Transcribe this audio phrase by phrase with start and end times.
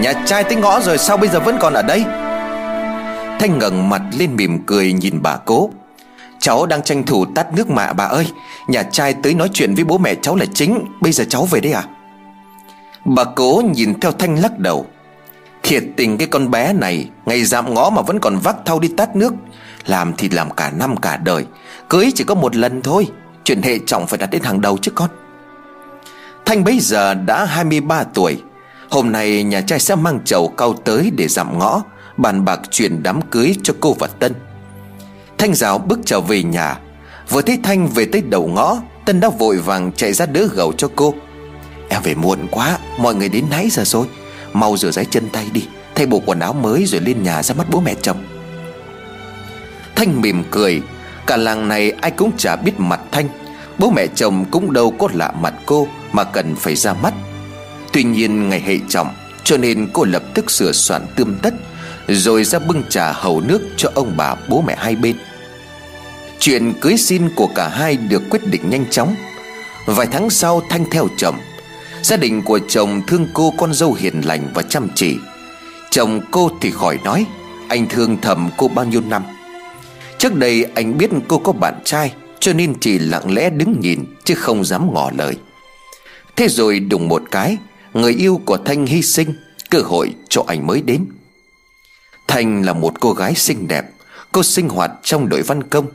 [0.00, 2.04] Nhà trai tới ngõ rồi sao bây giờ vẫn còn ở đây?
[3.40, 5.70] Thanh ngẩng mặt lên mỉm cười nhìn bà cố.
[6.38, 8.26] Cháu đang tranh thủ tắt nước mạ, bà ơi.
[8.68, 10.84] Nhà trai tới nói chuyện với bố mẹ cháu là chính.
[11.00, 11.84] Bây giờ cháu về đây à?
[13.04, 14.86] Bà cố nhìn theo Thanh lắc đầu.
[15.62, 18.88] Thiệt tình cái con bé này, Ngày dạm ngõ mà vẫn còn vác thau đi
[18.88, 19.34] tắt nước.
[19.86, 21.46] Làm thì làm cả năm cả đời.
[21.88, 23.06] Cưới chỉ có một lần thôi.
[23.44, 25.10] Chuyện hệ trọng phải đặt đến hàng đầu chứ con.
[26.44, 28.42] Thanh bây giờ đã 23 tuổi.
[28.90, 31.82] Hôm nay nhà trai sẽ mang chầu cao tới để giảm ngõ,
[32.16, 34.34] Bàn bạc chuyện đám cưới cho cô và Tân.
[35.38, 36.78] Thanh rào bước trở về nhà.
[37.28, 40.72] Vừa thấy Thanh về tới đầu ngõ, Tân đã vội vàng chạy ra đỡ gầu
[40.72, 41.14] cho cô.
[41.88, 44.06] Em về muộn quá, Mọi người đến nãy giờ rồi.
[44.52, 45.64] Mau rửa giấy chân tay đi,
[45.94, 48.24] Thay bộ quần áo mới rồi lên nhà ra mắt bố mẹ chồng.
[49.96, 50.82] Thanh mỉm cười.
[51.26, 53.28] Cả làng này ai cũng chả biết mặt Thanh.
[53.78, 57.14] Bố mẹ chồng cũng đâu có lạ mặt cô Mà cần phải ra mắt.
[57.96, 61.54] Tuy nhiên ngày hệ trọng, Cho nên cô lập tức sửa soạn tươm tất,
[62.08, 65.16] Rồi ra bưng trà hầu nước cho ông bà bố mẹ hai bên.
[66.38, 69.14] Chuyện cưới xin của cả hai được quyết định nhanh chóng.
[69.86, 71.36] Vài tháng sau Thanh theo chồng,
[72.02, 75.16] Gia đình của chồng thương cô con dâu hiền lành và chăm chỉ.
[75.90, 77.26] Chồng cô thì khỏi nói,
[77.68, 79.22] Anh thương thầm cô bao nhiêu năm.
[80.18, 84.04] Trước đây anh biết cô có bạn trai, Cho nên chỉ lặng lẽ đứng nhìn,
[84.24, 85.36] Chứ không dám ngỏ lời.
[86.36, 87.58] Thế rồi đùng một cái
[87.96, 89.32] Người yêu của Thanh hy sinh,
[89.70, 91.06] Cơ hội cho anh mới đến.
[92.28, 93.84] Thanh là một cô gái xinh đẹp
[94.32, 95.86] Cô sinh hoạt trong đội văn công.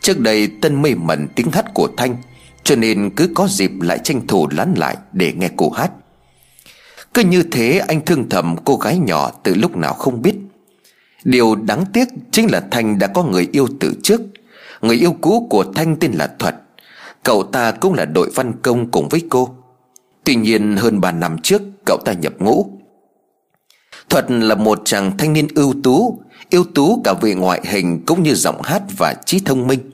[0.00, 2.16] Trước đây Tân mê mẩn tiếng hát của Thanh,
[2.64, 5.90] Cho nên cứ có dịp lại tranh thủ lán lại Để nghe cô hát.
[7.14, 10.34] Cứ như thế anh thương thầm cô gái nhỏ Từ lúc nào không biết.
[11.24, 14.20] Điều đáng tiếc chính là Thanh đã có người yêu từ trước.
[14.80, 16.54] Người yêu cũ của Thanh tên là Thuật.
[17.22, 19.56] Cậu ta cũng là đội văn công cùng với cô.
[20.24, 22.78] Tuy nhiên hơn 3 năm trước, cậu ta nhập ngũ.
[24.08, 26.22] Thuật là một chàng thanh niên ưu tú
[26.52, 29.90] Ưu tú cả về ngoại hình cũng như giọng hát và trí thông minh.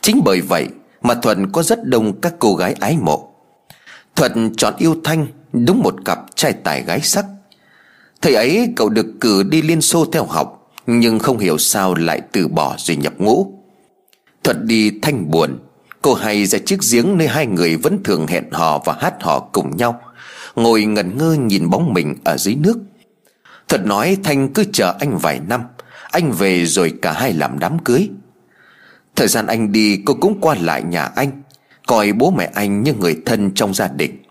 [0.00, 0.68] Chính bởi vậy
[1.02, 3.28] mà Thuận có rất đông các cô gái ái mộ.
[4.16, 7.24] Thuận chọn yêu Thanh đúng một cặp trai tài gái sắc.
[8.22, 12.20] Thời ấy, cậu được cử đi Liên Xô theo học, Nhưng không hiểu sao lại
[12.32, 13.52] từ bỏ rồi nhập ngũ.
[14.44, 15.58] Thuận đi Thanh buồn
[16.02, 19.38] Cô hay ra chiếc giếng nơi hai người vẫn thường hẹn hò và hát hò
[19.38, 20.00] cùng nhau.
[20.56, 22.78] Ngồi ngẩn ngơ nhìn bóng mình ở dưới nước.
[23.68, 25.62] Thật nói Thanh cứ chờ anh vài năm,
[26.10, 28.08] Anh về rồi cả hai làm đám cưới.
[29.16, 31.42] Thời gian anh đi, cô cũng qua lại nhà anh,
[31.86, 34.22] Coi bố mẹ anh như người thân trong gia đình.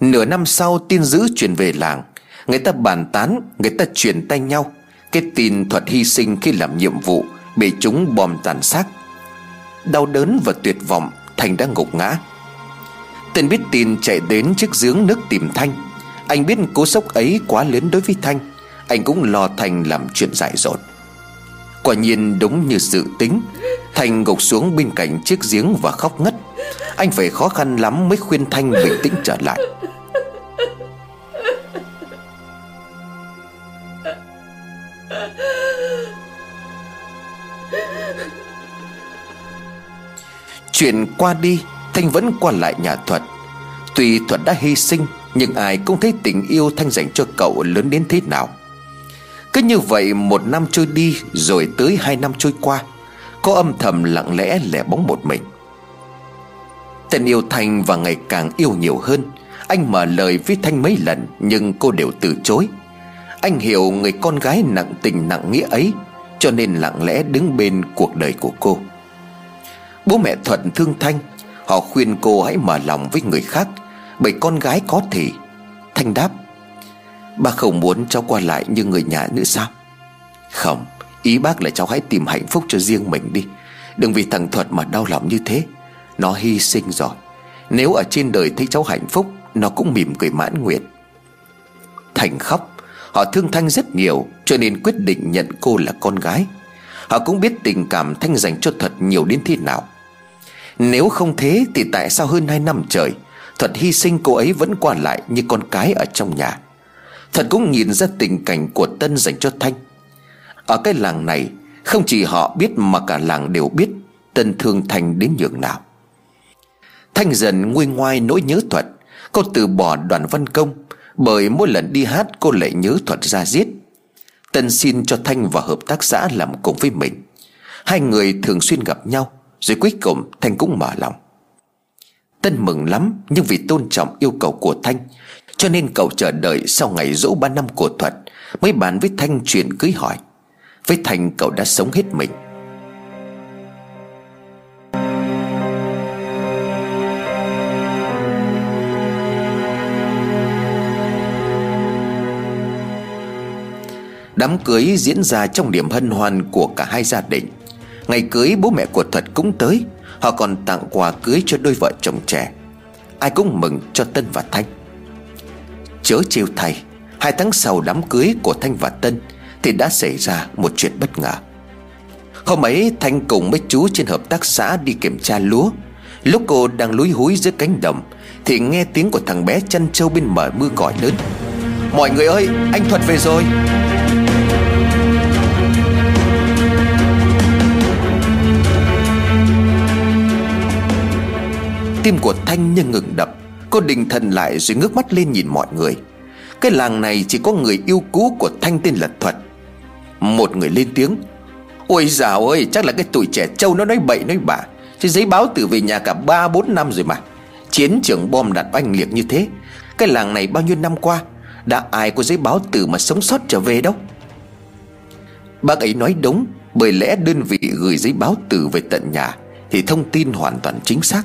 [0.00, 2.02] Nửa năm sau, tin dữ truyền về làng.
[2.46, 4.72] Người ta bàn tán, Người ta truyền tay nhau.
[5.12, 7.24] Cái tin thuật hy sinh khi làm nhiệm vụ,
[7.56, 8.86] Bị chúng bom tàn sát
[9.92, 12.18] Đau đớn và tuyệt vọng, Thành đã ngục ngã.
[13.34, 15.72] Tên biết tin chạy đến chiếc giếng nước tìm Thanh.
[16.26, 18.38] Anh biết cú sốc ấy quá lớn đối với Thanh.
[18.88, 20.80] Anh cũng lo Thanh làm chuyện dại dột.
[21.82, 23.42] Quả nhiên đúng như dự tính,
[23.94, 26.34] Thanh gục xuống bên cạnh chiếc giếng và khóc ngất.
[26.96, 29.60] Anh phải khó khăn lắm mới khuyên Thanh bình tĩnh trở lại.
[40.78, 41.62] Chuyện qua đi,
[41.92, 43.22] Thanh vẫn qua lại nhà Thuật.
[43.94, 47.62] Tuy Thuật đã hy sinh, Nhưng ai cũng thấy tình yêu Thanh dành cho cậu
[47.62, 48.48] lớn đến thế nào.
[49.52, 52.82] Cứ như vậy, một năm trôi đi, Rồi tới hai năm trôi qua,
[53.42, 55.42] Có âm thầm lặng lẽ lẻ bóng một mình.
[57.10, 59.22] Tên yêu Thanh và ngày càng yêu nhiều hơn.
[59.68, 62.68] Anh mở lời với Thanh mấy lần, Nhưng cô đều từ chối.
[63.40, 65.92] Anh hiểu người con gái nặng tình nặng nghĩa ấy,
[66.38, 68.78] Cho nên lặng lẽ đứng bên cuộc đời của cô.
[70.08, 71.18] Bố mẹ Thuận thương Thanh.
[71.66, 73.68] Họ khuyên cô hãy mở lòng với người khác,
[74.18, 75.30] Bởi con gái có thể
[75.94, 76.30] Thanh đáp,
[77.36, 79.66] Bác không muốn cháu qua lại như người nhà nữa sao?
[80.52, 80.86] Không,
[81.22, 83.46] Ý bác là cháu hãy tìm hạnh phúc cho riêng mình đi.
[83.96, 85.62] Đừng vì thằng Thuật mà đau lòng như thế.
[86.18, 87.14] Nó hy sinh rồi.
[87.70, 90.82] Nếu ở trên đời thấy cháu hạnh phúc, Nó cũng mỉm cười mãn nguyện.
[92.14, 92.76] Thành khóc.
[93.12, 96.46] Họ thương Thanh rất nhiều, Cho nên quyết định nhận cô là con gái.
[97.08, 99.88] Họ cũng biết tình cảm Thanh dành cho Thuật nhiều đến thế nào.
[100.78, 103.12] Nếu không thế thì tại sao hơn hai năm trời,
[103.58, 106.58] Thuật hy sinh cô ấy vẫn qua lại như con cái ở trong nhà?
[107.32, 109.72] Thuật cũng nhìn ra tình cảnh của Tân dành cho Thanh.
[110.66, 111.50] Ở cái làng này,
[111.84, 113.88] Không chỉ họ biết mà cả làng đều biết
[114.34, 115.80] Tân thương Thanh đến nhường nào.
[117.14, 118.86] Thanh dần nguôi ngoai nỗi nhớ Thuật.
[119.32, 120.74] Cô từ bỏ đoàn văn công,
[121.16, 123.68] Bởi mỗi lần đi hát cô lại nhớ Thuật ra giết.
[124.52, 127.22] Tân xin cho Thanh và hợp tác xã làm cùng với mình.
[127.84, 129.32] Hai người thường xuyên gặp nhau.
[129.60, 131.14] Rồi cuối cùng Thanh cũng mở lòng.
[132.42, 134.96] Tân mừng lắm, Nhưng vì tôn trọng yêu cầu của Thanh,
[135.56, 138.14] Cho nên cậu chờ đợi sau ngày dỗ ba năm của Thuật
[138.60, 140.16] Mới bàn với Thanh chuyện cưới hỏi.
[140.86, 142.30] Với Thanh, cậu đã sống hết mình.
[154.36, 157.46] Đám cưới diễn ra trong điểm hân hoan của cả hai gia đình.
[158.08, 159.84] Ngày cưới bố mẹ của Thuật cũng tới.
[160.20, 162.52] Họ còn tặng quà cưới cho đôi vợ chồng trẻ.
[163.18, 164.64] Ai cũng mừng cho Tân và Thanh.
[166.02, 166.76] Chớ chiêu thầy,
[167.20, 169.20] Hai tháng sau đám cưới của Thanh và Tân
[169.62, 171.32] Thì đã xảy ra một chuyện bất ngờ.
[172.46, 175.70] Hôm ấy, Thanh cùng mấy chú trên hợp tác xã đi kiểm tra lúa.
[176.24, 178.02] Lúc cô đang lúi húi giữa cánh đồng
[178.44, 181.14] Thì nghe tiếng của thằng bé chăn trâu bên mở mưa gọi lớn.
[181.92, 183.42] Mọi người ơi, anh Thuật về rồi.
[192.02, 193.34] Tim của Thanh như ngừng đập.
[193.70, 195.96] Cô định thần lại rồi ngước mắt lên nhìn mọi người.
[196.60, 199.36] Cái làng này chỉ có người yêu cũ của Thanh tên là Thuật.
[200.20, 201.16] Một người lên tiếng.
[201.86, 204.58] Ôi dào ơi, chắc là cái tuổi trẻ trâu nó nói bậy nói bạ.
[204.98, 207.16] Chứ giấy báo tử về nhà cả 3-4 năm rồi mà.
[207.70, 209.46] Chiến trường bom đạn oanh liệt như thế.
[209.98, 211.22] Cái làng này bao nhiêu năm qua,
[211.66, 213.94] Đã ai có giấy báo tử mà sống sót trở về đâu?
[215.62, 219.36] Bác ấy nói đúng, Bởi lẽ đơn vị gửi giấy báo tử về tận nhà
[219.70, 221.22] Thì thông tin hoàn toàn chính xác.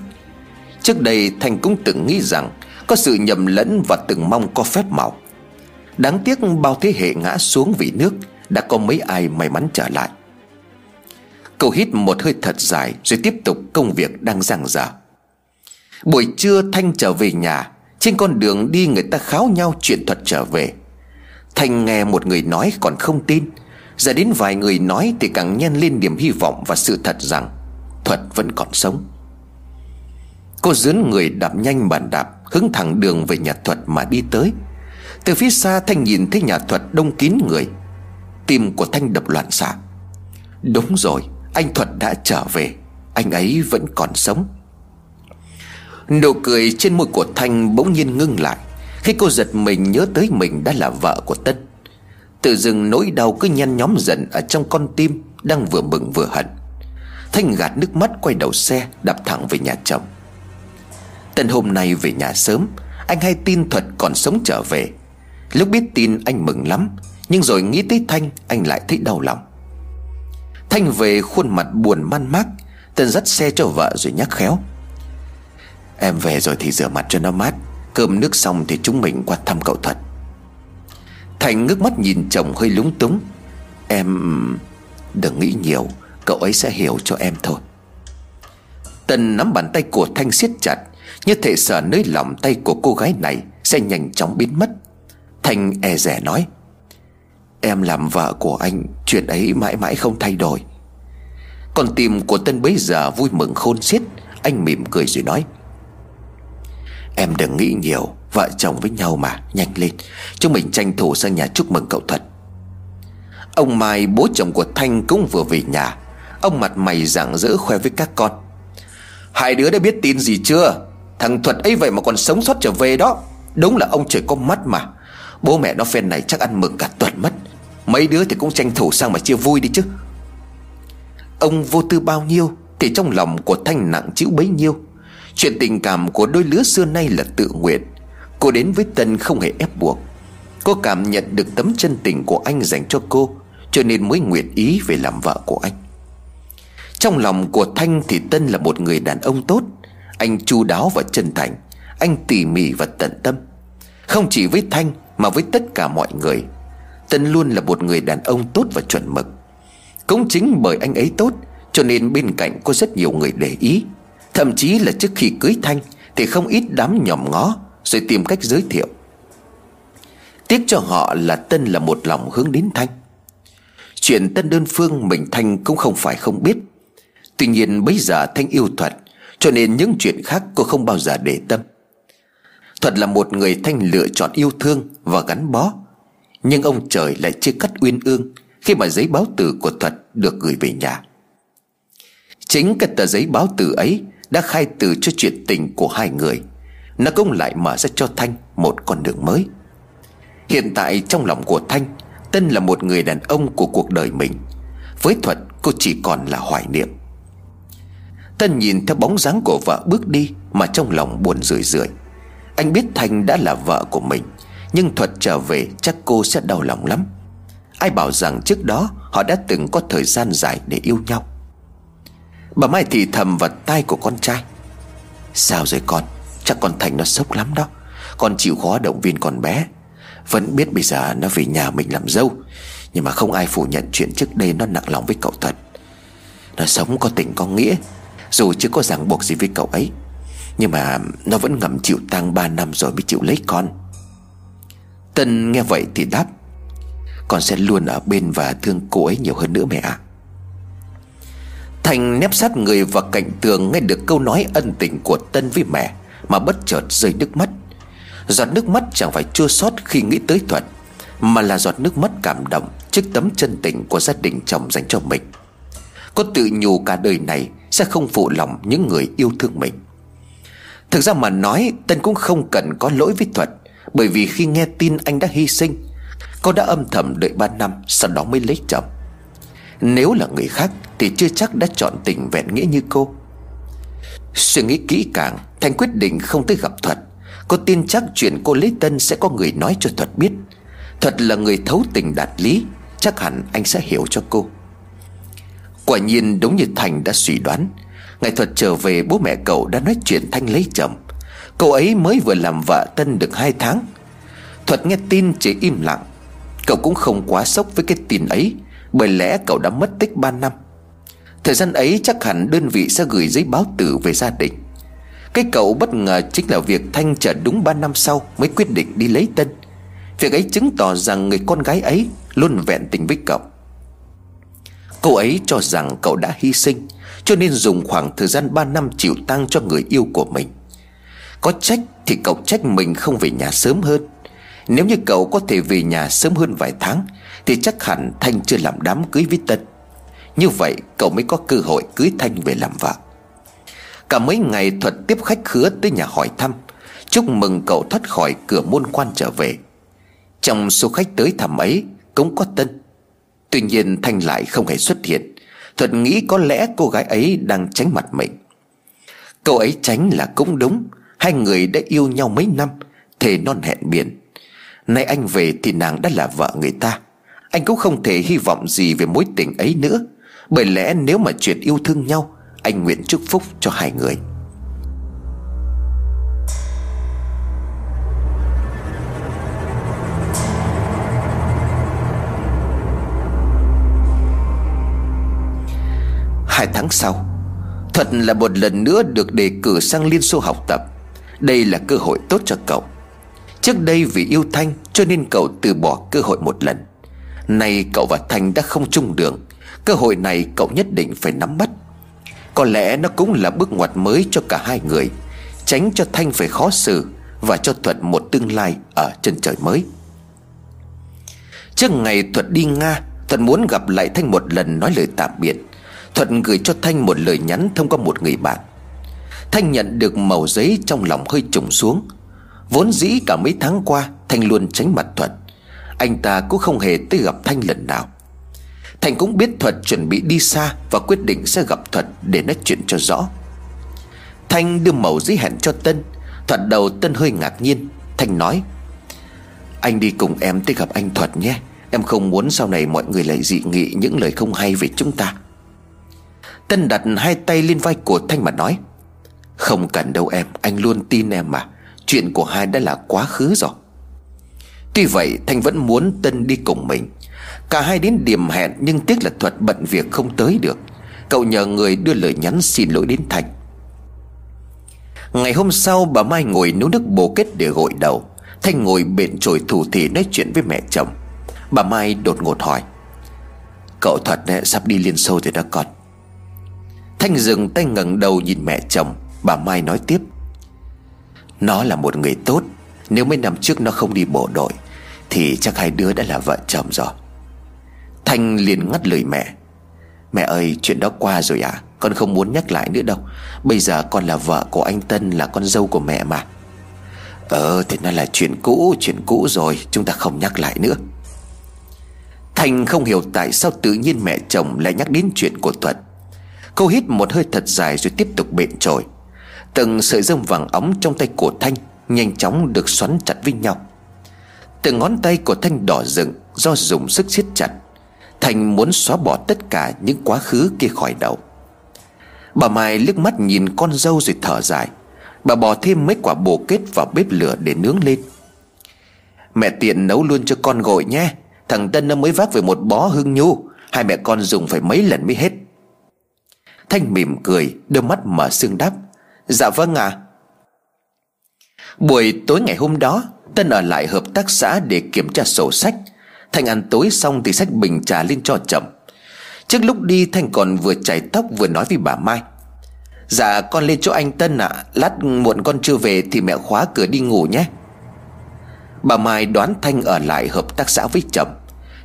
[0.84, 2.50] Trước đây Thành cũng từng nghĩ rằng
[2.88, 5.18] Có sự nhầm lẫn và từng mong có phép màu.
[5.98, 8.14] Đáng tiếc bao thế hệ ngã xuống vì nước
[8.50, 10.10] Đã có mấy ai may mắn trở lại.
[11.58, 14.88] Cậu hít một hơi thật dài Rồi tiếp tục công việc đang giang dở.
[16.06, 20.06] Buổi trưa Thanh trở về nhà, Trên con đường đi người ta kháo nhau chuyện
[20.06, 20.74] thuật trở về.
[21.56, 23.50] Thanh nghe một người nói còn không tin,
[23.98, 27.16] Giờ đến vài người nói thì càng nhân lên niềm hy vọng và sự thật
[27.20, 27.50] rằng
[28.06, 29.04] Thuật vẫn còn sống.
[30.64, 34.24] Cô dướn người đạp nhanh bàn đạp, Hướng thẳng đường về nhà thuật mà đi
[34.32, 34.52] tới.
[35.26, 37.68] Từ phía xa, Thanh nhìn thấy nhà thuật đông kín người.
[38.48, 39.76] Tim của Thanh đập loạn xạ.
[40.62, 41.22] Đúng rồi,
[41.54, 42.76] Anh Thuật đã trở về.
[43.14, 44.48] Anh ấy vẫn còn sống.
[46.10, 48.58] Nụ cười trên môi của Thanh bỗng nhiên ngưng lại.
[48.98, 51.56] Khi cô giật mình nhớ tới mình đã là vợ của Tân
[52.42, 56.12] Tự dưng nỗi đau cứ nhăn nhóm dần Ở trong con tim Đang vừa mừng
[56.12, 56.46] vừa hận.
[57.32, 60.02] Thanh gạt nước mắt, quay đầu xe, Đạp thẳng về nhà chồng.
[61.36, 62.68] Tần hôm nay về nhà sớm,
[63.08, 64.90] Anh hay tin Thuật còn sống trở về.
[65.54, 66.90] Lúc biết tin anh mừng lắm,
[67.30, 69.40] Nhưng rồi nghĩ tới Thanh, Anh lại thấy đau lòng.
[70.70, 72.46] Thanh về khuôn mặt buồn man mác,
[72.96, 74.60] Tần dắt xe cho vợ rồi nhắc khéo.
[75.98, 77.54] Em về rồi thì rửa mặt cho nó mát,
[77.94, 79.98] Cơm nước xong thì chúng mình qua thăm cậu Thuật.
[81.40, 83.20] Thành ngước mắt nhìn chồng hơi lúng túng.
[83.88, 84.58] Em,
[85.14, 85.88] đừng nghĩ nhiều,
[86.26, 87.60] Cậu ấy sẽ hiểu cho em thôi.
[89.08, 90.76] Tần nắm bàn tay của Thanh siết chặt
[91.26, 94.70] như thể sợ nơi lòng tay của cô gái này Sẽ nhanh chóng biến mất.
[95.44, 96.46] Thanh e rẻ nói,
[97.62, 100.62] Em làm vợ của anh, Chuyện ấy mãi mãi không thay đổi.
[101.74, 104.02] Còn tim của Tân bấy giờ vui mừng khôn xiết,
[104.44, 105.46] Anh mỉm cười rồi nói,
[107.16, 109.92] Em đừng nghĩ nhiều, Vợ chồng với nhau mà, Nhanh lên.
[110.40, 112.22] Chúng mình tranh thủ sang nhà chúc mừng cậu thật.
[113.56, 115.98] Ông Mai, bố chồng của Thanh cũng vừa về nhà.
[116.42, 118.32] Ông mặt mày rạng rỡ khoe với các con,
[119.34, 120.86] Hai đứa đã biết tin gì chưa?
[121.24, 123.24] Thằng Thuật ấy vậy mà còn sống sót trở về đó.
[123.56, 124.88] Đúng là ông trời có mắt mà.
[125.42, 127.34] Bố mẹ nó phen này chắc ăn mừng cả tuần mất.
[127.86, 129.82] Mấy đứa thì cũng tranh thủ sang mà chia vui đi chứ.
[131.40, 134.76] Ông vô tư bao nhiêu Thì trong lòng của Thanh nặng chữ bấy nhiêu.
[135.36, 137.84] Chuyện tình cảm của đôi lứa xưa nay là tự nguyện.
[138.40, 140.00] Cô đến với Tân không hề ép buộc.
[140.64, 143.36] Cô cảm nhận được tấm chân tình của anh dành cho cô,
[143.72, 145.74] Cho nên mới nguyện ý về làm vợ của anh.
[147.00, 149.64] Trong lòng của Thanh thì Tân là một người đàn ông tốt
[150.18, 151.56] anh chu đáo và chân thành.
[152.00, 153.36] Anh tỉ mỉ và tận tâm.
[154.08, 156.44] Không chỉ với Thanh mà với tất cả mọi người.
[157.10, 159.28] Tân luôn là một người đàn ông tốt và chuẩn mực.
[160.08, 161.34] Cũng chính bởi anh ấy tốt,
[161.72, 163.84] Cho nên bên cạnh có rất nhiều người để ý.
[164.34, 165.80] Thậm chí là trước khi cưới Thanh
[166.16, 168.88] Thì không ít đám nhòm ngó Rồi tìm cách giới thiệu.
[170.48, 172.88] Tiếc cho họ là Tân là một lòng hướng đến Thanh.
[173.96, 176.58] Chuyện Tân đơn phương mình Thanh cũng không phải không biết.
[177.38, 178.98] Tuy nhiên bây giờ Thanh yêu thuật
[179.44, 181.60] cho nên những chuyện khác cô không bao giờ để tâm.
[182.82, 185.74] Thuật là một người Thanh lựa chọn yêu thương và gắn bó.
[186.44, 189.94] Nhưng ông trời lại chưa cắt uyên ương Khi mà giấy báo tử của Thuật
[190.14, 191.02] được gửi về nhà.
[192.40, 196.10] Chính cái tờ giấy báo tử ấy Đã khai từ cho chuyện tình của hai
[196.10, 196.42] người.
[196.98, 199.46] Nó cũng lại mở ra cho Thanh một con đường mới.
[200.50, 201.86] Hiện tại trong lòng của Thanh,
[202.32, 204.34] Tân là một người đàn ông của cuộc đời mình.
[205.02, 206.90] Với Thuật, cô chỉ còn là hoài niệm.
[208.38, 211.88] Tân nhìn theo bóng dáng của vợ bước đi Mà trong lòng buồn rười rượi.
[212.56, 214.24] Anh biết Thanh đã là vợ của mình,
[214.74, 217.06] Nhưng Thuật trở về chắc cô sẽ đau lòng lắm.
[217.80, 221.26] Ai bảo rằng trước đó Họ đã từng có thời gian dài để yêu nhau.
[222.56, 224.44] Bà Mai thì thầm vào tai của con trai.
[225.34, 226.04] Sao rồi con?
[226.44, 227.68] Chắc con Thành nó sốc lắm đó.
[228.18, 229.66] Con chịu khó động viên con bé.
[230.30, 232.32] Vẫn biết bây giờ nó về nhà mình làm dâu,
[232.94, 235.56] Nhưng mà không ai phủ nhận chuyện trước đây nó nặng lòng với cậu thật.
[236.58, 237.76] Nó sống có tình có nghĩa
[238.34, 239.92] dù chưa có ràng buộc gì với cậu ấy,
[240.58, 243.68] Nhưng mà nó vẫn ngầm chịu tang 3 năm rồi mới chịu lấy con.
[245.16, 246.26] Tân nghe vậy thì đáp,
[247.28, 250.00] Con sẽ luôn ở bên và thương cô ấy nhiều hơn nữa mẹ ạ.
[251.84, 255.50] Thành nép sát người vào cạnh tường Nghe được câu nói ân tình của Tân
[255.50, 255.94] với mẹ
[256.30, 257.50] Mà bất chợt rơi nước mắt.
[258.28, 260.64] Giọt nước mắt chẳng phải chua xót khi nghĩ tới Thuận
[261.20, 264.72] Mà là giọt nước mắt cảm động Trước tấm chân tình của gia đình chồng
[264.72, 265.22] dành cho mình.
[266.16, 269.74] Có tự nhủ cả đời này sẽ không phụ lòng những người yêu thương mình.
[270.92, 273.50] Thực ra mà nói Tân cũng không cần có lỗi với thuật,
[273.94, 275.88] Bởi vì khi nghe tin anh đã hy sinh
[276.42, 278.84] Cô đã âm thầm đợi 3 năm Sau đó mới lấy chồng.
[279.82, 283.16] Nếu là người khác Thì chưa chắc đã chọn tình vẹn nghĩa như cô.
[284.34, 286.98] Suy nghĩ kỹ càng Thành quyết định không tới gặp Thuật.
[287.48, 290.32] Cô tin chắc chuyện cô lấy Tân sẽ có người nói cho Thuật biết.
[291.02, 292.66] Thuật là người thấu tình đạt lý
[292.98, 294.48] Chắc hẳn anh sẽ hiểu cho cô.
[295.86, 297.70] Quả nhiên đúng như Thành đã suy đoán.
[298.22, 300.96] Ngày Thuật trở về, bố mẹ cậu đã nói chuyện Thanh lấy chồng.
[301.58, 303.86] Cậu ấy mới vừa làm vợ Tân được 2 tháng.
[304.68, 306.04] Thuật nghe tin chỉ im lặng.
[306.68, 308.56] Cậu cũng không quá sốc với cái tin ấy,
[308.94, 310.52] Bởi lẽ cậu đã mất tích 3 năm.
[311.44, 314.54] Thời gian ấy chắc hẳn đơn vị sẽ gửi giấy báo tử về gia đình.
[315.34, 318.72] Cái cậu bất ngờ chính là việc Thanh chờ đúng 3 năm sau Mới quyết
[318.72, 319.48] định đi lấy Tân.
[320.20, 323.40] Việc ấy chứng tỏ rằng người con gái ấy Luôn vẹn tình với cậu.
[325.04, 326.88] Cô ấy cho rằng cậu đã hy sinh,
[327.26, 330.50] Cho nên dùng khoảng thời gian 3 năm chịu tang cho người yêu của mình.
[331.42, 334.08] Có trách thì cậu trách mình không về nhà sớm hơn.
[334.68, 337.06] Nếu như cậu có thể về nhà sớm hơn vài tháng,
[337.46, 339.60] Thì chắc hẳn Thanh chưa làm đám cưới với Tân.
[340.36, 342.94] Như vậy, cậu mới có cơ hội cưới Thanh về làm vợ.
[344.10, 346.54] Cả mấy ngày Thuật tiếp khách khứa tới nhà hỏi thăm,
[347.10, 349.58] Chúc mừng cậu thoát khỏi cửa môn quan trở về.
[350.42, 351.84] Trong số khách tới thăm ấy,
[352.16, 352.83] Cũng có Tân.
[353.54, 355.36] Tuy nhiên Thanh lại không hề xuất hiện.
[355.78, 358.32] Thuật nghĩ có lẽ cô gái ấy đang tránh mặt mình.
[359.44, 360.84] Cậu ấy tránh là cũng đúng.
[361.18, 362.70] Hai người đã yêu nhau mấy năm,
[363.20, 364.20] Thề non hẹn biển.
[364.88, 367.00] Nay anh về thì nàng đã là vợ người ta.
[367.50, 370.06] Anh cũng không thể hy vọng gì về mối tình ấy nữa.
[370.50, 374.18] Bởi lẽ nếu mà chuyện yêu thương nhau, Anh nguyện chúc phúc cho hai người.
[386.64, 387.26] Hai tháng sau
[387.94, 390.82] thuận là một lần nữa được đề cử sang Liên Xô học tập.
[391.40, 392.84] Đây là cơ hội tốt cho cậu.
[393.62, 396.78] Trước đây vì yêu Thanh cho nên cậu từ bỏ cơ hội một lần.
[397.48, 399.40] Nay cậu và Thanh đã không chung đường,
[399.86, 401.70] Cơ hội này cậu nhất định phải nắm bắt.
[402.54, 405.10] Có lẽ nó cũng là bước ngoặt mới cho cả hai người,
[405.66, 407.06] Tránh cho Thanh phải khó xử
[407.42, 409.86] Và cho Thuật một tương lai ở chân trời mới.
[411.76, 415.32] Trước ngày Thuật đi Nga, Thuật muốn gặp lại Thanh một lần nói lời tạm
[415.40, 415.56] biệt.
[416.16, 418.60] Thuận gửi cho Thanh một lời nhắn thông qua một người bạn.
[419.52, 422.08] Thanh nhận được màu giấy trong lòng hơi trùng xuống.
[422.70, 425.32] Vốn dĩ cả mấy tháng qua, Thanh luôn tránh mặt Thuận.
[425.98, 428.08] Anh ta cũng không hề tới gặp Thanh lần nào.
[429.02, 432.42] Thành cũng biết Thuật chuẩn bị đi xa Và quyết định sẽ gặp Thuật để
[432.42, 433.30] nói chuyện cho rõ.
[434.50, 436.04] Thanh đưa màu giấy hẹn cho Tân.
[436.48, 437.88] Thuật đầu Tân hơi ngạc nhiên.
[438.18, 438.64] Thanh nói,
[439.82, 441.60] Anh đi cùng em tới gặp anh Thuật nhé.
[441.92, 444.90] Em không muốn sau này mọi người lại dị nghị những lời không hay về
[444.96, 445.34] chúng ta.
[446.68, 448.78] Tân đặt hai tay lên vai của Thanh mà nói,
[449.58, 451.66] Không cần đâu em, Anh luôn tin em mà.
[452.06, 453.70] Chuyện của hai đã là quá khứ rồi.
[454.94, 457.10] Tuy vậy, Thanh vẫn muốn Tân đi cùng mình.
[457.70, 460.78] Cả hai đến điểm hẹn, Nhưng tiếc là Thuật bận việc không tới được.
[461.30, 463.44] Cậu nhờ người đưa lời nhắn xin lỗi đến Thanh.
[465.34, 468.24] Ngày hôm sau, bà Mai ngồi nấu nước bồ kết để gội đầu.
[468.62, 471.08] Thanh ngồi bện chổi thủ thì nói chuyện với mẹ chồng.
[471.72, 472.82] Bà Mai đột ngột hỏi,
[474.00, 475.86] Cậu Thuật eh, sắp đi Liên Xô rồi đó con.
[477.24, 479.16] Thanh dừng tay ngẩng đầu nhìn mẹ chồng.
[479.44, 480.22] Bà Mai nói tiếp.
[481.60, 482.64] Nó là một người tốt.
[483.10, 484.74] Nếu mấy năm trước nó không đi bộ đội,
[485.30, 487.08] Thì chắc hai đứa đã là vợ chồng rồi.
[488.26, 489.54] Thanh liền ngắt lời mẹ.
[490.32, 493.18] Mẹ ơi, chuyện đó qua rồi à Con không muốn nhắc lại nữa đâu.
[493.64, 496.46] Bây giờ con là vợ của anh Tân, Là con dâu của mẹ mà.
[497.50, 499.80] Ờ thì nó là chuyện cũ Chuyện cũ rồi.
[499.92, 500.96] Chúng ta không nhắc lại nữa.
[502.56, 505.98] Thành không hiểu tại sao tự nhiên mẹ chồng lại nhắc đến chuyện của Thuật.
[506.76, 509.06] Cô hít một hơi thật dài rồi tiếp tục bện trồi
[509.74, 511.74] Từng sợi rơm vàng óng trong tay của Thanh
[512.08, 513.86] Nhanh chóng được xoắn chặt với nhau.
[514.82, 517.70] Từng ngón tay của Thanh đỏ rừng Do dùng sức siết chặt.
[518.42, 521.38] Thành muốn xóa bỏ tất cả những quá khứ kia khỏi đầu.
[522.56, 524.88] Bà Mai liếc mắt nhìn con dâu rồi thở dài.
[525.44, 528.20] Bà bỏ thêm mấy quả bồ kết vào bếp lửa để nướng lên.
[529.56, 531.34] Mẹ tiện nấu luôn cho con gội nhé.
[531.68, 533.64] Thằng Tân nó mới vác về một bó hương nhu.
[533.92, 535.52] Hai mẹ con dùng phải mấy lần mới hết.
[536.90, 538.92] Thanh mỉm cười Đôi mắt mở sương đáp
[539.48, 540.18] Dạ vâng ạ à.
[541.98, 543.24] Buổi tối ngày hôm đó,
[543.56, 545.96] Tân ở lại hợp tác xã để kiểm tra sổ sách
[546.52, 548.84] Thanh ăn tối xong thì sách bình trà lên cho chậm.
[549.68, 552.42] Trước lúc đi, Thanh còn vừa chải tóc vừa nói với bà Mai
[553.28, 554.84] Dạ con lên chỗ anh Tân ạ à.
[554.94, 557.66] Lát muộn con chưa về thì mẹ khóa cửa đi ngủ nhé
[559.04, 561.48] Bà Mai đoán Thanh ở lại hợp tác xã với chậm.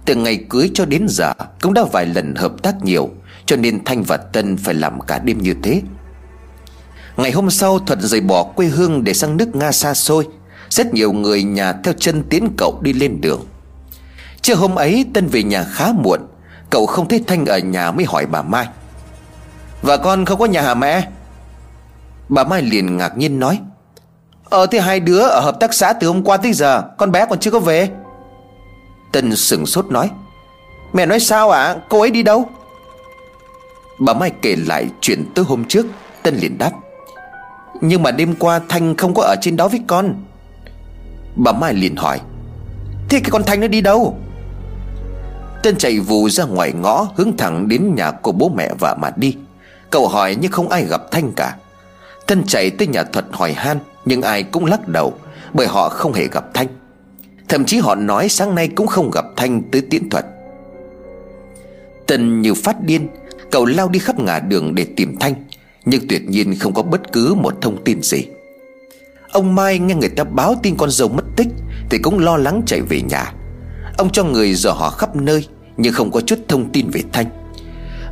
[0.04, 3.10] Từ ngày cưới cho đến giờ, Cũng đã vài lần hợp tác nhiều
[3.48, 5.82] cho nên Thanh và Tân phải làm cả đêm như thế.
[7.16, 10.28] Ngày hôm sau, Thuận rời bỏ quê hương để sang nước Nga xa xôi.
[10.70, 13.46] Rất nhiều người nhà theo chân tiến cậu đi lên đường.
[14.42, 16.20] Trưa hôm ấy, Tân về nhà khá muộn.
[16.70, 18.66] Cậu không thấy Thanh ở nhà mới hỏi bà Mai.
[19.82, 21.08] Và con không có nhà hả mẹ?
[22.28, 23.60] Bà Mai liền ngạc nhiên nói.
[24.44, 27.26] Ờ thì hai đứa ở hợp tác xã từ hôm qua tới giờ, Con bé
[27.30, 27.90] còn chưa có về.
[29.12, 30.10] Tân sửng sốt nói.
[30.92, 31.64] Mẹ nói sao ạ?
[31.64, 31.76] À?
[31.88, 32.48] cô ấy đi đâu?
[33.98, 35.86] Bà Mai kể lại chuyện tới hôm trước
[36.22, 36.72] Tân liền đáp.
[37.80, 40.14] Nhưng mà đêm qua Thanh không có ở trên đó với con.
[41.36, 42.20] Bà Mai liền hỏi,
[43.08, 44.18] Thế cái con Thanh nó đi đâu?
[45.62, 49.10] Tân chạy vù ra ngoài ngõ, Hướng thẳng đến nhà của bố mẹ vợ mà
[49.16, 49.36] đi.
[49.90, 51.56] Cậu hỏi nhưng không ai gặp Thanh cả.
[52.26, 55.14] Tân chạy tới nhà thuật hỏi han, Nhưng ai cũng lắc đầu,
[55.52, 56.66] Bởi họ không hề gặp Thanh.
[57.48, 60.26] Thậm chí họ nói sáng nay cũng không gặp Thanh tới tiễn thuật.
[62.06, 63.08] Tân như phát điên
[63.50, 65.34] Cậu lao đi khắp ngả đường để tìm Thanh,
[65.84, 68.24] Nhưng tuyệt nhiên không có bất cứ một thông tin gì.
[69.32, 71.48] Ông Mai nghe người ta báo tin con dâu mất tích
[71.90, 73.32] Thì cũng lo lắng chạy về nhà.
[73.98, 75.46] Ông cho người dò họ khắp nơi,
[75.76, 77.26] Nhưng không có chút thông tin về Thanh.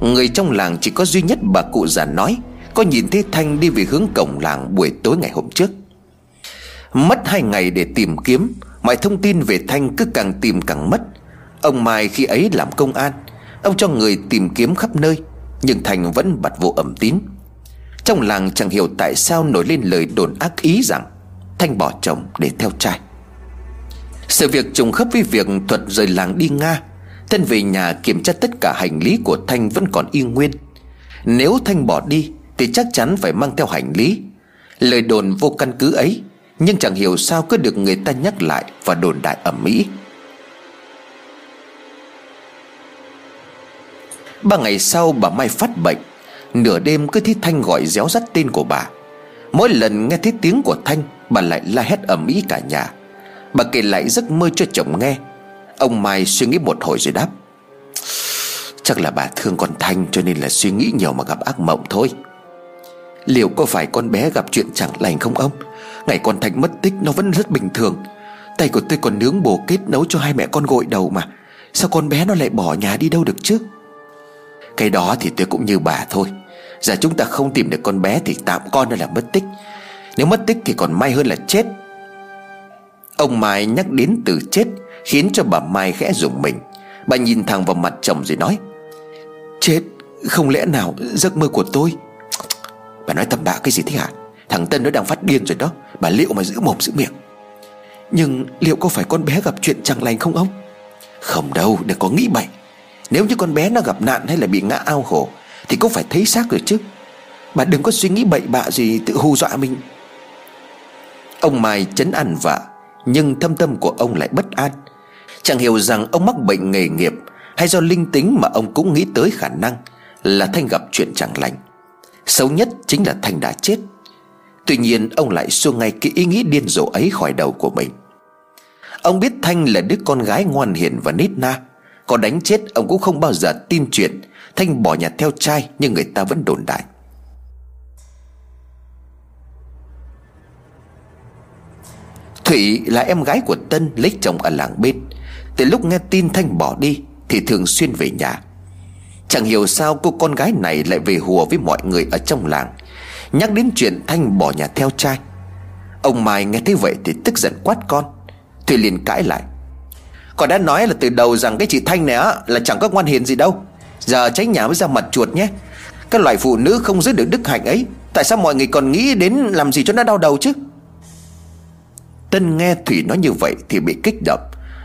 [0.00, 2.37] Người trong làng chỉ có duy nhất bà cụ già nói,
[2.74, 5.70] Có nhìn thấy Thanh đi về hướng cổng làng buổi tối ngày hôm trước.
[6.92, 10.90] Mất hai ngày để tìm kiếm, Mọi thông tin về Thanh cứ càng tìm càng
[10.90, 11.00] mất.
[11.62, 13.12] Ông Mai khi ấy làm công an
[13.62, 15.18] Ông cho người tìm kiếm khắp nơi,
[15.62, 17.18] Nhưng Thanh vẫn bật vô ẩm tín.
[18.04, 21.04] Trong làng chẳng hiểu tại sao nổi lên lời đồn ác ý rằng
[21.58, 23.00] Thanh bỏ chồng để theo trai.
[24.28, 26.82] Sự việc trùng khớp với việc Thuật rời làng đi Nga,
[27.30, 30.50] Thân về nhà kiểm tra tất cả hành lý của Thanh vẫn còn y nguyên.
[31.24, 34.22] Nếu Thanh bỏ đi Thì chắc chắn phải mang theo hành lý.
[34.78, 36.22] Lời đồn vô căn cứ ấy,
[36.58, 39.86] Nhưng chẳng hiểu sao cứ được người ta nhắc lại Và đồn đại ẩm Mỹ
[44.46, 45.96] Ba ngày sau bà Mai phát bệnh,
[46.54, 48.88] Nửa đêm cứ thấy Thanh gọi réo rắt tên của bà.
[49.52, 52.92] Mỗi lần nghe thấy tiếng của Thanh, Bà lại la hét ầm ĩ cả nhà.
[53.54, 55.16] Bà kể lại giấc mơ cho chồng nghe.
[55.78, 57.28] Ông Mai suy nghĩ một hồi rồi đáp,
[58.82, 61.61] Chắc là bà thương con Thanh Cho nên là suy nghĩ nhiều mà gặp ác
[61.61, 62.11] mộng thôi.
[63.24, 65.52] Liệu có phải con bé gặp chuyện chẳng lành không ông?
[66.06, 67.96] Ngày con Thanh mất tích, nó vẫn rất bình thường.
[68.59, 71.28] Tay của tôi còn nướng bồ kết nấu cho hai mẹ con gội đầu mà.
[71.72, 73.59] Sao con bé nó lại bỏ nhà đi đâu được chứ?
[74.76, 76.28] Cái đó thì tôi cũng như bà thôi.
[76.80, 79.44] Giờ chúng ta không tìm được con bé Thì tạm con nó là mất tích.
[80.16, 81.66] Nếu mất tích thì còn may hơn là chết.
[83.16, 84.64] Ông Mai nhắc đến từ chết
[85.04, 86.58] Khiến cho bà Mai khẽ rùng mình.
[87.06, 88.58] Bà nhìn thẳng vào mặt chồng rồi nói,
[89.60, 89.82] Chết,
[90.28, 91.92] Không lẽ nào giấc mơ của tôi?
[93.06, 94.08] Bà nói, tầm bạ cái gì thế hả?
[94.48, 95.70] Thằng Tân nó đang phát điên rồi đó.
[96.00, 97.12] Bà liệu mà giữ mồm giữ miệng.
[98.10, 100.48] Nhưng liệu có phải con bé gặp chuyện chẳng lành không ông?
[101.20, 102.46] Không đâu, đừng có nghĩ bậy.
[103.10, 105.28] Nếu như con bé nó gặp nạn hay là bị ngã ao hồ,
[105.68, 106.78] Thì cũng phải thấy xác rồi chứ.
[107.54, 109.76] Bà đừng có suy nghĩ bậy bạ gì tự hù dọa mình.
[111.40, 112.60] Ông Mai chấn an vạ,
[113.06, 114.70] nhưng thâm tâm của ông lại bất an.
[115.42, 117.12] Chẳng hiểu rằng ông mắc bệnh nghề nghiệp
[117.56, 119.76] Hay do linh tính mà ông cũng nghĩ tới khả năng
[120.22, 121.52] Là Thanh gặp chuyện chẳng lành.
[122.26, 123.78] Xấu nhất chính là Thanh đã chết.
[124.66, 127.70] Tuy nhiên, ông lại xua ngay cái ý nghĩ điên rồ ấy khỏi đầu của
[127.70, 127.90] mình.
[129.02, 131.60] Ông biết Thanh là đứa con gái ngoan hiền và nít na.
[132.06, 134.20] Có đánh chết, ông cũng không bao giờ tin chuyện.
[134.56, 136.84] Thanh bỏ nhà theo trai, Nhưng người ta vẫn đồn đại.
[142.44, 145.00] Thủy là em gái của Tân, lấy chồng ở làng bên.
[145.56, 148.42] Từ lúc nghe tin Thanh bỏ đi, Thì thường xuyên về nhà.
[149.28, 152.46] Chẳng hiểu sao cô con gái này lại về hùa với mọi người ở trong
[152.46, 152.74] làng.
[153.32, 155.18] Nhắc đến chuyện Thanh bỏ nhà theo trai,
[156.02, 158.04] Ông Mai nghe thấy vậy thì tức giận quát con.
[158.66, 159.42] Thủy liền cãi lại
[160.37, 162.88] còn đã nói là từ đầu rằng cái chị Thanh này á, Là chẳng có
[162.88, 163.62] ngoan hiền gì đâu.
[164.01, 165.49] Giờ tránh nhà mới ra mặt chuột nhé.
[166.11, 168.92] Các loại phụ nữ không giữ được đức hạnh ấy, Tại sao mọi người còn
[168.92, 170.53] nghĩ đến làm gì cho nó đau đầu chứ?
[172.31, 174.40] Tân nghe Thủy nói như vậy thì bị kích động.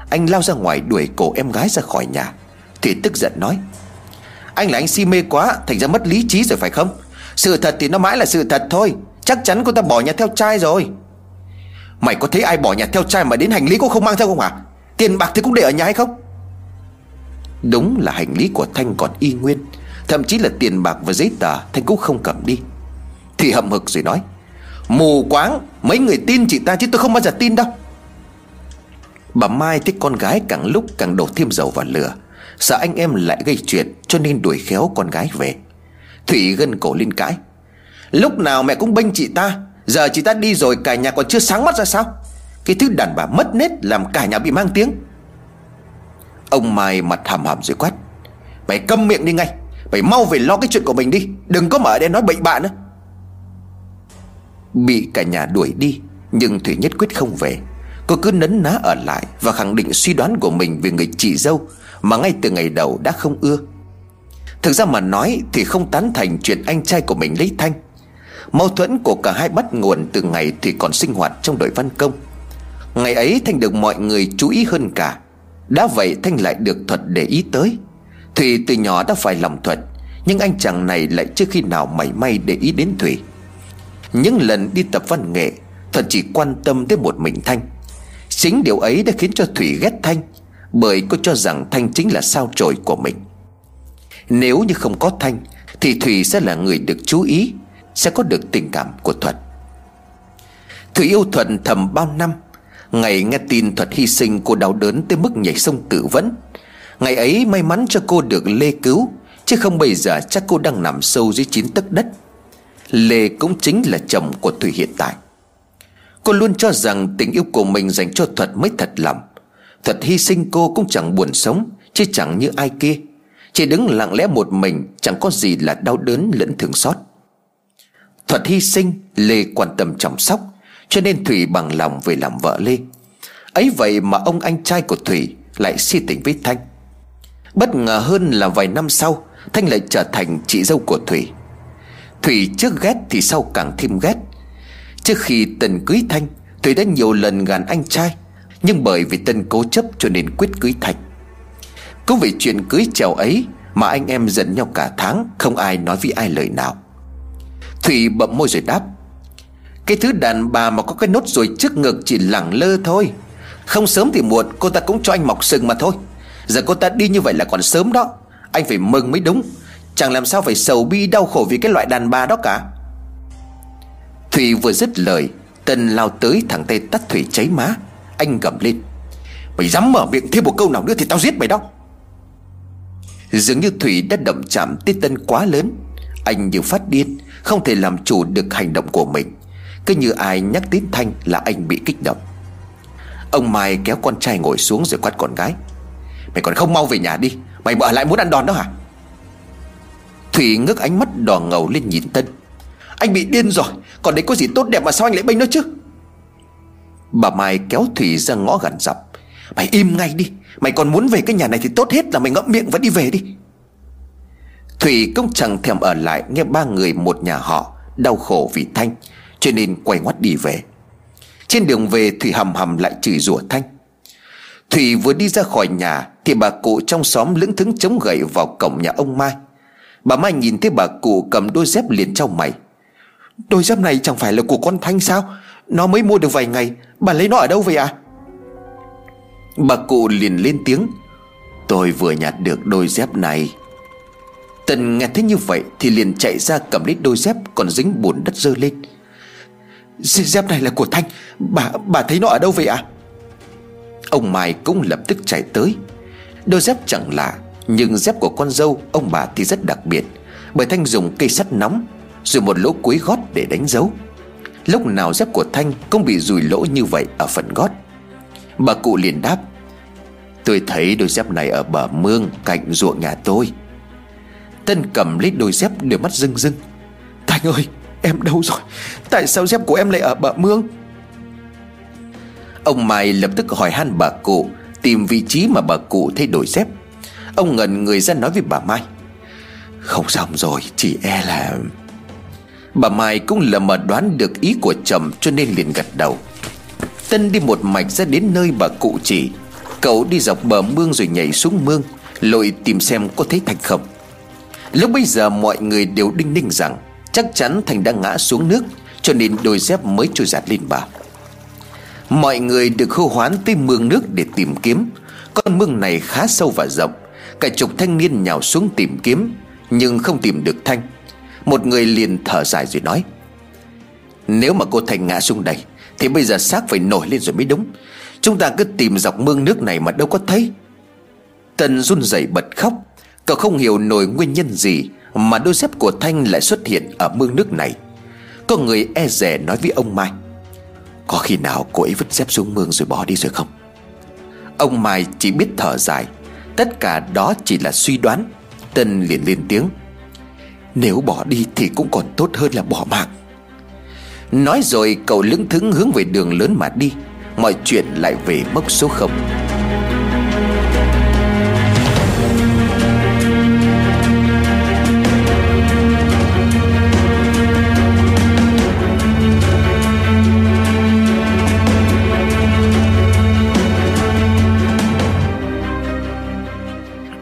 [0.10, 2.34] Anh lao ra ngoài đuổi cổ em gái ra khỏi nhà.
[2.82, 3.58] Thủy tức giận nói,
[4.56, 6.90] Anh là anh si mê quá, Thành ra mất lý trí rồi phải không?
[7.36, 8.94] Sự thật thì nó mãi là sự thật thôi,
[9.26, 10.88] Chắc chắn cô ta bỏ nhà theo trai rồi.
[12.02, 14.18] Mày có thấy ai bỏ nhà theo trai mà đến hành lý cũng không mang
[14.18, 14.52] theo không hả?
[15.02, 16.22] Tiền bạc thì cũng để ở nhà hay không?
[17.64, 19.58] Đúng là hành lý của Thanh còn y nguyên,
[20.08, 22.60] Thậm chí là tiền bạc và giấy tờ Thanh cũng không cầm đi.
[23.38, 24.22] Thì hậm hực rồi nói,
[24.88, 27.66] Mù quáng, Mấy người tin chị ta chứ tôi không bao giờ tin đâu.
[29.34, 32.14] Bà Mai thấy con gái càng lúc càng đổ thêm dầu vào lửa,
[32.60, 35.56] Sợ anh em lại gây chuyện Cho nên đuổi khéo con gái về.
[36.28, 37.38] Thủy gân cổ lên cãi,
[38.12, 41.28] Lúc nào mẹ cũng bênh chị ta, Giờ chị ta đi rồi cả nhà còn
[41.28, 42.18] chưa sáng mắt ra sao?
[42.66, 44.92] Cái thứ đàn bà mất nết Làm cả nhà bị mang tiếng.
[46.50, 47.92] Ông Mai mặt hàm hàm rồi quát,
[48.68, 49.54] Mày câm miệng đi ngay,
[49.92, 52.36] Mày mau về lo cái chuyện của mình đi, Đừng có mở đây nói bậy
[52.36, 52.70] bạ nữa.
[54.74, 57.58] Bị cả nhà đuổi đi, Nhưng Thủy nhất quyết không về.
[58.08, 61.10] Cô cứ nấn ná ở lại Và khẳng định suy đoán của mình về người
[61.18, 61.62] chị dâu
[62.02, 63.58] Mà ngay từ ngày đầu đã không ưa.
[64.62, 67.74] Thực ra mà nói Thì không tán thành chuyện anh trai của mình lấy Thanh.
[68.52, 71.70] Mâu thuẫn của cả hai bắt nguồn từ ngày Thủy còn sinh hoạt trong đội
[71.70, 72.12] văn công.
[72.96, 75.20] Ngày ấy Thanh được mọi người chú ý hơn cả.
[75.70, 77.78] Đã vậy Thanh lại được Thuật để ý tới.
[78.36, 79.80] Thủy từ nhỏ đã phải lòng Thuật,
[80.26, 83.20] Nhưng anh chàng này lại chưa khi nào mảy may để ý đến Thủy
[84.14, 85.52] những lần đi tập văn nghệ,
[85.94, 87.60] Thuật chỉ quan tâm tới một mình Thanh.
[88.30, 90.18] Chính điều ấy đã khiến cho Thủy ghét Thanh,
[90.72, 93.16] Bởi cô cho rằng Thanh chính là sao trổi của mình.
[94.30, 95.40] Nếu như không có Thanh,
[95.82, 97.54] Thì Thủy sẽ là người được chú ý,
[97.96, 99.36] Sẽ có được tình cảm của Thuật.
[100.96, 102.32] Thủy yêu Thuận thầm bao năm
[102.92, 106.36] Ngày nghe tin Thuật hy sinh cô đau đớn tới mức nhảy sông tự vẫn.
[107.00, 109.10] Ngày ấy may mắn cho cô được Lê cứu,
[109.46, 112.06] Chứ không bây giờ chắc cô đang nằm sâu dưới chín tấc đất.
[112.90, 115.16] Lê cũng chính là chồng của Thủy hiện tại.
[116.24, 119.18] Cô luôn cho rằng tình yêu của mình dành cho Thuật mới thật lòng.
[119.84, 123.00] Thuật hy sinh cô cũng chẳng buồn sống, Chứ chẳng như ai kia.
[123.54, 126.96] Chỉ đứng lặng lẽ một mình, Chẳng có gì là đau đớn lẫn thương xót.
[128.28, 130.40] Thuật hy sinh, Lê quan tâm chăm sóc.
[130.92, 132.78] Cho nên Thủy bằng lòng về làm vợ Lê.
[133.54, 136.58] Ấy vậy mà ông anh trai của Thủy Lại si tình với Thanh.
[137.54, 141.32] Bất ngờ hơn là vài năm sau, Thanh lại trở thành chị dâu của Thủy.
[142.22, 144.16] Thủy trước ghét thì sau càng thêm ghét.
[145.04, 146.28] Trước khi Tân cưới Thanh,
[146.64, 148.16] Thủy đã nhiều lần gàn anh trai,
[148.64, 150.96] Nhưng bởi vì Tân cố chấp cho nên quyết cưới Thanh.
[152.06, 155.78] Cũng vì chuyện cưới chèo ấy Mà anh em giận nhau cả tháng, Không ai
[155.78, 156.78] nói với ai lời nào.
[157.84, 158.82] Thủy bậm môi rồi đáp
[159.86, 163.12] cái thứ đàn bà mà có cái nốt rồi trước ngực chỉ lẳng lơ thôi.
[163.66, 165.94] Không sớm thì muộn, cô ta cũng cho anh mọc sừng mà thôi.
[166.48, 168.14] Giờ cô ta đi như vậy là còn sớm đó.
[168.52, 169.42] Anh phải mừng mới đúng.
[169.96, 172.62] Chẳng làm sao phải sầu bi đau khổ vì cái loại đàn bà đó cả.
[174.32, 175.30] Thủy vừa dứt lời,
[175.66, 177.76] Tân lao tới thẳng tay tắt Thủy cháy má.
[178.18, 178.82] Anh gầm lên.
[179.58, 181.62] Mày dám mở miệng thêm một câu nào nữa thì tao giết mày đó.
[183.32, 185.72] Dường như Thủy đã động chạm tới Tân quá lớn.
[186.26, 189.34] Anh như phát điên, Không thể làm chủ được hành động của mình.
[189.86, 192.18] Cứ như ai nhắc đến Thanh là anh bị kích động.
[193.32, 195.54] Ông Mai kéo con trai ngồi xuống rồi quát con gái.
[196.34, 198.66] Mày còn không mau về nhà đi, Mày mở lại muốn ăn đòn đó hả?
[200.34, 202.26] Thủy ngước ánh mắt đỏ ngầu lên nhìn Tân.
[202.96, 203.66] Anh bị điên rồi,
[204.02, 205.64] Còn đấy có gì tốt đẹp mà sao anh lại bênh nó chứ?
[207.12, 208.98] Bà Mai kéo Thủy ra ngõ gần dọc.
[209.56, 212.20] Mày im ngay đi, Mày còn muốn về cái nhà này thì tốt hết là
[212.20, 213.24] mày ngậm miệng và đi về đi.
[214.80, 218.68] Thủy cũng chẳng thèm ở lại, Nghe ba người một nhà họ, Đau khổ vì
[218.74, 218.96] Thanh.
[219.42, 220.62] Cho nên quay ngoắt đi về.
[221.48, 223.62] Trên đường về, Thủy hầm hầm lại chửi rủa Thanh.
[224.70, 228.20] Thủy vừa đi ra khỏi nhà, Thì bà cụ trong xóm lững thững chống gậy
[228.34, 229.36] vào cổng nhà ông Mai.
[230.04, 232.52] Bà Mai nhìn thấy bà cụ cầm đôi dép liền trong mày.
[233.50, 235.34] Đôi dép này chẳng phải là của con Thanh sao?
[235.68, 237.94] Nó mới mua được vài ngày, Bà lấy nó ở đâu vậy à
[239.58, 240.88] Bà cụ liền lên tiếng.
[241.68, 243.54] Tôi vừa nhặt được đôi dép này.
[244.68, 248.02] Tần nghe thấy như vậy Thì liền chạy ra cầm lấy đôi dép Còn dính
[248.02, 248.82] bùn đất dơ lên.
[250.02, 251.04] Dép này là của Thanh.
[251.40, 252.84] Bà bà thấy nó ở đâu vậy à
[254.10, 255.76] Ông Mai cũng lập tức chạy tới.
[256.46, 257.34] Đôi dép chẳng lạ,
[257.68, 260.06] nhưng dép của con dâu Ông bà thì rất đặc biệt,
[260.54, 261.86] Bởi Thanh dùng cây sắt nóng,
[262.24, 263.92] Rồi một lỗ cuối gót để đánh dấu.
[264.66, 267.72] Lúc nào dép của Thanh cũng bị rùi lỗ như vậy ở phần gót.
[268.58, 269.38] Bà cụ liền đáp,
[270.46, 273.52] Tôi thấy đôi dép này ở bờ mương Cạnh ruộng nhà tôi.
[274.66, 276.54] Tân cầm lấy đôi dép đều mắt rưng rưng.
[277.28, 277.68] Thanh ơi
[278.02, 278.60] em đâu rồi?
[279.10, 280.64] Tại sao dép của em lại ở bờ mương?
[282.64, 284.50] Ông Mai lập tức hỏi han bà cụ,
[284.82, 286.68] Tìm vị trí mà bà cụ thấy đổi dép.
[287.36, 288.82] Ông ngẩn người ra nói với bà Mai.
[289.80, 291.58] Không xong rồi, Chỉ e là
[292.74, 296.18] Bà Mai cũng lờ mờ đoán được ý của chồng Cho nên liền gật đầu.
[297.10, 299.32] Tân đi một mạch ra đến nơi bà cụ chỉ.
[299.82, 301.82] Cậu đi dọc bờ mương rồi nhảy xuống mương,
[302.20, 303.82] Lội tìm xem có thấy Thành không.
[304.74, 306.78] Lúc bây giờ mọi người đều đinh ninh rằng
[307.12, 308.64] Chắc chắn Thành đã ngã xuống nước,
[309.02, 310.80] Cho nên đôi dép mới trôi giạt lên bờ
[312.10, 314.90] Mọi người được hô hoán tới mương nước để tìm kiếm.
[315.34, 316.94] Con mương này khá sâu và rộng,
[317.40, 319.34] Cả chục thanh niên nhào xuống tìm kiếm,
[319.70, 320.82] Nhưng không tìm được Thanh.
[321.46, 323.04] Một người liền thở dài rồi nói,
[324.28, 325.58] Nếu mà cô Thanh ngã xuống đây,
[326.00, 327.66] Thì bây giờ xác phải nổi lên rồi mới đúng.
[328.22, 330.52] Chúng ta cứ tìm dọc mương nước này mà đâu có thấy.
[331.58, 332.74] Tân run rẩy bật khóc.
[333.26, 336.92] Cậu không hiểu nổi nguyên nhân gì Mà đôi dép của Thanh lại xuất hiện
[336.98, 337.76] ở mương nước này.
[338.48, 340.12] Có người e rẻ nói với ông Mai,
[341.08, 343.48] Có khi nào cô ấy vứt dép xuống mương rồi bỏ đi rồi không?
[344.58, 346.06] Ông Mai chỉ biết thở dài,
[346.56, 348.32] Tất cả đó chỉ là suy đoán.
[348.74, 349.70] Tân liền lên tiếng,
[350.76, 353.08] Nếu bỏ đi thì cũng còn tốt hơn là bỏ mạng.
[354.32, 356.92] Nói rồi cậu lững thững hướng về đường lớn mà đi,
[357.38, 359.12] Mọi chuyện lại về mốc số không.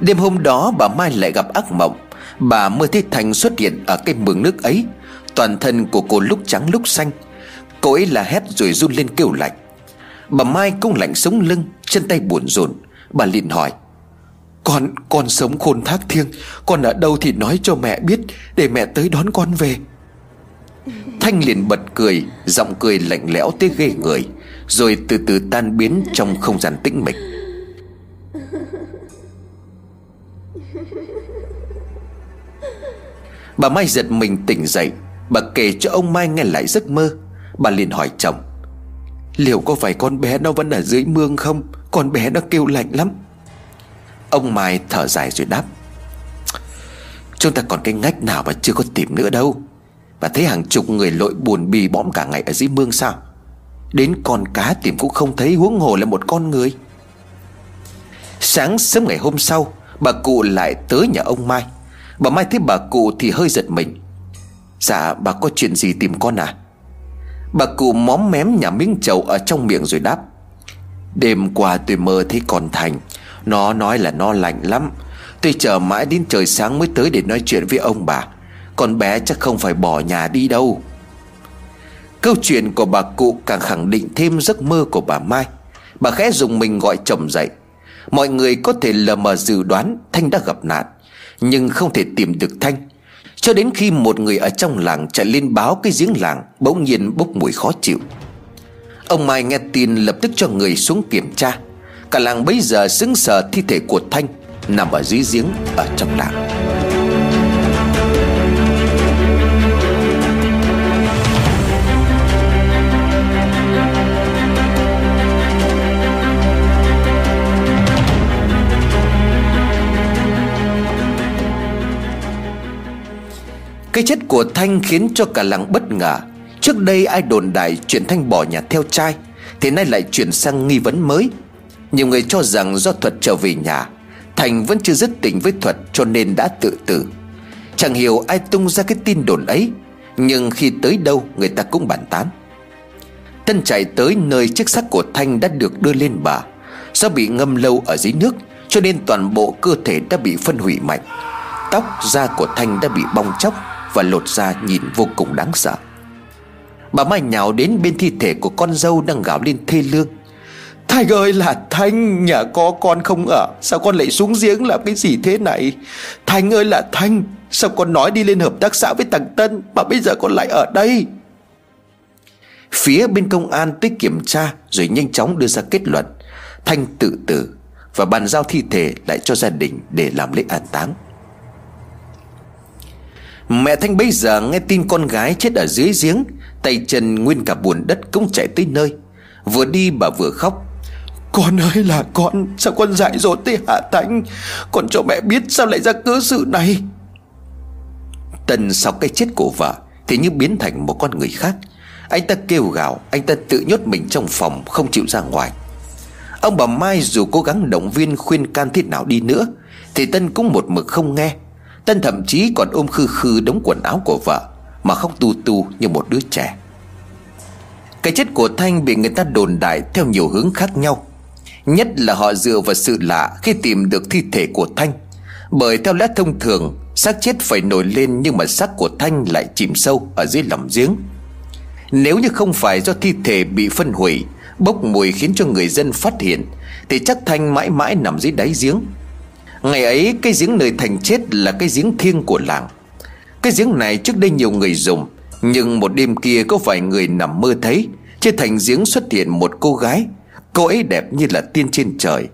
[0.01, 1.97] Đêm hôm đó bà Mai lại gặp ác mộng.
[2.39, 4.85] Bà mơ thấy Thành xuất hiện ở cái mương nước ấy.
[5.35, 7.11] Toàn thân của cô lúc trắng lúc xanh.
[7.81, 9.51] Cô ấy là hét rồi run lên kêu lạnh.
[10.29, 12.73] Bà Mai cũng lạnh sống lưng Chân tay buồn rộn.
[13.11, 13.71] Bà liền hỏi
[14.63, 16.25] Con, con sống khôn thác thiêng
[16.65, 18.19] Con ở đâu thì nói cho mẹ biết
[18.55, 19.75] Để mẹ tới đón con về.
[21.19, 24.27] Thanh liền bật cười Giọng cười lạnh lẽo tới ghê người
[24.67, 27.15] Rồi từ từ tan biến trong không gian tĩnh mịch.
[33.59, 34.91] Bà Mai giật mình tỉnh dậy.
[35.29, 37.15] Bà kể cho ông Mai nghe lại giấc mơ.
[37.57, 38.41] Bà liền hỏi chồng,
[39.35, 41.63] Liệu có phải con bé nó vẫn ở dưới mương không?
[41.91, 43.09] Con bé nó kêu lạnh lắm.
[44.29, 45.63] Ông Mai thở dài rồi đáp,
[47.39, 49.61] Chúng ta còn cái ngách nào mà chưa có tìm nữa đâu.
[50.19, 53.15] Và thấy hàng chục người lội buồn bì bõm cả ngày ở dưới mương sao?
[53.93, 56.75] Đến con cá tìm cũng không thấy huống hồ là một con người.
[58.39, 61.65] Sáng sớm ngày hôm sau, Bà cụ lại tới nhà ông Mai.
[62.19, 63.95] Bà Mai thấy bà cụ thì hơi giật mình.
[64.79, 66.55] Dạ bà có chuyện gì tìm con à?
[67.53, 70.17] Bà cụ móm mém nhà miếng trầu ở trong miệng rồi đáp.
[71.15, 72.99] Đêm qua tôi mơ thấy con Thành.
[73.45, 74.91] Nó nói là nó lạnh lắm.
[75.41, 78.27] Tôi chờ mãi đến trời sáng mới tới để nói chuyện với ông bà.
[78.75, 80.81] Con bé chắc không phải bỏ nhà đi đâu.
[82.21, 85.45] Câu chuyện của bà cụ càng khẳng định thêm giấc mơ của bà Mai.
[85.99, 87.49] Bà khẽ dùng mình gọi chồng dậy.
[88.11, 90.85] Mọi người có thể lờ mờ dự đoán Thanh đã gặp nạn.
[91.41, 92.75] Nhưng không thể tìm được Thanh.
[93.35, 96.83] Cho đến khi một người ở trong làng chạy lên báo cái giếng làng, Bỗng
[96.83, 97.99] nhiên bốc mùi khó chịu.
[99.07, 101.59] Ông Mai nghe tin lập tức cho người xuống kiểm tra.
[102.11, 104.27] Cả làng bấy giờ sững sờ thi thể của Thanh
[104.67, 105.45] Nằm ở dưới giếng
[105.77, 106.88] ở trong làng.
[123.93, 126.19] Cái chết của Thanh khiến cho cả làng bất ngờ.
[126.61, 129.15] Trước đây ai đồn đại chuyện Thanh bỏ nhà theo trai,
[129.61, 131.29] Thì nay lại chuyển sang nghi vấn mới.
[131.91, 133.89] Nhiều người cho rằng do Thuật trở về nhà,
[134.35, 137.05] Thành vẫn chưa dứt tình với Thuật cho nên đã tự tử.
[137.75, 139.71] Chẳng hiểu ai tung ra cái tin đồn ấy,
[140.17, 142.27] Nhưng khi tới đâu người ta cũng bàn tán.
[143.45, 146.41] Tân chạy tới nơi chiếc xác của Thanh đã được đưa lên bờ.
[146.93, 148.35] Do bị ngâm lâu ở dưới nước,
[148.67, 150.99] Cho nên toàn bộ cơ thể đã bị phân hủy mạnh.
[151.71, 153.53] Tóc da của Thanh đã bị bong chóc
[153.93, 155.75] và lột ra nhìn vô cùng đáng sợ.
[156.91, 160.07] Bà Mai nhào đến bên thi thể của con dâu đang gào lên thê lương.
[160.87, 164.81] Thanh ơi là Thanh, Nhà có con không ở Sao con lại xuống giếng làm
[164.85, 165.75] cái gì thế này?
[166.25, 169.61] Thanh ơi là Thanh, Sao con nói đi lên hợp tác xã với thằng Tân
[169.75, 171.05] Mà bây giờ con lại ở đây?
[172.71, 176.05] Phía bên công an tới kiểm tra Rồi nhanh chóng đưa ra kết luận.
[176.65, 177.49] Thanh tự tử
[177.95, 180.93] Và bàn giao thi thể lại cho gia đình Để làm lễ an táng.
[183.49, 186.23] Mẹ Thanh bây giờ nghe tin con gái chết ở dưới giếng
[186.63, 188.93] Tay chân nguyên cả buồn đất cũng chạy tới nơi.
[189.45, 190.65] Vừa đi bà vừa khóc.
[191.31, 194.23] Con ơi là con Sao con dại dột tới Hạ Thanh
[194.71, 196.77] Con cho mẹ biết sao lại ra cớ sự này.
[198.47, 199.73] Tần sau cái chết của vợ
[200.07, 201.55] Thì như biến thành một con người khác.
[202.09, 205.51] Anh ta kêu gào Anh ta tự nhốt mình trong phòng Không chịu ra ngoài.
[206.41, 209.47] Ông bà Mai dù cố gắng động viên khuyên can thế nào đi nữa
[209.95, 211.35] Thì Tân cũng một mực không nghe
[211.89, 214.49] Tân thậm chí còn ôm khư khư đống quần áo của vợ,
[214.83, 216.55] Mà khóc tu tu như một đứa trẻ.
[218.03, 221.05] Cái chết của Thanh bị người ta đồn đại theo nhiều hướng khác nhau.
[221.65, 224.91] Nhất là họ dựa vào sự lạ khi tìm được thi thể của Thanh.
[225.51, 229.25] Bởi theo lẽ thông thường, xác chết phải nổi lên nhưng mà xác của Thanh
[229.29, 230.95] lại chìm sâu ở dưới lòng giếng.
[231.91, 234.25] Nếu như không phải do thi thể bị phân hủy,
[234.59, 236.45] Bốc mùi khiến cho người dân phát hiện,
[236.89, 238.79] Thì chắc Thanh mãi mãi nằm dưới đáy giếng.
[239.63, 242.67] Ngày ấy, cái giếng nơi Thành chết là cái giếng thiêng của làng.
[243.41, 245.07] Cái giếng này trước đây nhiều người dùng,
[245.41, 247.87] Nhưng một đêm kia có vài người nằm mơ thấy,
[248.19, 250.05] Trên thành giếng xuất hiện một cô gái.
[250.53, 252.27] Cô ấy đẹp như là tiên trên trời.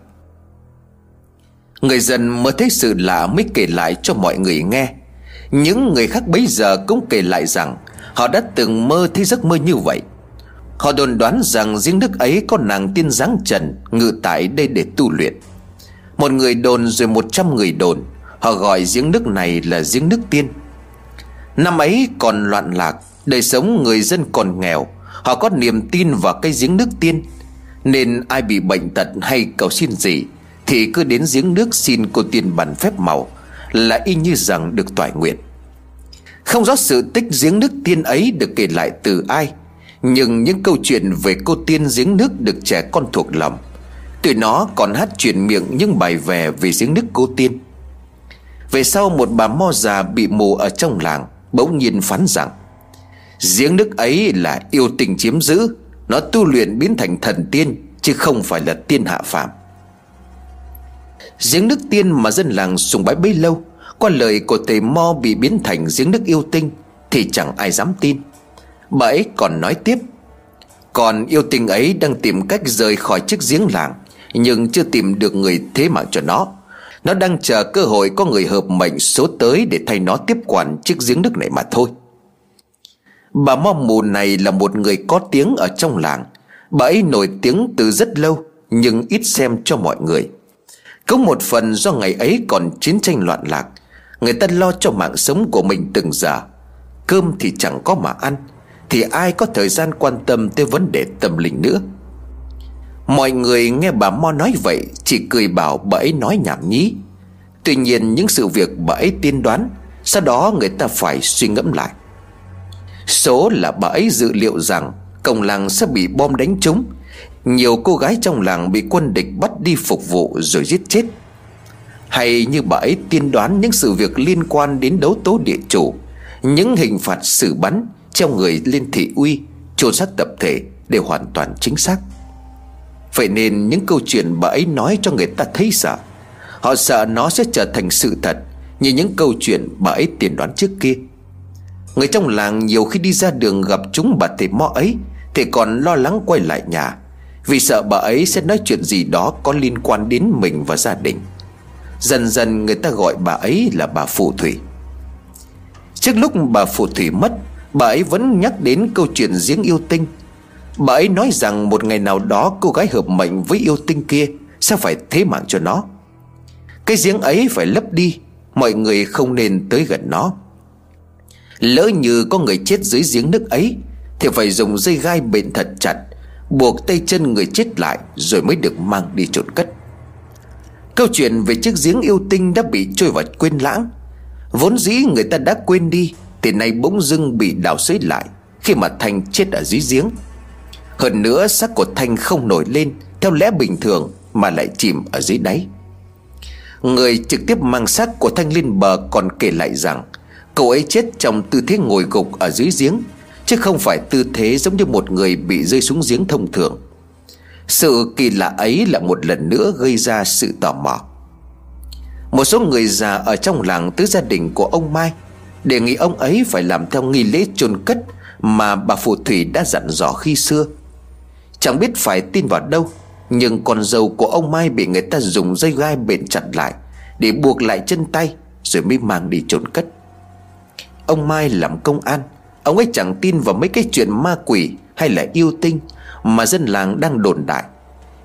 [1.81, 4.93] Người dân mới thấy sự lạ mới kể lại cho mọi người nghe.
[5.51, 7.77] Những người khác bấy giờ cũng kể lại rằng,
[8.13, 10.01] Họ đã từng mơ thấy giấc mơ như vậy.
[10.77, 14.67] Họ đồn đoán rằng giếng nước ấy có nàng tiên dáng trần, Ngự tại đây
[14.67, 15.33] để tu luyện.
[16.17, 18.03] Một người đồn rồi một trăm người đồn.
[18.39, 20.47] Họ gọi giếng nước này là giếng nước tiên.
[21.57, 24.87] Năm ấy còn loạn lạc, Đời sống người dân còn nghèo.
[25.05, 27.23] Họ có niềm tin vào cái giếng nước tiên.
[27.83, 30.25] Nên ai bị bệnh tật hay cầu xin gì,
[30.65, 33.27] Thì cứ đến giếng nước xin cô tiên bản phép màu,
[33.71, 35.35] Là y như rằng được toại nguyện.
[36.43, 39.51] Không rõ sự tích giếng nước tiên ấy được kể lại từ ai,
[40.01, 43.57] Nhưng những câu chuyện về cô tiên giếng nước được trẻ con thuộc lòng
[44.25, 47.59] Tụi nó còn hát truyền miệng những bài về về giếng nước cô tiên.
[48.71, 52.49] Về sau một bà mo già bị mù ở trong làng, Bỗng nhiên phán rằng,
[53.57, 55.75] Giếng nước ấy là yêu tình chiếm giữ,
[56.07, 59.49] Nó tu luyện biến thành thần tiên, Chứ không phải là tiên hạ phàm.
[61.51, 63.63] Giếng nước tiên mà dân làng sùng bái bấy lâu,
[63.99, 66.71] Qua lời của thầy Mo bị biến thành giếng nước yêu tinh,
[67.11, 68.21] Thì chẳng ai dám tin.
[68.89, 69.97] Bà ấy còn nói tiếp,
[70.93, 73.93] Còn yêu tình ấy đang tìm cách rời khỏi chiếc giếng làng
[74.37, 76.47] nhưng chưa tìm được người thế mạng cho nó.
[77.03, 80.37] Nó đang chờ cơ hội có người hợp mệnh số tới Để thay nó tiếp
[80.45, 81.89] quản chiếc giếng nước này mà thôi.
[83.33, 86.25] Bà Mo Mù này là một người có tiếng ở trong làng.
[86.71, 90.29] Bà ấy nổi tiếng từ rất lâu, Nhưng ít xem cho mọi người.
[91.07, 93.67] Cũng một phần do ngày ấy còn chiến tranh loạn lạc.
[94.21, 96.41] Người ta lo cho mạng sống của mình từng giờ.
[97.07, 98.35] Cơm thì chẳng có mà ăn,
[98.89, 101.79] Thì ai có thời gian quan tâm tới vấn đề tâm linh nữa?
[103.07, 106.93] Mọi người nghe bà Mo nói vậy, Chỉ cười bảo bà ấy nói nhảm nhí.
[107.63, 109.69] Tuy nhiên những sự việc bà ấy tiên đoán,
[110.03, 111.89] Sau đó người ta phải suy ngẫm lại.
[113.07, 114.91] Số là bà ấy dự liệu rằng
[115.23, 116.85] Cổng làng sẽ bị bom đánh trúng,
[117.45, 121.05] Nhiều cô gái trong làng bị quân địch bắt đi phục vụ rồi giết chết.
[122.09, 125.57] Hay như bà ấy tiên đoán những sự việc liên quan đến đấu tố địa
[125.69, 125.93] chủ,
[126.43, 129.41] Những hình phạt xử bắn Treo người lên thị uy
[129.75, 131.97] chôn xác tập thể đều hoàn toàn chính xác.
[133.15, 135.97] Vậy nên những câu chuyện bà ấy nói cho người ta thấy sợ.
[136.61, 138.37] Họ sợ nó sẽ trở thành sự thật,
[138.79, 140.93] Như những câu chuyện bà ấy tiên đoán trước kia.
[141.95, 144.95] Người trong làng nhiều khi đi ra đường gặp chúng bà thầy mo ấy,
[145.33, 146.97] Thì còn lo lắng quay lại nhà,
[147.45, 150.77] Vì sợ bà ấy sẽ nói chuyện gì đó có liên quan đến mình và
[150.77, 151.19] gia đình.
[151.99, 154.57] Dần dần người ta gọi bà ấy là bà phù thủy.
[155.93, 157.31] Trước lúc bà phù thủy mất,
[157.73, 160.05] Bà ấy vẫn nhắc đến câu chuyện giếng yêu tinh.
[160.77, 164.03] Bà ấy nói rằng một ngày nào đó cô gái hợp mệnh với yêu tinh
[164.07, 164.27] kia
[164.61, 165.83] Sẽ phải thế mạng cho nó.
[166.85, 168.19] Cái giếng ấy phải lấp đi,
[168.55, 170.33] Mọi người không nên tới gần nó.
[171.59, 173.77] Lỡ như có người chết dưới giếng nước ấy,
[174.19, 175.95] Thì phải dùng dây gai bện thật chặt,
[176.49, 179.69] Buộc tay chân người chết lại Rồi mới được mang đi trộn cất.
[180.95, 183.89] Câu chuyện về chiếc giếng yêu tinh đã bị trôi vào quên lãng.
[184.51, 188.25] Vốn dĩ người ta đã quên đi, Thì nay bỗng dưng bị đào xới lại
[188.61, 190.09] Khi mà Thanh chết ở dưới giếng.
[190.97, 195.03] Hơn nữa xác của Thanh không nổi lên, Theo lẽ bình thường Mà lại chìm
[195.11, 195.67] ở dưới đáy.
[196.81, 200.03] Người trực tiếp mang xác của Thanh lên bờ còn kể lại rằng,
[200.55, 203.01] Cậu ấy chết trong tư thế ngồi gục ở dưới giếng,
[203.45, 206.81] Chứ không phải tư thế giống như một người bị rơi xuống giếng thông thường.
[207.67, 211.01] Sự kỳ lạ ấy là một lần nữa gây ra sự tò mò.
[212.31, 215.13] Một số người già ở trong làng tứ gia đình của ông Mai
[215.63, 217.97] Đề nghị ông ấy phải làm theo nghi lễ chôn cất
[218.39, 220.65] Mà bà phù thủy đã dặn dò khi xưa.
[221.59, 222.89] Chẳng biết phải tin vào đâu,
[223.29, 226.73] Nhưng con dâu của ông Mai bị người ta dùng dây gai bện chặt lại,
[227.19, 229.85] Để buộc lại chân tay, Rồi mới mang đi trốn cất.
[231.05, 232.19] Ông Mai làm công an,
[232.63, 235.79] Ông ấy chẳng tin vào mấy cái chuyện ma quỷ Hay là yêu tinh
[236.23, 237.63] Mà dân làng đang đồn đại.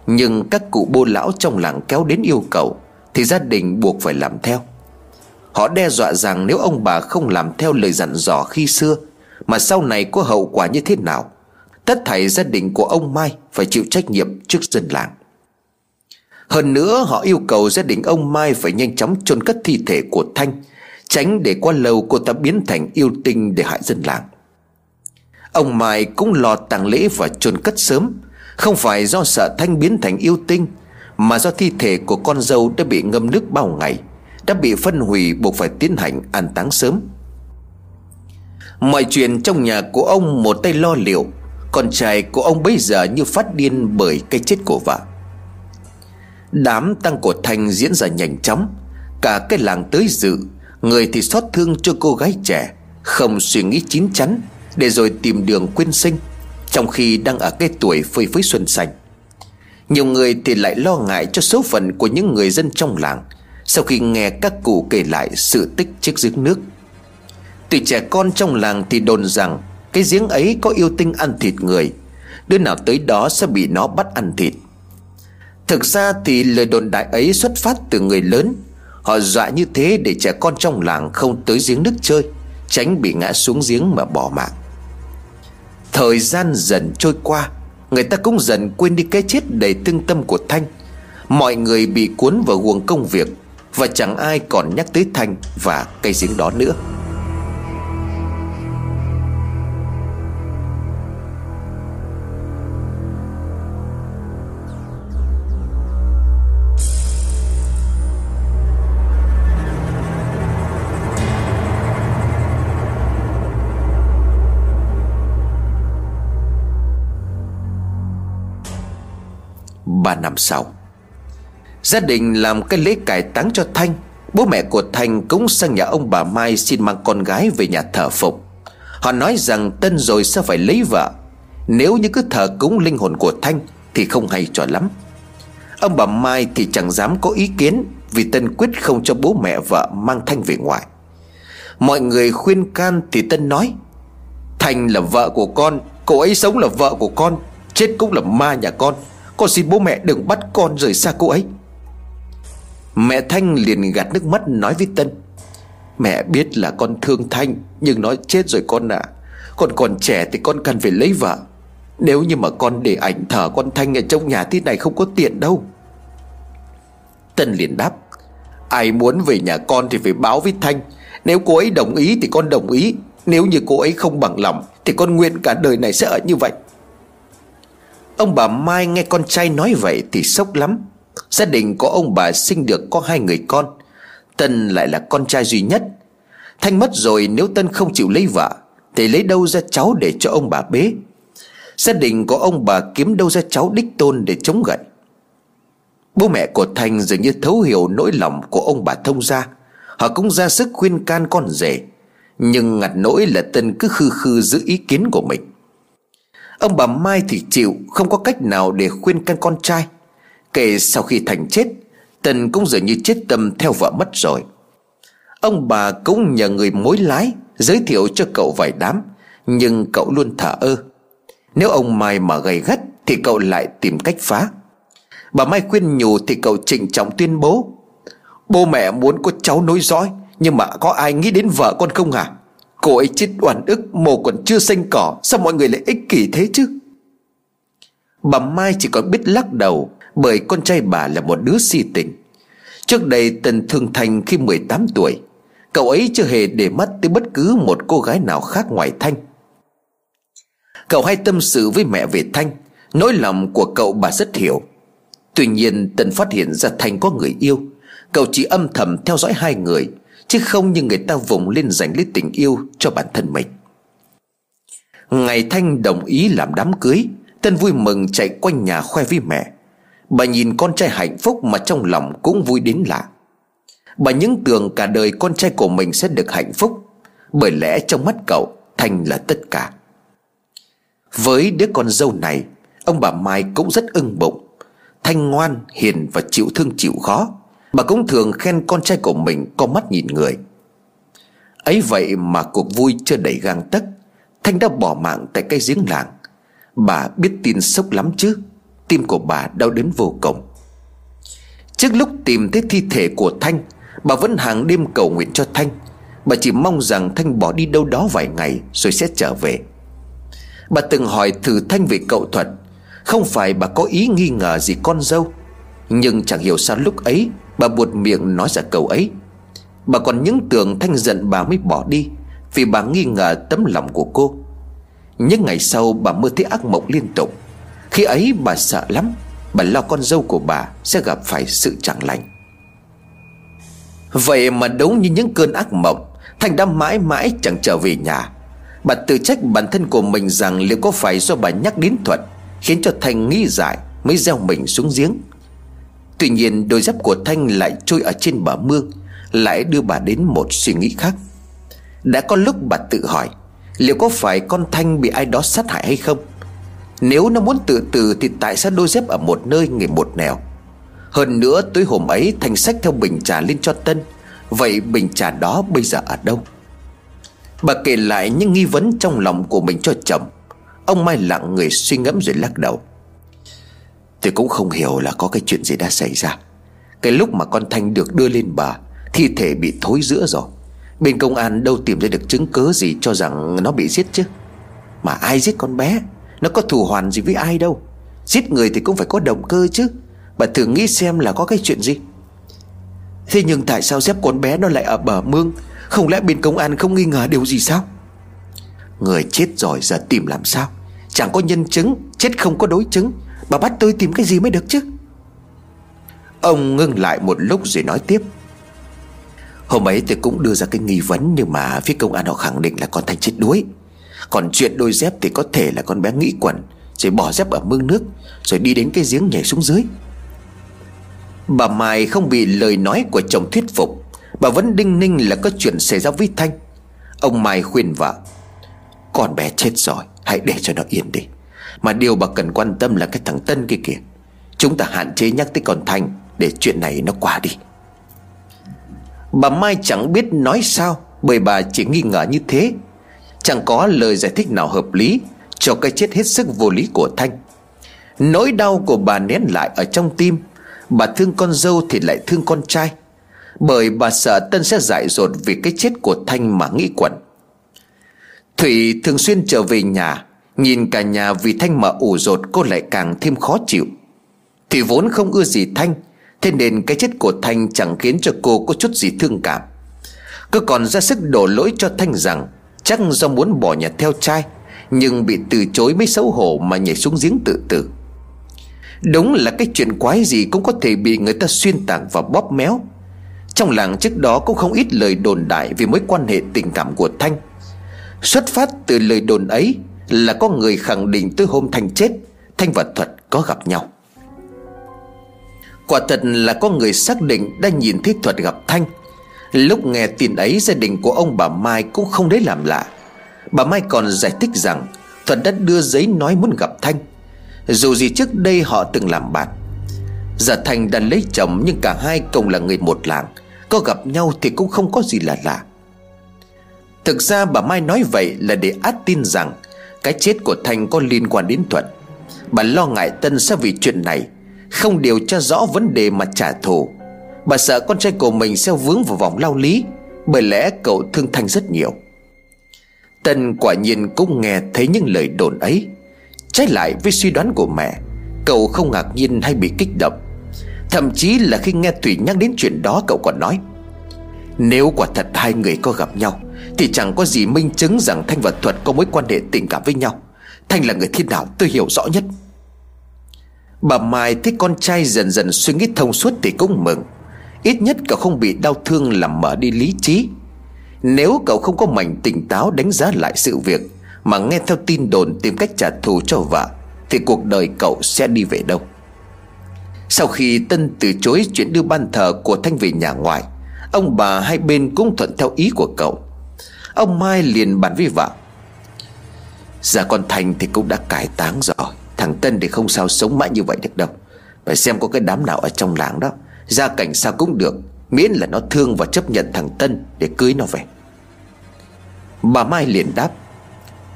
[0.07, 2.77] Nhưng các cụ bô lão trong làng kéo đến yêu cầu,
[3.15, 4.61] Thì gia đình buộc phải làm theo.
[5.53, 8.97] Họ đe dọa rằng nếu ông bà không làm theo lời dặn dò khi xưa,
[9.47, 11.31] Mà sau này có hậu quả như thế nào
[11.85, 15.11] Tất thảy gia đình của ông Mai Phải chịu trách nhiệm trước dân làng.
[16.49, 19.83] Hơn nữa, họ yêu cầu gia đình ông Mai Phải nhanh chóng chôn cất thi
[19.87, 20.63] thể của Thanh,
[21.09, 24.23] Tránh để qua lâu cô ta biến thành yêu tinh để hại dân làng.
[25.53, 28.13] Ông Mai cũng lo tang lễ và chôn cất sớm,
[28.57, 30.67] Không phải do sợ Thanh biến thành yêu tinh,
[31.17, 33.99] Mà do thi thể của con dâu đã bị ngâm nước bao ngày,
[34.47, 37.01] Đã bị phân hủy buộc phải tiến hành an táng sớm.
[38.81, 41.27] Mọi chuyện trong nhà của ông một tay lo liệu
[41.73, 45.01] con trai của ông bây giờ như phát điên bởi cái chết của vợ.
[46.53, 48.75] Đám tăng của Thanh diễn ra nhanh chóng.
[49.23, 50.39] Cả cái làng tới dự,
[50.83, 54.41] Người thì xót thương cho cô gái trẻ, Không suy nghĩ chín chắn,
[54.77, 56.17] Để rồi tìm đường quyên sinh,
[56.71, 58.89] Trong khi đang ở cái tuổi phơi phới xuân xanh
[59.89, 63.25] Nhiều người thì lại lo ngại cho số phận của những người dân trong làng
[63.65, 66.59] Sau khi nghe các cụ kể lại sự tích chiếc giếng nước.
[67.71, 69.59] Tụi trẻ con trong làng thì đồn rằng
[69.93, 71.93] cái giếng ấy có yêu tinh ăn thịt người.
[72.49, 74.53] Đứa nào tới đó sẽ bị nó bắt ăn thịt.
[75.67, 78.55] Thực ra thì lời đồn đại ấy xuất phát từ người lớn.
[79.03, 82.27] Họ dọa như thế để trẻ con trong làng không tới giếng nước chơi,
[82.69, 84.51] Tránh bị ngã xuống giếng mà bỏ mạng.
[85.93, 87.51] Thời gian dần trôi qua,
[87.91, 90.65] Người ta cũng dần quên đi cái chết đầy tương tâm của Thanh.
[91.29, 93.29] Mọi người bị cuốn vào guồng công việc
[93.75, 96.73] Và chẳng ai còn nhắc tới Thanh và cây giếng đó nữa.
[120.03, 120.67] Ba năm sau.
[121.83, 123.95] Gia đình làm cái lễ cải táng cho Thanh,
[124.33, 127.67] Bố mẹ của Thanh cũng sang nhà ông bà Mai Xin mang con gái về
[127.67, 128.45] nhà thờ phục
[129.01, 131.11] Họ nói rằng Tân rồi sẽ phải lấy vợ.
[131.69, 133.61] Nếu như cứ thờ cúng linh hồn của Thanh
[133.95, 134.89] Thì không hay cho lắm.
[135.81, 139.37] Ông bà Mai thì chẳng dám có ý kiến Vì Tân quyết không cho bố
[139.43, 140.87] mẹ vợ mang Thanh về ngoài
[141.79, 143.75] Mọi người khuyên can thì Tân nói,
[144.59, 147.37] Thanh là vợ của con, Cô ấy sống là vợ của con,
[147.75, 148.95] Chết cũng là ma nhà con
[149.41, 151.45] con xin bố mẹ đừng bắt con rời xa cô ấy.
[152.95, 155.09] Mẹ Thanh liền gạt nước mắt nói với Tân.
[155.99, 158.97] Mẹ biết là con thương Thanh, Nhưng nói chết rồi con ạ.
[158.97, 159.11] À.
[159.57, 161.39] Con còn trẻ thì con cần phải lấy vợ.
[161.99, 164.95] Nếu như mà con để ảnh thờ con Thanh ở trong nhà thế này không
[164.95, 165.65] có tiện đâu.
[167.37, 167.93] Tân liền đáp,
[168.69, 170.81] Ai muốn về nhà con thì phải báo với Thanh.
[171.25, 172.95] Nếu cô ấy đồng ý thì con đồng ý.
[173.27, 176.19] Nếu như cô ấy không bằng lòng Thì con nguyện cả đời này sẽ ở
[176.27, 176.53] như vậy.
[178.21, 180.79] Ông bà Mai nghe con trai nói vậy thì sốc lắm.
[181.31, 183.67] Gia đình có ông bà sinh được có hai người con.
[184.37, 185.83] Tân lại là con trai duy nhất.
[186.61, 188.55] Thanh mất rồi nếu Tân không chịu lấy vợ,
[188.97, 190.93] Thì lấy đâu ra cháu để cho ông bà bế?
[191.77, 194.79] Gia đình có ông bà kiếm đâu ra cháu đích tôn để chống gậy?
[196.15, 199.49] Bố mẹ của Thanh dường như thấu hiểu nỗi lòng của ông bà thông gia.
[199.99, 201.81] Họ cũng ra sức khuyên can con rể.
[202.39, 205.50] Nhưng ngặt nỗi là Tân cứ khư khư giữ ý kiến của mình.
[206.61, 209.87] Ông bà Mai thì chịu, Không có cách nào để khuyên can con trai.
[210.53, 211.67] Kể sau khi Thành chết,
[212.23, 214.45] Tần cũng dường như chết tâm theo vợ mất rồi.
[215.41, 219.03] Ông bà cũng nhờ người mối lái Giới thiệu cho cậu vài đám,
[219.47, 220.77] Nhưng cậu luôn thả ơ.
[221.55, 224.49] Nếu ông Mai mà gầy gắt Thì cậu lại tìm cách phá.
[225.33, 227.73] Bà Mai khuyên nhủ thì cậu trịnh trọng tuyên bố
[228.49, 231.91] Bố mẹ muốn có cháu nối dõi, Nhưng mà có ai nghĩ đến vợ con
[231.91, 232.31] không hả?
[232.83, 235.17] Cô ấy chết oan ức, Mồ còn chưa xanh cỏ.
[235.23, 236.69] Sao mọi người lại ích kỷ thế chứ?
[238.23, 241.85] Bà Mai chỉ còn biết lắc đầu, Bởi con trai bà là một đứa si
[241.95, 242.13] tình.
[242.87, 245.21] Trước đây Tần Thương Thành khi 18 tuổi,
[245.73, 248.93] Cậu ấy chưa hề để mắt tới bất cứ một cô gái nào khác ngoài
[249.01, 249.15] Thanh.
[250.89, 252.51] Cậu hay tâm sự với mẹ về Thanh.
[252.95, 254.63] Nỗi lòng của cậu bà rất hiểu.
[255.35, 257.61] Tuy nhiên Tần phát hiện ra Thanh có người yêu.
[258.13, 259.89] Cậu chỉ âm thầm theo dõi hai người.
[260.31, 263.47] Chứ không như người ta vùng lên giành lấy tình yêu cho bản thân mình.
[265.11, 267.09] Ngày Thanh đồng ý làm đám cưới
[267.41, 269.51] Tân vui mừng chạy quanh nhà khoe với mẹ.
[270.11, 273.09] Bà nhìn con trai hạnh phúc mà trong lòng cũng vui đến lạ.
[273.99, 276.87] Bà những tưởng cả đời con trai của mình sẽ được hạnh phúc
[277.33, 279.73] Bởi lẽ trong mắt cậu Thanh là tất cả.
[281.15, 282.45] Với đứa con dâu này
[282.85, 284.47] Ông bà Mai cũng rất ưng bụng.
[285.03, 287.40] Thanh ngoan, hiền và chịu thương chịu khó.
[287.73, 290.37] Bà cũng thường khen con trai của mình có mắt nhìn người.
[291.65, 293.85] Ấy vậy mà cuộc vui chưa đầy gang tấc,
[294.45, 296.07] Thanh đã bỏ mạng tại cái giếng làng.
[296.77, 298.39] Bà biết tin sốc lắm chứ,
[298.89, 300.43] Tim của bà đau đớn vô cùng.
[301.77, 303.61] Trước lúc tìm thấy thi thể của Thanh,
[304.05, 305.69] Bà vẫn hàng đêm cầu nguyện cho Thanh.
[306.27, 309.59] Bà chỉ mong rằng Thanh bỏ đi đâu đó vài ngày Rồi sẽ trở về.
[310.71, 312.49] Bà từng hỏi thử Thanh về cậu thuật.
[313.05, 315.33] Không phải bà có ý nghi ngờ gì con dâu,
[315.89, 317.31] Nhưng chẳng hiểu sao lúc ấy
[317.61, 319.11] Bà buột miệng nói ra câu ấy.
[319.87, 322.09] Bà còn những tưởng Thanh giận bà mới bỏ đi,
[322.55, 324.35] Vì bà nghi ngờ tấm lòng của cô.
[325.19, 327.33] Những ngày sau, bà mơ thấy ác mộng liên tục.
[327.91, 329.13] Khi ấy, bà sợ lắm.
[329.55, 332.21] Bà lo con dâu của bà sẽ gặp phải sự chẳng lành.
[334.13, 336.07] Vậy mà đúng như những cơn ác mộng,
[336.41, 338.33] Thanh đã mãi mãi chẳng trở về nhà.
[338.85, 341.97] Bà tự trách bản thân của mình rằng Liệu có phải do bà nhắc đến
[342.05, 342.21] Thuận
[342.61, 345.17] Khiến cho Thanh nghĩ dại Mới gieo mình xuống giếng.
[346.21, 348.91] Tuy nhiên, đôi dép của Thanh lại trôi ở trên bờ mương,
[349.33, 351.15] Lại đưa bà đến một suy nghĩ khác.
[352.03, 353.29] Đã có lúc bà tự hỏi,
[353.79, 356.19] Liệu có phải con Thanh bị ai đó sát hại hay không?
[357.01, 360.13] Nếu nó muốn tự tử Thì tại sao đôi dép ở một nơi người một
[360.17, 360.39] nẻo?
[361.11, 364.03] Hơn nữa, tối hôm ấy, Thanh sách theo bình trà lên cho Tân.
[364.51, 366.43] Vậy bình trà đó bây giờ ở đâu?
[367.63, 370.31] Bà kể lại những nghi vấn trong lòng của mình cho chồng
[370.87, 372.81] Ông Mai lặng người suy ngẫm rồi lắc đầu.
[374.21, 376.39] Tôi cũng không hiểu là có cái chuyện gì đã xảy ra.
[377.03, 378.75] Cái lúc mà con Thanh được đưa lên bờ,
[379.13, 380.43] Thi thể bị thối giữa rồi.
[381.01, 384.07] Bên công an đâu tìm ra được chứng cứ gì cho rằng nó bị giết
[384.13, 384.23] chứ?
[385.03, 386.01] Mà ai giết con bé?
[386.41, 387.83] Nó có thù hoàn gì với ai đâu?
[388.27, 389.89] Giết người thì cũng phải có động cơ chứ.
[390.39, 391.99] Bà thử nghĩ xem là có cái chuyện gì.
[393.27, 395.53] Thế nhưng tại sao dép con bé nó lại ở bờ mương?
[395.89, 397.85] Không lẽ bên công an không nghi ngờ điều gì sao?
[399.01, 400.69] Người chết rồi giờ tìm làm sao?
[401.09, 403.13] Chẳng có nhân chứng, Chết không có đối chứng.
[403.51, 404.81] Bà bắt tôi tìm cái gì mới được chứ?
[406.41, 408.23] Ông ngưng lại một lúc rồi nói tiếp.
[409.67, 412.35] Hôm ấy tôi cũng đưa ra cái nghi vấn Nhưng mà phía công an họ
[412.35, 413.65] khẳng định là con Thanh chết đuối.
[414.31, 416.63] Còn chuyện đôi dép thì có thể là con bé nghĩ quẩn,
[416.97, 418.03] Rồi bỏ dép ở mương nước,
[418.43, 419.85] Rồi đi đến cái giếng nhảy xuống dưới.
[421.49, 424.05] Bà Mai không bị lời nói của chồng thuyết phục,
[424.41, 426.51] Bà vẫn đinh ninh là có chuyện xảy ra với Thanh.
[427.21, 428.15] Ông Mai khuyên vợ,
[429.13, 431.27] Con bé chết rồi, Hãy để cho nó yên đi.
[431.83, 433.97] Mà điều bà cần quan tâm là cái thằng Tân kia kìa.
[434.57, 437.51] Chúng ta hạn chế nhắc tới con Thanh, Để chuyện này nó qua đi.
[439.33, 442.73] Bà Mai chẳng biết nói sao, Bởi bà chỉ nghi ngờ như thế.
[443.43, 445.21] Chẳng có lời giải thích nào hợp lý,
[445.59, 447.31] Cho cái chết hết sức vô lý của Thanh.
[448.19, 450.39] Nỗi đau của bà nén lại ở trong tim.
[450.89, 452.93] Bà thương con dâu thì lại thương con trai.
[453.61, 457.13] Bởi bà sợ Tân sẽ dại dột Vì cái chết của Thanh mà nghĩ quẩn.
[458.57, 460.25] Thủy thường xuyên trở về nhà
[460.61, 463.87] Nhìn cả nhà vì Thanh mà ủ rột Cô lại càng thêm khó chịu.
[464.71, 465.95] Thì vốn không ưa gì Thanh,
[466.41, 469.61] Thế nên cái chết của Thanh chẳng khiến cho cô có chút gì thương cảm.
[470.53, 472.47] Cứ còn ra sức đổ lỗi cho Thanh rằng,
[472.83, 474.45] Chắc do muốn bỏ nhà theo trai,
[474.91, 477.91] Nhưng bị từ chối mới xấu hổ mà nhảy xuống giếng tự tử.
[479.03, 482.23] Đúng là cái chuyện quái gì cũng có thể bị người ta xuyên tạc và
[482.23, 482.81] bóp méo.
[483.55, 486.71] Trong làng trước đó cũng không ít lời đồn đại về mối quan hệ tình
[486.71, 487.37] cảm của Thanh.
[488.23, 489.77] Xuất phát từ lời đồn ấy
[490.11, 492.11] là có người khẳng định tới hôm Thanh chết,
[492.59, 493.89] Thanh và Thuật có gặp nhau.
[495.87, 498.85] Quả thật là có người xác định đã nhìn thấy Thuật gặp Thanh.
[499.53, 502.87] Lúc nghe tin ấy, gia đình của ông bà Mai cũng không đấy làm lạ.
[503.53, 504.87] Bà Mai còn giải thích rằng
[505.27, 506.95] Thuật đã đưa giấy nói muốn gặp Thanh.
[507.69, 509.49] Dù gì trước đây họ từng làm bạn.
[510.39, 513.27] Giờ Thanh đã lấy chồng, nhưng cả hai cùng là người một làng.
[513.69, 515.63] Có gặp nhau thì cũng không có gì là lạ.
[517.05, 519.53] Thực ra bà Mai nói vậy là để át tin rằng
[520.03, 521.85] cái chết của Thanh có liên quan đến Thuận.
[522.53, 524.27] Bà lo ngại Tân sẽ vì chuyện này,
[524.71, 526.91] Không điều tra rõ vấn đề mà trả thù.
[527.47, 529.85] Bà sợ con trai của mình sẽ vướng vào vòng lao lý,
[530.27, 531.95] Bởi lẽ cậu thương Thanh rất nhiều.
[533.23, 535.87] Tân quả nhiên cũng nghe thấy những lời đồn ấy.
[536.53, 537.99] Trái lại với suy đoán của mẹ,
[538.45, 540.21] Cậu không ngạc nhiên hay bị kích động.
[540.91, 543.59] Thậm chí là khi nghe Thủy nhắc đến chuyện đó, cậu còn nói,
[544.59, 546.41] Nếu quả thật hai người có gặp nhau
[546.81, 549.67] thì chẳng có gì minh chứng rằng Thanh và Thuật có mối quan hệ tình
[549.69, 550.21] cảm với nhau.
[550.69, 552.25] Thanh là người thế nào, tôi hiểu rõ nhất.
[553.83, 557.03] Bà Mai thấy con trai dần dần suy nghĩ thông suốt thì cũng mừng.
[557.63, 560.29] Ít nhất cậu không bị đau thương làm mở đi lý trí.
[561.03, 563.81] Nếu cậu không có mảnh tỉnh táo đánh giá lại sự việc,
[564.25, 566.69] Mà nghe theo tin đồn tìm cách trả thù cho vợ,
[567.11, 568.81] Thì cuộc đời cậu sẽ đi về đâu?
[570.09, 573.43] Sau khi Tân từ chối chuyện đưa ban thờ của Thanh về nhà ngoài
[573.93, 576.30] Ông bà hai bên cũng thuận theo ý của cậu.
[576.95, 578.31] Ông Mai liền bàn với vợ.
[579.83, 581.93] Giờ con Thành thì cũng đã cải táng rồi.
[582.17, 584.09] Thằng Tân thì không sao sống mãi như vậy được đâu.
[584.67, 586.31] Phải xem có cái đám nào ở trong làng đó.
[586.67, 587.75] Gia cảnh sao cũng được,
[588.11, 590.85] Miễn là nó thương và chấp nhận thằng Tân Để cưới nó về.
[592.43, 593.31] Bà Mai liền đáp,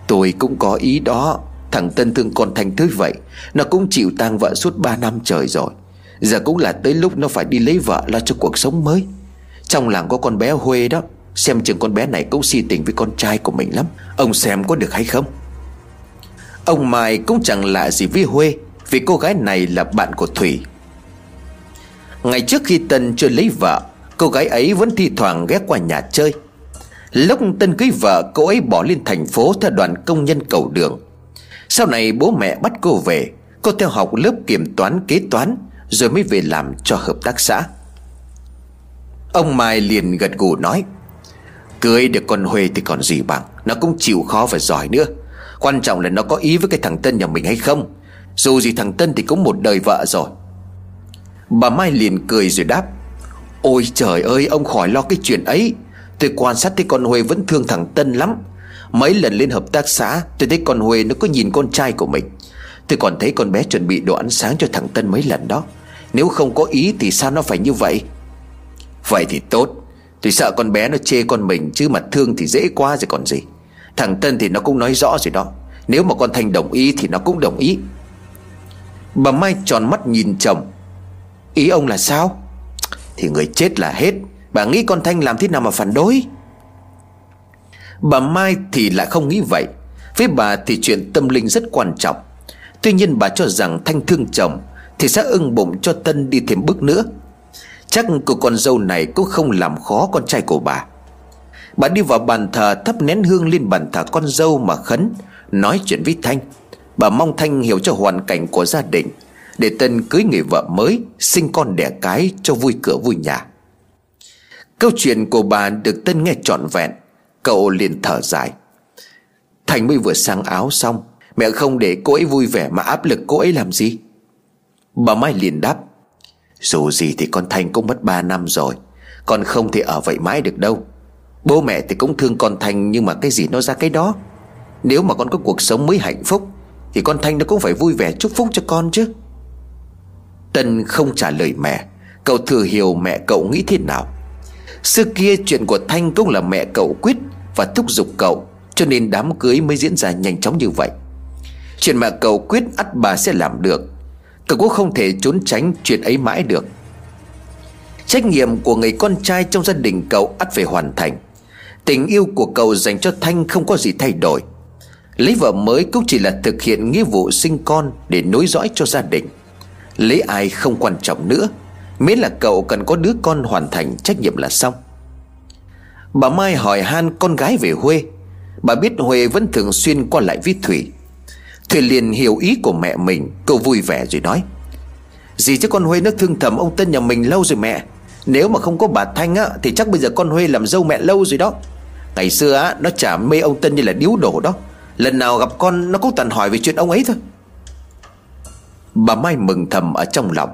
[0.06, 1.40] Tôi cũng có ý đó.
[1.70, 3.12] Thằng Tân thương con Thành thứ vậy,
[3.54, 5.70] Nó cũng chịu tang vợ suốt 3 năm trời rồi.
[6.20, 9.06] Giờ cũng là tới lúc nó phải đi lấy vợ lo cho cuộc sống mới.
[9.62, 11.02] Trong làng có con bé Huê đó.
[11.34, 13.86] Xem chừng con bé này cũng si tình với con trai của mình lắm.
[14.16, 15.24] Ông xem có được hay không?
[16.64, 18.56] Ông Mai cũng chẳng lạ gì với Huê,
[18.90, 20.60] Vì cô gái này là bạn của Thủy.
[22.22, 23.82] Ngày trước khi Tân chưa lấy vợ,
[24.16, 26.34] Cô gái ấy vẫn thi thoảng ghé qua nhà chơi.
[27.12, 30.70] Lúc Tân cưới vợ, cô ấy bỏ lên thành phố theo đoàn công nhân cầu
[30.70, 31.00] đường.
[31.68, 33.30] Sau này bố mẹ bắt cô về,
[33.62, 35.56] Cô theo học lớp kiểm toán, kế toán,
[35.88, 37.62] Rồi mới về làm cho hợp tác xã.
[39.32, 40.84] Ông Mai liền gật gù nói
[41.84, 43.42] Cưới được con Huê thì còn gì bằng.
[43.64, 45.04] Nó cũng chịu khó và giỏi nữa.
[45.60, 47.94] Quan trọng là nó có ý với cái thằng Tân nhà mình hay không.
[48.36, 50.28] Dù gì thằng Tân thì cũng một đời vợ rồi.
[51.50, 52.84] Bà Mai liền cười rồi đáp,
[53.62, 55.74] Ôi trời ơi, ông khỏi lo cái chuyện ấy.
[56.18, 58.34] Tôi quan sát thấy con Huê vẫn thương thằng Tân lắm.
[58.92, 61.92] Mấy lần lên hợp tác xã, Tôi thấy con Huê nó có nhìn con trai
[61.92, 62.24] của mình.
[62.88, 65.48] Tôi còn thấy con bé chuẩn bị đồ ăn sáng cho thằng Tân mấy lần
[65.48, 65.64] đó.
[66.12, 68.02] Nếu không có ý thì sao nó phải như vậy?
[69.08, 69.83] Vậy thì tốt
[70.24, 73.06] thì sợ con bé nó chê con mình, Chứ mà thương thì dễ quá rồi
[73.08, 73.42] còn gì.
[73.96, 75.52] Thằng Tân thì nó cũng nói rõ rồi đó.
[75.88, 77.78] Nếu mà con Thanh đồng ý thì nó cũng đồng ý.
[79.14, 80.70] Bà Mai tròn mắt nhìn chồng.
[81.54, 82.42] Ý ông là sao?
[83.16, 84.14] Thì người chết là hết.
[84.52, 86.22] Bà nghĩ con Thanh làm thế nào mà phản đối?
[88.00, 89.66] Bà Mai thì lại không nghĩ vậy.
[90.16, 92.16] Với bà thì chuyện tâm linh rất quan trọng.
[92.82, 94.60] Tuy nhiên bà cho rằng Thanh thương chồng
[94.98, 97.04] Thì sẽ ưng bụng cho Tân đi thêm bước nữa.
[97.94, 100.84] Chắc cô con dâu này cũng không làm khó con trai của bà.
[101.76, 105.12] Bà đi vào bàn thờ thắp nén hương lên bàn thờ con dâu mà khấn,
[105.52, 106.38] Nói chuyện với Thanh.
[106.96, 109.08] Bà mong Thanh hiểu cho hoàn cảnh của gia đình,
[109.58, 113.46] Để Tân cưới người vợ mới, Sinh con đẻ cái cho vui cửa vui nhà.
[114.78, 116.90] Câu chuyện của bà được Tân nghe trọn vẹn,
[117.42, 118.52] Cậu liền thở dài.
[119.66, 121.02] Thành mới vừa sang áo xong,
[121.36, 123.98] Mẹ không để cô ấy vui vẻ mà áp lực cô ấy làm gì?
[124.94, 125.76] Bà Mai liền đáp
[126.64, 128.74] dù gì thì con Thanh cũng mất 3 năm rồi.
[129.26, 130.86] Con không thể ở vậy mãi được đâu.
[131.44, 134.14] Bố mẹ thì cũng thương con Thanh Nhưng mà cái gì nó ra cái đó?
[134.82, 136.48] Nếu mà con có cuộc sống mới hạnh phúc,
[136.94, 139.12] Thì con Thanh nó cũng phải vui vẻ chúc phúc cho con chứ.
[140.52, 141.84] Tân không trả lời mẹ.
[142.24, 144.06] Cậu thừa hiểu mẹ cậu nghĩ thế nào.
[144.82, 147.16] Xưa kia chuyện của Thanh cũng là mẹ cậu quyết
[147.56, 150.90] Và thúc giục cậu, Cho nên đám cưới mới diễn ra nhanh chóng như vậy.
[151.80, 153.93] Chuyện mẹ cậu quyết ắt bà sẽ làm được.
[154.46, 156.64] Cậu cũng không thể trốn tránh chuyện ấy mãi được.
[158.06, 161.18] Trách nhiệm của người con trai trong gia đình cậu ắt phải hoàn thành.
[161.84, 164.40] Tình yêu của cậu dành cho Thanh không có gì thay đổi.
[165.16, 168.70] Lấy vợ mới cũng chỉ là thực hiện nghĩa vụ sinh con Để nối dõi
[168.74, 169.28] cho gia đình.
[169.96, 171.48] Lấy ai không quan trọng nữa,
[171.98, 174.74] Miễn là cậu cần có đứa con hoàn thành trách nhiệm là xong.
[176.12, 178.02] Bà Mai hỏi han con gái về Huê.
[178.62, 180.92] Bà biết Huê vẫn thường xuyên qua lại với Thủy.
[181.68, 184.42] Thủy liền hiểu ý của mẹ mình Cô vui vẻ rồi nói.
[185.36, 187.84] Gì chứ con Huê nó thương thầm ông Tân nhà mình lâu rồi mẹ.
[188.26, 190.84] Nếu mà không có bà Thanh á, Thì chắc bây giờ con Huê làm dâu
[190.84, 191.52] mẹ lâu rồi đó.
[192.16, 194.54] Ngày xưa á, Nó chả mê ông Tân như là điếu đổ đó.
[194.96, 197.16] Lần nào gặp con, Nó cũng toàn hỏi về chuyện ông ấy thôi.
[198.94, 200.50] Bà Mai mừng thầm ở trong lòng.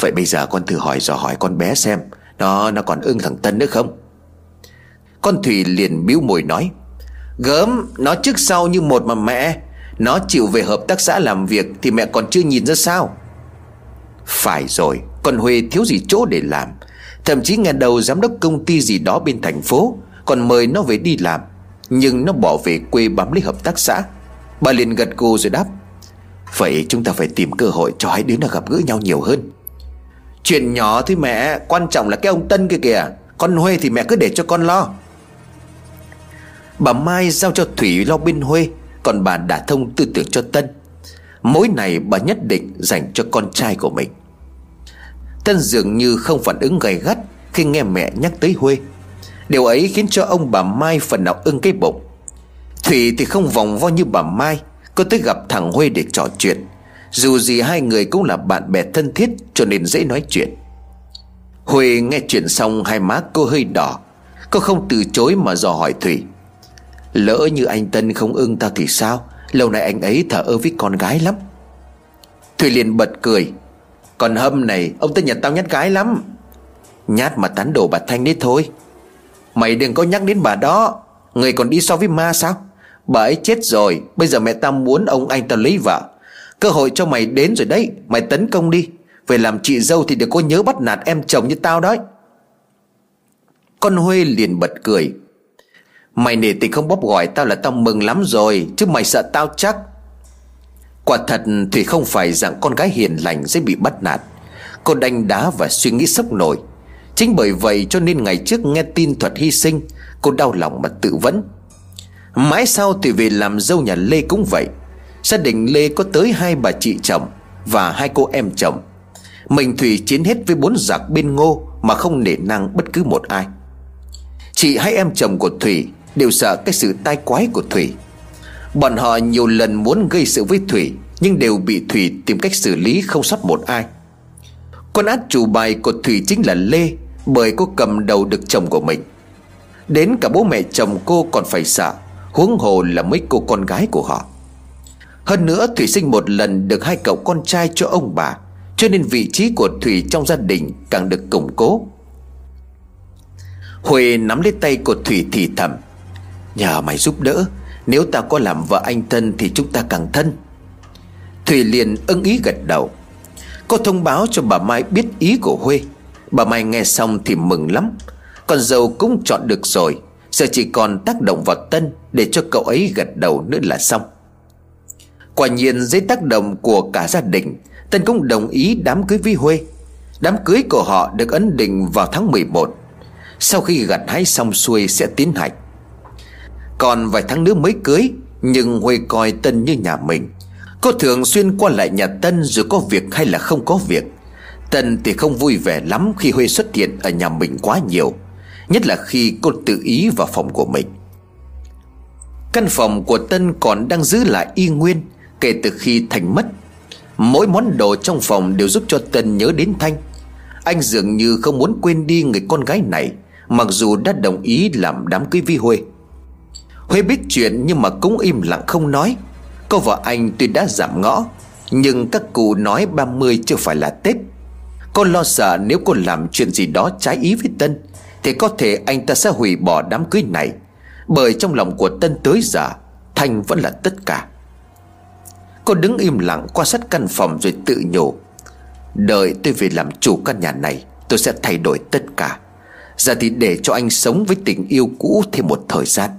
[0.00, 2.00] Vậy bây giờ con thử hỏi dò hỏi con bé xem,
[2.38, 3.96] Nó nó còn ưng thằng Tân nữa không?
[5.20, 6.70] Con Thủy liền biếu môi nói.
[7.38, 9.60] Gớm, Nó trước sau như một mà mẹ.
[9.98, 13.16] Nó chịu về hợp tác xã làm việc Thì mẹ còn chưa nhìn ra sao?
[14.26, 16.68] Phải rồi, Con Huê thiếu gì chỗ để làm.
[17.24, 20.66] Thậm chí nghe đầu giám đốc công ty gì đó bên thành phố, Còn mời
[20.66, 21.40] nó về đi làm.
[21.90, 24.02] Nhưng nó bỏ về quê bám lấy hợp tác xã.
[24.60, 25.64] Bà liền gật gù rồi đáp,
[26.56, 29.20] Vậy chúng ta phải tìm cơ hội cho hai đứa nó gặp gỡ nhau nhiều
[29.20, 29.50] hơn.
[30.42, 33.04] Chuyện nhỏ thôi mẹ, Quan trọng là cái ông Tân kia kìa.
[33.38, 34.88] Con Huê thì mẹ cứ để cho con lo.
[36.78, 38.68] Bà Mai giao cho Thủy lo bên Huê.
[39.06, 40.68] Còn bà đã thông tư tưởng cho Tân.
[41.42, 44.08] Mối này bà nhất định dành cho con trai của mình.
[45.44, 47.18] Tân dường như không phản ứng gay gắt
[47.52, 48.76] Khi nghe mẹ nhắc tới Huê.
[49.48, 52.00] Điều ấy khiến cho ông bà Mai phần nào ưng cái bụng.
[52.84, 54.60] Thủy thì không vòng vo như bà Mai
[54.94, 56.66] Cô tới gặp thằng Huê để trò chuyện.
[57.10, 60.54] Dù gì hai người cũng là bạn bè thân thiết Cho nên dễ nói chuyện.
[61.64, 63.98] Huê nghe chuyện xong hai má cô hơi đỏ,
[64.50, 66.22] Cô không từ chối mà dò hỏi Thủy.
[67.16, 69.28] Lỡ như anh Tân không ưng tao thì sao?
[69.52, 71.34] Lâu nay anh ấy thở ơ với con gái lắm.
[72.58, 73.52] Thủy liền bật cười.
[74.18, 76.22] Còn hâm này, Ông Tân nhận tao nhát gái lắm.
[77.08, 78.68] Nhát mà tán đổ bà Thanh đấy thôi.
[79.54, 81.02] Mày đừng có nhắc đến bà đó.
[81.34, 82.56] Người còn đi so với ma sao?
[83.06, 86.02] Bà ấy chết rồi, Bây giờ mẹ tao muốn ông anh tao lấy vợ.
[86.60, 88.88] Cơ hội cho mày đến rồi đấy, Mày tấn công đi.
[89.26, 91.98] Về làm chị dâu thì đừng có nhớ bắt nạt em chồng như tao đấy.
[93.80, 95.14] Con Huê liền bật cười.
[96.16, 99.22] Mày nể tình không bóp gọi tao là tao mừng lắm rồi, Chứ mày sợ
[99.32, 99.76] tao chắc.
[101.04, 101.42] Quả thật
[101.72, 104.20] thì không phải dạng con gái hiền lành sẽ bị bắt nạt.
[104.84, 106.56] Cô đánh đá và suy nghĩ sốc nổi.
[107.14, 109.80] Chính bởi vậy cho nên ngày trước nghe tin thuật hy sinh,
[110.22, 111.42] Cô đau lòng mà tự vấn.
[112.34, 114.66] Mãi sau thì về làm dâu nhà Lê cũng vậy.
[115.22, 117.28] Gia đình Lê có tới hai bà chị chồng
[117.66, 118.82] Và hai cô em chồng.
[119.48, 123.04] Mình Thủy chiến hết với bốn giặc bên ngô Mà không nể năng bất cứ
[123.04, 123.46] một ai.
[124.52, 127.92] Chị hay em chồng của Thủy Đều sợ cái sự tai quái của Thủy.
[128.74, 132.54] Bọn họ nhiều lần muốn gây sự với Thủy, Nhưng đều bị Thủy tìm cách
[132.54, 133.84] xử lý không sót một ai.
[134.92, 136.90] Con át chủ bài của Thủy chính là Lê,
[137.26, 139.02] Bởi cô cầm đầu được chồng của mình.
[139.88, 141.94] Đến cả bố mẹ chồng cô còn phải sợ,
[142.32, 144.24] Huống hồ là mấy cô con gái của họ.
[145.24, 148.36] Hơn nữa, Thủy sinh một lần được hai cậu con trai cho ông bà,
[148.76, 151.86] Cho nên vị trí của Thủy trong gia đình càng được củng cố.
[153.82, 155.70] Huệ nắm lấy tay của Thủy thì thầm
[156.56, 157.44] Nhờ mày giúp đỡ,
[157.86, 160.32] Nếu ta có làm vợ anh thân Thì chúng ta càng thân.
[161.46, 162.90] Thủy liền ưng ý gật đầu.
[163.68, 165.80] Cô thông báo cho bà Mai biết ý của Huê.
[166.30, 167.90] Bà Mai nghe xong thì mừng lắm.
[168.46, 169.98] Con dâu cũng chọn được rồi.
[170.30, 173.78] Giờ chỉ còn tác động vào Tân Để cho cậu ấy gật đầu nữa là
[173.78, 174.02] xong.
[175.34, 177.56] Quả nhiên dưới tác động của cả gia đình,
[177.90, 179.60] Tân cũng đồng ý đám cưới với Huê.
[180.20, 182.76] Đám cưới của họ được ấn định vào tháng 11
[183.40, 185.52] Sau khi gặt hái xong xuôi sẽ tiến hành
[186.78, 188.10] còn vài tháng nữa mới cưới,
[188.42, 190.28] Nhưng Huê coi Tân như nhà mình.
[190.80, 194.04] Cô thường xuyên qua lại nhà Tân Dù có việc hay là không có việc.
[194.70, 198.14] Tân thì không vui vẻ lắm Khi Huê xuất hiện ở nhà mình quá nhiều,
[198.68, 200.86] Nhất là khi cô tự ý vào phòng của mình.
[202.52, 205.02] Căn phòng của Tân còn đang giữ lại y nguyên
[205.40, 206.46] Kể từ khi Thành mất.
[207.16, 209.96] Mỗi món đồ trong phòng đều giúp cho Tân nhớ đến Thanh.
[210.64, 213.12] Anh dường như không muốn quên đi người con gái này,
[213.48, 215.78] Mặc dù đã đồng ý làm đám cưới vi Huê.
[216.88, 219.16] Huế biết chuyện nhưng mà cũng im lặng không nói.
[219.68, 221.24] Cô vợ anh tuy đã giảm ngõ,
[221.70, 224.16] Nhưng các cụ nói 30 chưa phải là Tết.
[224.92, 227.82] Cô lo sợ nếu cô làm chuyện gì đó trái ý với Tân,
[228.22, 230.52] Thì có thể anh ta sẽ hủy bỏ đám cưới này.
[231.08, 232.70] Bởi trong lòng của Tân tới giờ,
[233.14, 234.26] Thanh vẫn là tất cả.
[235.64, 238.14] Cô đứng im lặng qua sát căn phòng rồi tự nhủ,
[238.94, 242.38] Đợi tôi về làm chủ căn nhà này, Tôi sẽ thay đổi tất cả.
[242.96, 246.10] Giờ thì để cho anh sống với tình yêu cũ thêm một thời gian.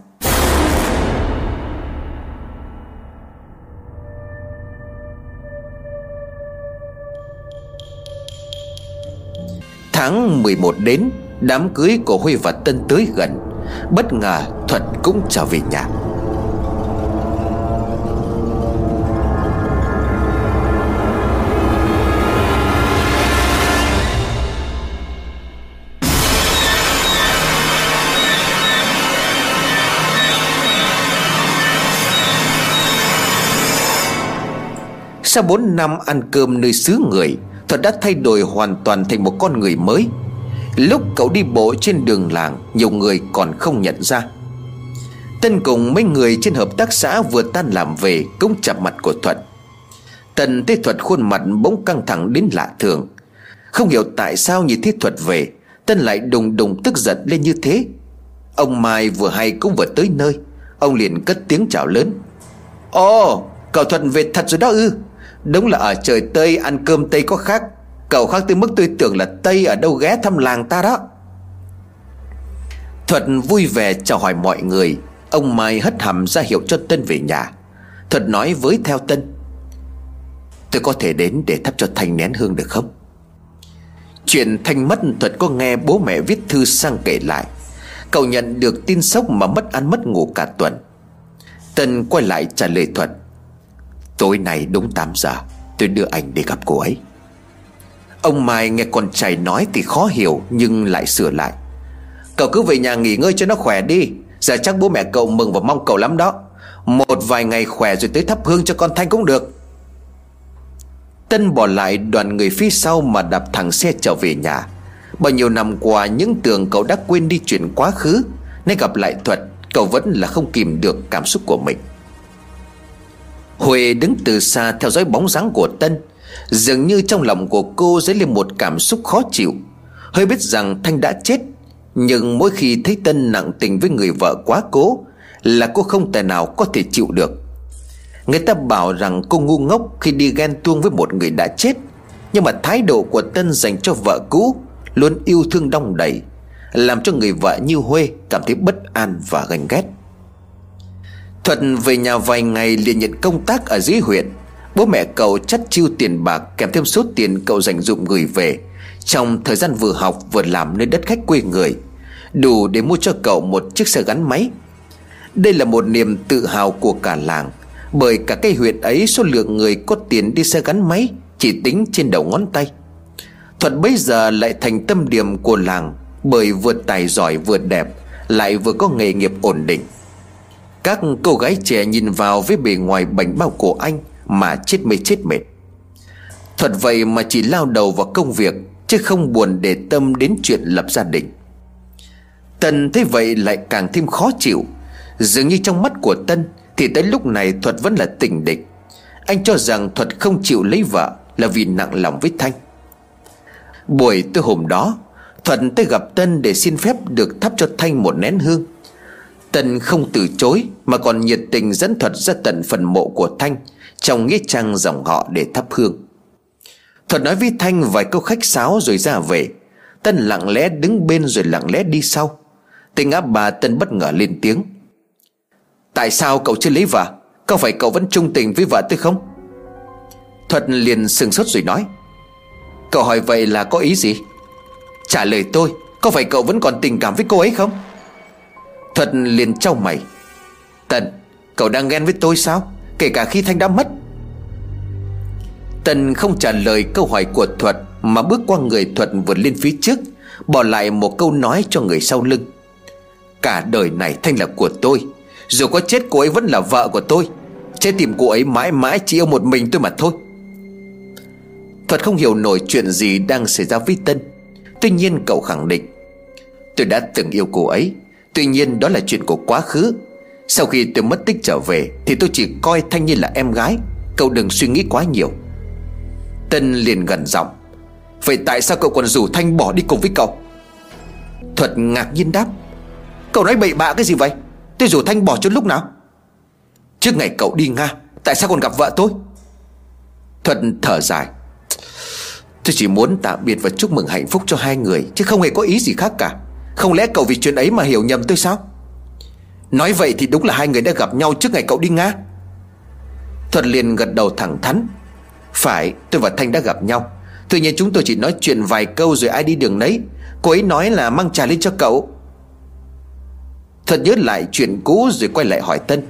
[9.98, 11.10] Tháng 11 đến,
[11.41, 13.39] Đám cưới của Huy và Tân tới gần.
[13.91, 15.88] Bất ngờ Thuật cũng trở về nhà.
[35.24, 37.38] Sau 4 năm ăn cơm nơi xứ người
[37.68, 40.07] Thuật đã thay đổi hoàn toàn thành một con người mới.
[40.76, 44.26] Lúc cậu đi bộ trên đường làng, Nhiều người còn không nhận ra.
[45.41, 48.93] Tân cùng mấy người trên hợp tác xã vừa tan làm về, Cũng chạm mặt
[49.01, 49.38] của Thuật.
[50.36, 53.07] Tần thấy Thuật khuôn mặt bỗng căng thẳng đến lạ thường.
[53.72, 55.51] Không hiểu tại sao nhìn thấy Thuật về,
[55.86, 57.86] Tân lại đùng đùng tức giận lên như thế.
[58.55, 60.39] Ông Mai vừa hay cũng vừa tới nơi.
[60.80, 62.11] Ông liền cất tiếng chào lớn.
[62.91, 64.91] Ồ, cậu Thuật về thật rồi đó ư?
[65.52, 67.64] Đúng là ở trời Tây ăn cơm Tây có khác.
[68.10, 71.00] Cậu khác tới mức tôi tưởng là Tây ở đâu ghé thăm làng ta đó.
[73.08, 74.98] Thuật vui vẻ chào hỏi mọi người.
[75.32, 77.52] Ông Mai hất hàm ra hiệu cho Tân về nhà.
[78.10, 79.34] Thuật nói với theo Tân.
[80.72, 82.89] Tôi có thể đến để thắp cho Thanh nén hương được không?
[84.26, 87.45] Chuyện Thanh mất, Thuật có nghe bố mẹ viết thư sang kể lại.
[88.12, 90.78] Cậu nhận được tin sốc mà mất ăn mất ngủ cả tuần.
[91.76, 93.10] Tân quay lại trả lời Thuật.
[94.18, 95.36] Tối nay đúng 8 giờ,
[95.78, 96.97] Tôi đưa anh đi gặp cô ấy.
[98.22, 101.53] Ông Mai nghe con trai nói thì khó hiểu, Nhưng lại sửa lại.
[102.36, 104.09] Cậu cứ về nhà nghỉ ngơi cho nó khỏe đi.
[104.39, 106.34] Giờ chắc bố mẹ cậu mừng và mong cậu lắm đó.
[106.86, 109.53] Một vài ngày khỏe rồi tới thắp hương cho con Thanh cũng được.
[111.30, 114.68] Tân bỏ lại đoàn người phía sau mà đạp thẳng xe trở về nhà.
[115.20, 118.22] Bao nhiêu năm qua, những tưởng cậu đã quên đi chuyện quá khứ.
[118.65, 119.39] Nên gặp lại Thuật,
[119.74, 121.78] Cậu vẫn là không kìm được cảm xúc của mình.
[123.58, 125.99] Huệ đứng từ xa theo dõi bóng dáng của Tân,
[126.49, 129.53] Dường như trong lòng của cô dấy lên một cảm xúc khó chịu.
[130.14, 131.41] Hơi biết rằng Thanh đã chết,
[131.95, 135.05] Nhưng mỗi khi thấy Tân nặng tình với người vợ quá cố
[135.43, 137.32] Là cô không tài nào có thể chịu được.
[138.28, 141.47] Người ta bảo rằng cô ngu ngốc khi đi ghen tuông với một người đã
[141.47, 141.78] chết,
[142.34, 144.55] Nhưng mà thái độ của Tân dành cho vợ cũ
[144.95, 146.22] Luôn yêu thương đong đầy,
[146.74, 149.84] Làm cho người vợ như Huê cảm thấy bất an và ganh ghét.
[151.48, 154.30] Thuật về nhà vài ngày liền nhận công tác ở dưới huyện.
[154.76, 158.26] Bố mẹ cậu chắt chiêu tiền bạc, kèm thêm số tiền cậu dành dụng gửi
[158.26, 158.60] về.
[159.06, 161.76] Trong thời gian vừa học vừa làm nơi đất khách quê người,
[162.34, 164.50] Đủ để mua cho cậu một chiếc xe gắn máy.
[165.36, 167.50] Đây là một niềm tự hào của cả làng,
[167.91, 171.62] Bởi cả cái huyện ấy số lượng người có tiền đi xe gắn máy Chỉ
[171.64, 172.72] tính trên đầu ngón tay.
[173.60, 175.93] Thuật bây giờ lại thành tâm điểm của làng,
[176.24, 177.88] Bởi vừa tài giỏi vừa đẹp,
[178.28, 179.82] Lại vừa có nghề nghiệp ổn định.
[180.88, 184.86] Các cô gái trẻ nhìn vào với bề ngoài bảnh bao của anh Mà chết
[184.86, 185.40] mê chết mệt.
[186.58, 188.54] Thật vậy mà chỉ lao đầu vào công việc,
[188.88, 191.32] Chứ không buồn để tâm đến chuyện lập gia đình.
[192.60, 194.66] Tân thấy vậy lại càng thêm khó chịu.
[195.20, 198.68] Dường như trong mắt của Tân Thì tới lúc này Thuật vẫn là tình địch
[199.26, 202.54] Anh cho rằng Thuật không chịu lấy vợ Là vì nặng lòng với Thanh.
[203.88, 204.98] Buổi tối hôm đó
[205.44, 208.66] Thuận tới gặp Tân để xin phép được thắp cho Thanh một nén hương.
[209.52, 213.30] Tân không từ chối, Mà còn nhiệt tình dẫn Thuật ra tận phần mộ của
[213.39, 213.56] Thanh,
[214.02, 216.08] Trong nghĩa trang dòng họ để thắp hương.
[217.10, 219.50] Thuật nói với Thanh vài câu khách sáo rồi ra về.
[220.04, 222.39] Tân lặng lẽ đứng bên rồi lặng lẽ đi sau.
[222.95, 224.64] Tình áp bà Tân bất ngờ lên tiếng.
[225.93, 227.14] Tại sao cậu chưa lấy vợ
[227.45, 229.16] Có phải cậu vẫn trung tình với vợ tôi không?
[230.50, 231.86] Thuật liền sừng sốt rồi nói.
[232.91, 234.16] Cậu hỏi vậy là có ý gì?
[235.08, 235.72] Trả lời tôi,
[236.02, 237.72] Có phải cậu vẫn còn tình cảm với cô ấy không?
[238.98, 240.00] Thuật liền trao mày.
[240.88, 241.12] Tần,
[241.56, 242.72] Cậu đang ghen với tôi sao?
[242.98, 243.88] Kể cả khi Thanh đã mất.
[245.84, 249.56] Tần không trả lời câu hỏi của Thuật, Mà bước qua người Thuật vượt lên
[249.62, 250.00] phía trước,
[250.48, 252.45] Bỏ lại một câu nói cho người sau lưng.
[253.41, 255.06] Cả đời này Thanh là của tôi,
[255.48, 257.30] Dù có chết cô ấy vẫn là vợ của tôi.
[257.80, 260.12] Chết tìm cô ấy mãi mãi chỉ yêu một mình tôi mà thôi.
[261.88, 264.20] Thuật không hiểu nổi chuyện gì đang xảy ra với Tân.
[264.82, 265.86] Tuy nhiên cậu khẳng định,
[266.76, 267.93] Tôi đã từng yêu cô ấy
[268.38, 269.94] Tuy nhiên, đó là chuyện của quá khứ.
[270.48, 273.52] Sau khi tôi mất tích trở về, Thì tôi chỉ coi Thanh như là em
[273.52, 273.78] gái.
[274.18, 275.32] Cậu đừng suy nghĩ quá nhiều.
[276.50, 277.48] Tân liền gần giọng.
[278.26, 280.38] Vậy tại sao cậu còn rủ Thanh bỏ đi cùng với cậu?
[281.56, 282.46] Thuật ngạc nhiên đáp.
[283.32, 284.32] Cậu nói bậy bạ cái gì vậy?
[284.78, 285.84] Tôi rủ Thanh bỏ cho lúc nào?
[287.00, 289.10] Trước ngày cậu đi Nga, Tại sao còn gặp vợ tôi?
[290.44, 291.28] Thuật thở dài.
[292.64, 295.42] Tôi chỉ muốn tạm biệt và chúc mừng hạnh phúc cho hai người, Chứ không
[295.42, 296.36] hề có ý gì khác cả.
[296.78, 298.69] Không lẽ cậu vì chuyện ấy mà hiểu nhầm tôi sao?
[299.71, 302.13] Nói vậy thì đúng là hai người đã gặp nhau trước ngày cậu đi Nga.
[303.51, 304.88] Thuật liền gật đầu thẳng thắn.
[305.53, 307.11] Phải, tôi và Thanh đã gặp nhau.
[307.49, 309.99] Tuy nhiên chúng tôi chỉ nói chuyện vài câu rồi ai đi đường nấy.
[310.41, 312.09] Cô ấy nói là mang trà lên cho cậu.
[313.86, 316.07] Thuật nhớ lại chuyện cũ rồi quay lại hỏi Tân.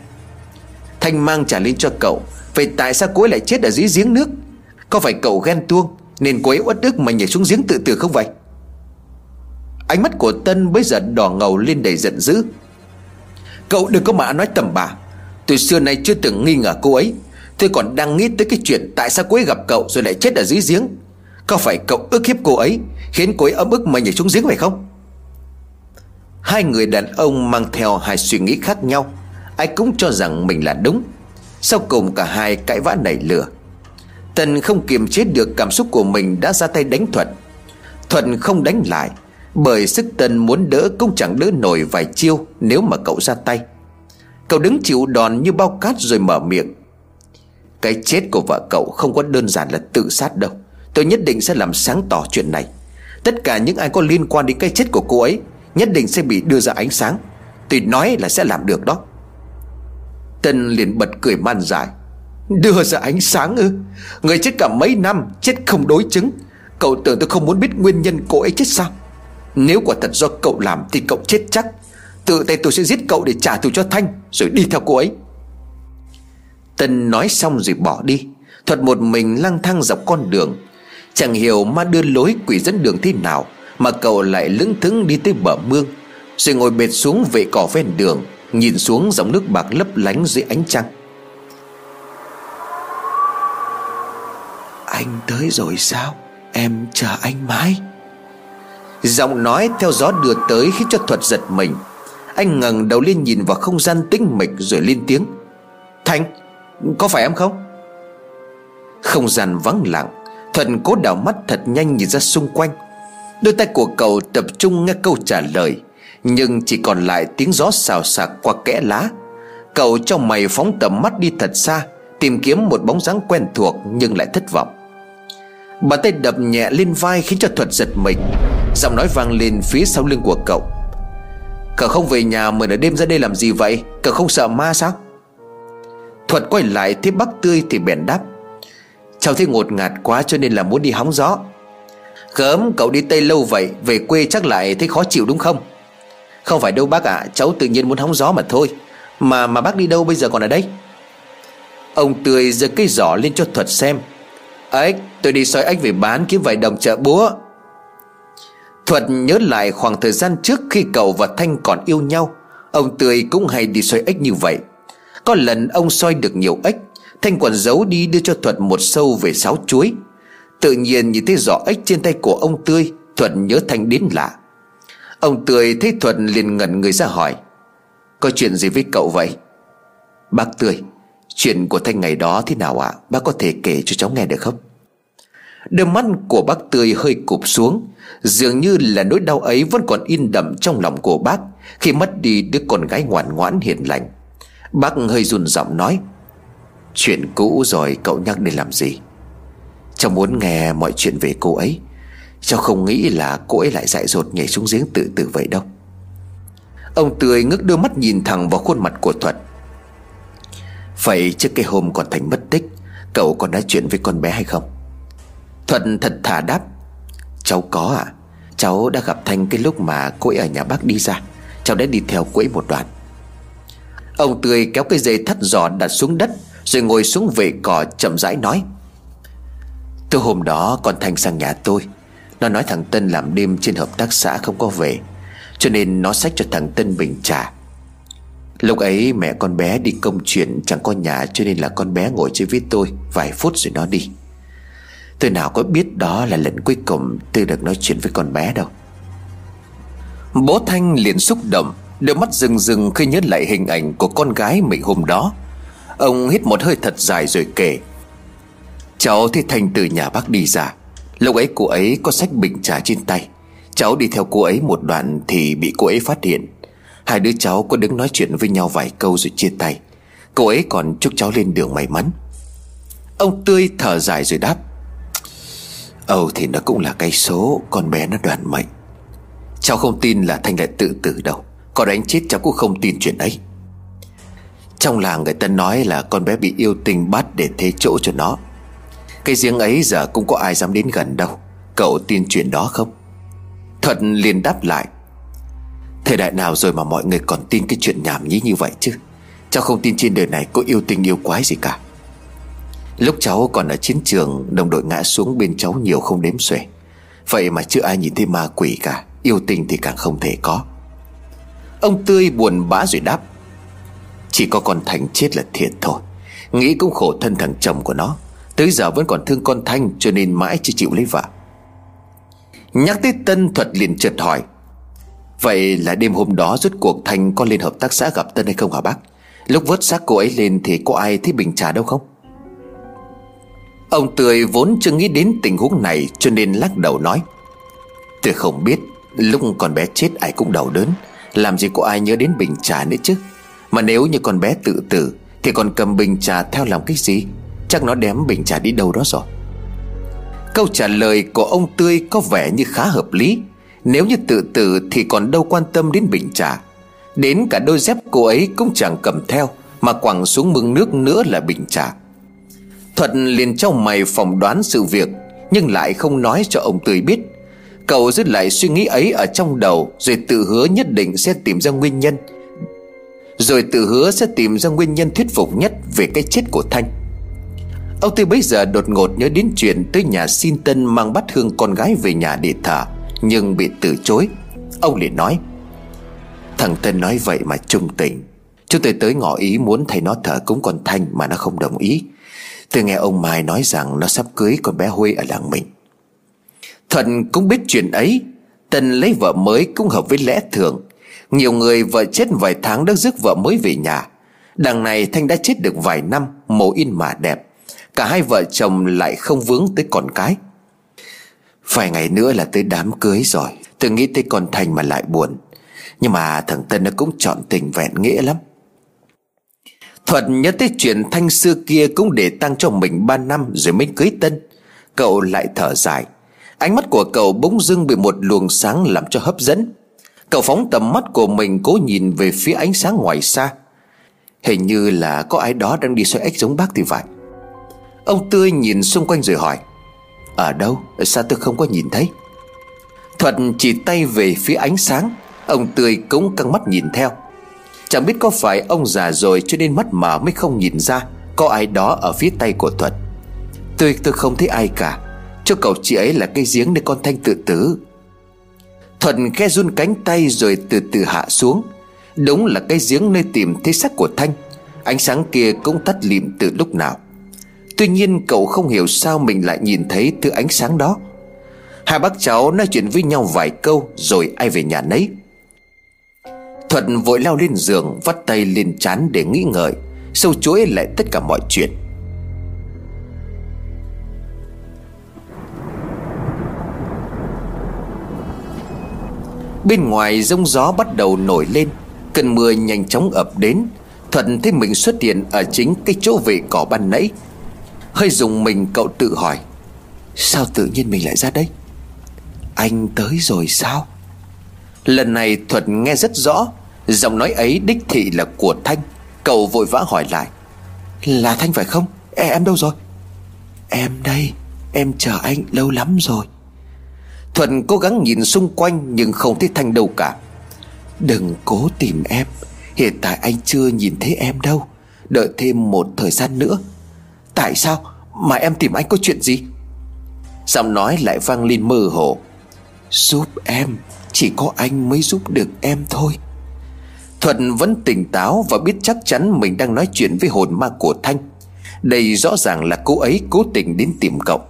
[0.99, 2.21] Thanh mang trà lên cho cậu.
[2.55, 4.29] Vậy tại sao cô ấy lại chết ở dưới giếng nước?
[4.89, 7.77] Có phải cậu ghen tuông nên cô ấy uất ức mà nhảy xuống giếng tự
[7.85, 8.25] tử không vậy?
[9.87, 12.43] Ánh mắt của Tân bây giờ đỏ ngầu lên đầy giận dữ.
[13.69, 14.95] Cậu đừng có mà nói tầm bà
[15.45, 17.13] Từ xưa nay chưa từng nghi ngờ cô ấy.
[17.57, 20.13] Tôi còn đang nghĩ tới cái chuyện Tại sao cô ấy gặp cậu rồi lại
[20.13, 20.87] chết ở dưới giếng.
[21.47, 22.79] Có phải cậu ức hiếp cô ấy,
[23.13, 24.87] Khiến cô ấy ấm ức mà nhảy xuống giếng phải không?
[26.41, 29.13] Hai người đàn ông mang theo hai suy nghĩ khác nhau.
[29.57, 31.03] Ai cũng cho rằng mình là đúng.
[31.61, 33.47] Sau cùng cả hai cãi vã nảy lửa.
[34.35, 37.27] Tần không kiềm chế được cảm xúc của mình đã ra tay đánh Thuận.
[38.09, 39.09] Thuận không đánh lại.
[39.55, 43.35] Bởi sức tân muốn đỡ cũng chẳng đỡ nổi vài chiêu nếu mà cậu ra
[43.35, 43.61] tay.
[44.47, 46.73] Cậu đứng chịu đòn như bao cát rồi mở miệng.
[47.81, 50.51] Cái chết của vợ cậu không có đơn giản là tự sát đâu.
[50.93, 52.67] Tôi nhất định sẽ làm sáng tỏ chuyện này.
[53.23, 55.39] Tất cả những ai có liên quan đến cái chết của cô ấy
[55.77, 57.17] Nhất định sẽ bị đưa ra ánh sáng.
[57.69, 58.99] Tôi nói là sẽ làm được đó.
[60.41, 61.87] Tân liền bật cười man dại.
[62.49, 63.71] Đưa ra ánh sáng ư?
[64.21, 66.31] Người chết cả mấy năm, Chết không đối chứng.
[66.79, 68.91] Cậu tưởng tôi không muốn biết nguyên nhân cô ấy chết sao?
[69.59, 71.65] Nếu quả thật do cậu làm Thì cậu chết chắc.
[72.25, 74.95] Tự tay tôi sẽ giết cậu để trả thù cho Thanh, Rồi đi theo cô
[74.95, 75.11] ấy.
[76.77, 78.27] Tân nói xong rồi bỏ đi.
[78.65, 80.57] Thuật một mình lang thang dọc con đường.
[81.13, 83.45] Chẳng hiểu ma đưa lối quỷ dẫn đường thế nào,
[83.79, 85.85] Mà cậu lại lững thững đi tới bờ mương,
[86.37, 90.25] Rồi ngồi bệt xuống vệ cỏ ven đường, Nhìn xuống dòng nước bạc lấp lánh
[90.25, 90.85] dưới ánh trăng.
[94.85, 96.15] Anh tới rồi sao?
[96.53, 97.81] Em chờ anh mãi.
[99.03, 101.75] Giọng nói theo gió đưa tới khiến cho thuật giật mình.
[102.35, 105.25] Anh ngẩng đầu lên nhìn vào không gian tĩnh mịch rồi lên tiếng.
[106.05, 106.23] Thành,
[106.97, 107.63] Có phải em không?
[109.03, 110.07] Không gian vắng lặng
[110.53, 112.69] Thuận cố đảo mắt thật nhanh nhìn ra xung quanh.
[113.43, 115.81] Đôi tay của cậu tập trung nghe câu trả lời,
[116.23, 119.09] Nhưng chỉ còn lại tiếng gió xào xạc qua kẽ lá.
[119.75, 121.85] Cậu trong mày phóng tầm mắt đi thật xa,
[122.19, 124.76] Tìm kiếm một bóng dáng quen thuộc Nhưng lại thất vọng.
[125.81, 128.17] Bàn tay đập nhẹ lên vai khiến cho Thuật giật mình.
[128.75, 130.63] Giọng nói vang lên phía sau lưng của cậu.
[131.77, 133.83] Cậu không về nhà mà nửa đêm ra đây làm gì vậy?
[134.03, 134.93] Cậu không sợ ma sao?
[136.27, 138.19] Thuật quay lại thấy bác tươi thì bèn đáp.
[139.19, 141.37] Cháu thấy ngột ngạt quá cho nên là muốn đi hóng gió.
[142.35, 145.57] Gớm cậu đi Tây lâu vậy Về quê chắc lại thấy khó chịu đúng không?
[146.43, 148.69] Không phải đâu bác ạ à, Cháu tự nhiên muốn hóng gió mà thôi.
[149.19, 150.63] Mà mà bác đi đâu bây giờ còn ở đây?
[151.93, 153.99] Ông Tươi giơ cây giỏ lên cho Thuật xem.
[154.71, 157.31] Ếch tôi đi soi ếch về bán kiếm vài đồng chợ búa.
[158.85, 162.35] Thuật nhớ lại khoảng thời gian trước khi cậu và Thanh còn yêu nhau,
[162.71, 164.57] Ông Tươi cũng hay đi soi ếch như vậy.
[165.25, 166.75] Có lần ông soi được nhiều ếch
[167.21, 169.93] Thanh còn giấu đi đưa cho Thuật một sâu về sáo chuối.
[170.59, 174.09] Tự nhiên nhìn thấy giỏ ếch trên tay của ông Tươi, Thuật nhớ Thanh đến
[174.11, 174.35] lạ.
[175.19, 177.35] Ông Tươi thấy Thuật liền ngẩn người ra hỏi,
[178.19, 179.29] Có chuyện gì với cậu vậy?
[180.31, 180.81] Bác Tươi
[181.39, 182.93] Chuyện của Thanh ngày đó thế nào ạ?
[183.09, 184.57] Bác có thể kể cho cháu nghe được không?
[185.69, 187.87] Đôi mắt của bác Tươi hơi cụp xuống,
[188.23, 191.39] Dường như là nỗi đau ấy vẫn còn in đậm trong lòng của bác
[191.79, 194.09] Khi mất đi đứa con gái ngoan ngoãn hiền lành.
[194.71, 195.99] Bác hơi run giọng nói,
[196.93, 198.99] Chuyện cũ rồi, cậu nhắc để làm gì?
[199.95, 201.79] Cháu muốn nghe mọi chuyện về cô ấy.
[202.41, 205.47] Cháu không nghĩ là cô ấy lại dại dột nhảy xuống giếng tự tử vậy
[205.47, 205.61] đâu.
[206.95, 209.35] Ông Tươi ngước đôi mắt nhìn thẳng vào khuôn mặt của Thuật.
[211.03, 212.63] Vậy trước cái hôm còn Thành mất tích,
[213.13, 214.63] Cậu còn nói chuyện với con bé hay không?
[215.67, 216.59] Thuận thật thà đáp,
[217.43, 218.03] Cháu có ạ.
[218.07, 218.13] À?
[218.57, 221.21] Cháu đã gặp Thanh cái lúc mà cô ấy ở nhà bác đi ra.
[221.63, 222.85] Cháu đã đi theo cô ấy một đoạn.
[224.17, 226.29] Ông Tươi kéo cái dây thắt giò đặt xuống đất,
[226.65, 228.63] Rồi ngồi xuống vệ cỏ chậm rãi nói
[230.09, 231.81] Từ hôm đó con Thanh sang nhà tôi.
[232.39, 234.99] Nó nói thằng Tân làm đêm trên hợp tác xã không có về,
[235.59, 237.51] Cho nên nó xách cho thằng Tân bình trà.
[238.59, 241.93] Lúc ấy mẹ con bé đi công chuyện chẳng có nhà Cho nên là con
[241.93, 244.09] bé ngồi chơi với tôi Vài phút rồi nó đi.
[245.19, 248.33] Tôi nào có biết đó là lần cuối cùng tôi được nói chuyện với con
[248.33, 248.67] bé đâu.
[250.33, 254.07] Bố Thanh liền xúc động, Đôi mắt rừng rừng khi nhớ lại hình ảnh của
[254.07, 255.33] con gái mình hôm đó.
[255.97, 257.79] Ông hít một hơi thật dài rồi kể,
[258.97, 260.73] Cháu thấy Thanh từ nhà bác đi ra,
[261.19, 263.27] Lúc ấy cô ấy có sách bình trà trên tay.
[263.75, 266.45] Cháu đi theo cô ấy một đoạn thì bị cô ấy phát hiện.
[267.07, 269.79] Hai đứa cháu có đứng nói chuyện với nhau vài câu rồi chia tay.
[270.35, 272.11] Cô ấy còn chúc cháu lên đường may mắn.
[273.17, 274.55] Ông Tươi thở dài rồi đáp
[276.07, 278.65] Âu thì nó cũng là cây số, Con bé nó đoàn mệnh.
[279.59, 281.43] Cháu không tin là Thanh lại tự tử đâu,
[281.73, 283.39] Có đánh chết cháu cũng không tin chuyện ấy.
[284.79, 287.97] Trong làng người ta nói là con bé bị yêu tình bắt để thế chỗ
[288.01, 288.37] cho nó.
[289.25, 291.39] Cái giếng ấy giờ cũng có ai dám đến gần đâu,
[291.75, 292.91] Cậu tin chuyện đó không?
[293.81, 294.87] Thuận liền đáp lại
[296.07, 298.71] Thời đại nào rồi mà mọi người còn tin cái chuyện nhảm nhí như vậy
[298.79, 298.91] chứ?
[299.49, 301.79] Cháu không tin trên đời này có yêu tình yêu quái gì cả.
[302.97, 306.39] Lúc cháu còn ở chiến trường, Đồng đội ngã xuống bên cháu nhiều không đếm
[306.39, 306.65] xuể.
[307.29, 310.37] Vậy mà chưa ai nhìn thấy ma quỷ cả, Yêu tình thì càng không thể
[310.41, 310.63] có.
[311.81, 313.21] Ông Tươi buồn bã rồi đáp,
[314.31, 316.01] Chỉ có con Thành chết là thiệt thôi.
[316.51, 318.15] Nghĩ cũng khổ thân thằng chồng của nó.
[318.55, 321.23] Tới giờ vẫn còn thương con Thanh Cho nên mãi chưa chịu lấy vợ.
[322.73, 324.43] Nhắc tới Tân Thuật liền chợt hỏi
[325.41, 328.45] Vậy là đêm hôm đó rốt cuộc Thanh có lên hợp tác xã gặp Tân
[328.45, 328.97] hay không hả bác?
[329.47, 332.01] Lúc vớt xác cô ấy lên thì có ai thấy bình trà đâu không?
[333.89, 337.21] Ông Tươi vốn chưa nghĩ đến tình huống này Cho nên lắc đầu nói.
[338.21, 338.79] Tôi không biết,
[339.17, 340.87] Lúc con bé chết ai cũng đau đớn.
[341.33, 343.15] Làm gì có ai nhớ đến bình trà nữa chứ?
[343.71, 346.97] Mà nếu như con bé tự tử, Thì còn cầm bình trà theo làm cái
[346.97, 347.25] gì?
[347.67, 349.21] Chắc nó đem bình trà đi đâu đó rồi.
[350.53, 353.39] Câu trả lời của ông Tươi có vẻ như khá hợp lý.
[353.85, 356.61] Nếu như tự tử thì còn đâu quan tâm đến bình trà
[357.15, 359.49] Đến cả đôi dép cô ấy cũng chẳng cầm theo,
[359.81, 361.93] Mà quẳng xuống mương nước nữa là bình trà
[362.95, 365.09] Thuận liền trong mày phỏng đoán sự việc,
[365.51, 367.19] Nhưng lại không nói cho ông Tươi biết.
[367.87, 371.33] Cậu dứt lại suy nghĩ ấy ở trong đầu, Rồi tự hứa nhất định sẽ
[371.33, 372.17] tìm ra nguyên nhân.
[373.37, 376.63] Rồi tự hứa sẽ tìm ra nguyên nhân thuyết phục nhất Về cái chết của
[376.71, 376.83] Thanh.
[378.01, 381.23] Ông Tươi bây giờ đột ngột nhớ đến chuyện Tới nhà xin tân mang bắt
[381.33, 382.85] hương con gái về nhà để thả
[383.21, 384.27] nhưng bị từ chối.
[384.81, 385.39] Ông liền nói,
[386.57, 388.23] Thằng Tân nói vậy mà trung tình.
[388.67, 391.59] Chúng tôi tới ngỏ ý muốn thầy nó thở cúng con Thanh Mà nó không
[391.59, 392.03] đồng ý.
[392.71, 395.63] Tôi nghe ông Mai nói rằng Nó sắp cưới con bé Huê ở làng mình.
[396.89, 398.21] Thuận cũng biết chuyện ấy.
[398.69, 400.81] Tân lấy vợ mới cũng hợp với lẽ thường.
[401.31, 404.07] Nhiều người vợ chết vài tháng đã rước vợ mới về nhà.
[404.55, 407.47] Đằng này Thanh đã chết được vài năm, Mồ in mà đẹp.
[407.95, 410.35] Cả hai vợ chồng lại không vướng tới con cái.
[411.73, 413.49] Vài ngày nữa là tới đám cưới rồi.
[413.79, 415.37] Tôi nghĩ tới con thành mà lại buồn.
[415.99, 418.35] Nhưng mà thằng Tân nó cũng chọn tình vẹn nghĩa lắm.
[420.05, 423.73] Thuận nhớ tới chuyện Thanh xưa kia cũng để tăng cho mình 3 năm rồi
[423.73, 424.39] mới cưới Tân.
[424.95, 426.05] Cậu lại thở dài.
[426.57, 429.73] Ánh mắt của cậu bỗng dưng bị một luồng sáng làm cho hấp dẫn.
[430.29, 433.53] Cậu phóng tầm mắt của mình cố nhìn về phía ánh sáng ngoài xa.
[434.43, 437.03] Hình như là có ai đó đang đi xoay ếch giống bác thì phải.
[438.05, 439.57] Ông Tươi nhìn xung quanh rồi hỏi.
[440.37, 440.81] Ở đâu?
[441.03, 442.09] Sao tôi không có nhìn thấy?
[443.19, 445.15] Thuận chỉ tay về phía ánh sáng.
[445.47, 447.11] Ông Tươi cũng căng mắt nhìn theo.
[447.89, 451.05] Chẳng biết có phải ông già rồi cho nên mắt mở mới không nhìn ra
[451.35, 452.93] Có ai đó ở phía tay của Thuật
[453.77, 454.99] Tôi tôi không thấy ai cả.
[455.45, 457.77] Cho cậu chị ấy là cây giếng để con Thanh tự tử.
[458.99, 461.61] Thuận khe run cánh tay rồi từ từ hạ xuống.
[462.15, 464.29] Đúng là cái giếng nơi tìm thấy xác của Thanh.
[464.83, 466.97] Ánh sáng kia cũng tắt lịm từ lúc nào.
[467.77, 470.97] Tuy nhiên cậu không hiểu sao mình lại nhìn thấy thứ ánh sáng đó.
[471.85, 475.09] Hai bác cháu nói chuyện với nhau vài câu Rồi ai về nhà nấy.
[476.69, 479.73] Thuận vội lao lên giường, Vắt tay lên chán để nghĩ ngợi,
[480.13, 481.69] Sâu chuỗi lại tất cả mọi chuyện.
[489.63, 491.69] Bên ngoài rông gió bắt đầu nổi lên,
[492.13, 493.67] Cơn mưa nhanh chóng ập đến.
[494.11, 497.09] Thuận thấy mình xuất hiện ở chính cái chỗ vệ cỏ ban nãy
[497.97, 499.39] Hơi dùng mình cậu tự hỏi
[500.15, 501.47] Sao tự nhiên mình lại ra đây?
[502.55, 503.87] Anh tới rồi sao?
[504.85, 506.47] Lần này Thuận nghe rất rõ
[506.87, 508.77] Giọng nói ấy đích thị là của Thanh.
[509.23, 510.27] Cậu vội vã hỏi lại
[511.05, 511.85] Là Thanh phải không?
[512.15, 512.73] E, Em đâu rồi?
[513.69, 514.31] Em đây
[514.73, 516.25] Em chờ anh lâu lắm rồi.
[517.33, 520.15] Thuận cố gắng nhìn xung quanh Nhưng không thấy Thanh đâu cả.
[520.99, 522.27] Đừng cố tìm em
[522.75, 524.67] Hiện tại anh chưa nhìn thấy em đâu.
[525.09, 526.59] Đợi thêm một thời gian nữa
[527.37, 527.83] Tại sao
[528.15, 529.43] mà em tìm anh có chuyện gì?
[530.45, 532.17] Giọng nói lại vang lên mơ hồ.
[532.89, 533.77] Giúp em,
[534.11, 536.13] Chỉ có anh mới giúp được em thôi.
[537.21, 540.69] Thuận vẫn tỉnh táo Và biết chắc chắn mình đang nói chuyện với hồn ma
[540.79, 541.17] của Thanh.
[541.81, 544.41] Đây rõ ràng là cô ấy cố tình đến tìm cậu.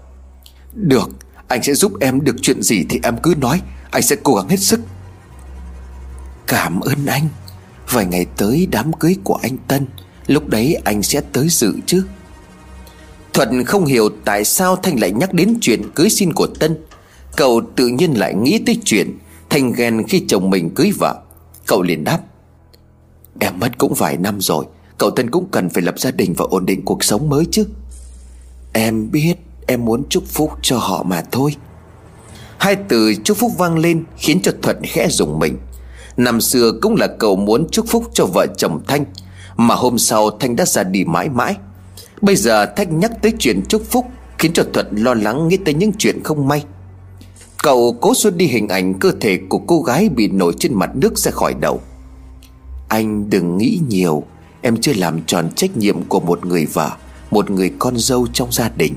[0.74, 1.10] Được,
[1.48, 3.62] Anh sẽ giúp em được chuyện gì thì em cứ nói.
[3.92, 4.80] Anh sẽ cố gắng hết sức.
[6.48, 7.28] Cảm ơn anh.
[7.92, 9.86] Vài ngày tới đám cưới của anh Tân,
[10.28, 12.04] Lúc đấy anh sẽ tới dự chứ?
[13.34, 16.78] Thuận không hiểu tại sao Thanh lại nhắc đến chuyện cưới xin của Tân.
[17.36, 19.18] Cậu tự nhiên lại nghĩ tới chuyện
[19.50, 21.16] Thanh ghen khi chồng mình cưới vợ.
[21.66, 22.20] Cậu liền đáp,
[23.40, 24.66] Em mất cũng vài năm rồi,
[24.98, 27.66] Cậu Tân cũng cần phải lập gia đình và ổn định cuộc sống mới chứ.
[28.74, 29.34] Em biết,
[29.68, 31.56] Em muốn chúc phúc cho họ mà thôi.
[32.58, 35.58] Hai từ chúc phúc vang lên Khiến cho Thuận khẽ dùng mình.
[36.18, 39.06] Năm xưa cũng là cậu muốn chúc phúc cho vợ chồng Thanh,
[39.58, 41.56] Mà hôm sau Thanh đã ra đi mãi mãi.
[42.22, 44.06] Bây giờ thách nhắc tới chuyện chúc phúc
[44.38, 46.64] Khiến cho Thuận lo lắng nghĩ tới những chuyện không may.
[47.58, 50.90] Cậu cố xua đi hình ảnh cơ thể của cô gái bị nổi trên mặt
[50.96, 51.82] nước ra khỏi đầu.
[52.88, 54.24] Anh đừng nghĩ nhiều,
[54.62, 56.92] Em chưa làm tròn trách nhiệm của một người vợ,
[57.32, 58.94] Một người con dâu trong gia đình.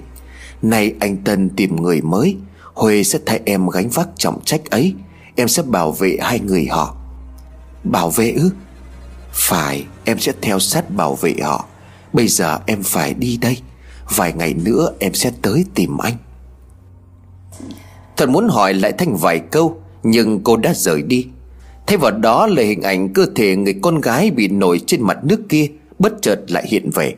[0.63, 2.37] Nay anh Tân tìm người mới,
[2.75, 4.95] Huê sẽ thay em gánh vác trọng trách ấy,
[5.37, 6.97] Em sẽ bảo vệ hai người họ.
[7.85, 8.51] Bảo vệ ư?
[9.33, 11.67] Phải, em sẽ theo sát bảo vệ họ.
[12.13, 13.59] Bây giờ em phải đi đây.
[14.17, 16.15] Vài ngày nữa em sẽ tới tìm anh.
[18.17, 21.27] Thật muốn hỏi lại Thanh vài câu, Nhưng cô đã rời đi.
[21.87, 25.19] Thay vào đó là hình ảnh cơ thể người con gái bị nổi trên mặt
[25.23, 25.67] nước kia,
[25.99, 27.15] Bất chợt lại hiện về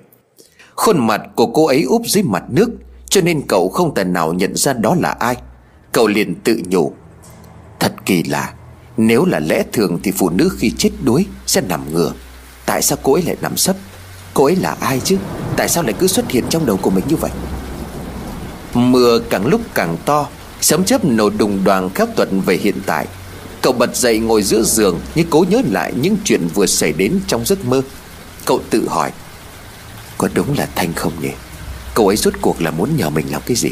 [0.74, 2.70] Khuôn mặt của cô ấy úp dưới mặt nước,
[3.09, 5.36] Cho nên cậu không thể nào nhận ra đó là ai.
[5.93, 6.93] Cậu liền tự nhủ,
[7.80, 8.55] Thật kỳ lạ,
[8.97, 12.12] Nếu là lẽ thường thì phụ nữ khi chết đuối Sẽ nằm ngửa,
[12.66, 13.76] Tại sao cô ấy lại nằm sấp?
[14.35, 15.16] Cô ấy là ai chứ?
[15.57, 17.30] Tại sao lại cứ xuất hiện trong đầu của mình như vậy?
[18.74, 20.26] Mưa càng lúc càng to,
[20.61, 23.07] Sấm chớp nổ đùng đoàn khắp tuần về hiện tại.
[23.62, 27.20] Cậu bật dậy ngồi giữa giường Như cố nhớ lại những chuyện vừa xảy đến
[27.26, 27.83] trong giấc mơ.
[28.45, 29.11] Cậu tự hỏi,
[30.18, 31.30] Có đúng là Thanh không nhỉ?
[31.95, 33.71] Cậu ấy rốt cuộc là muốn nhờ mình làm cái gì?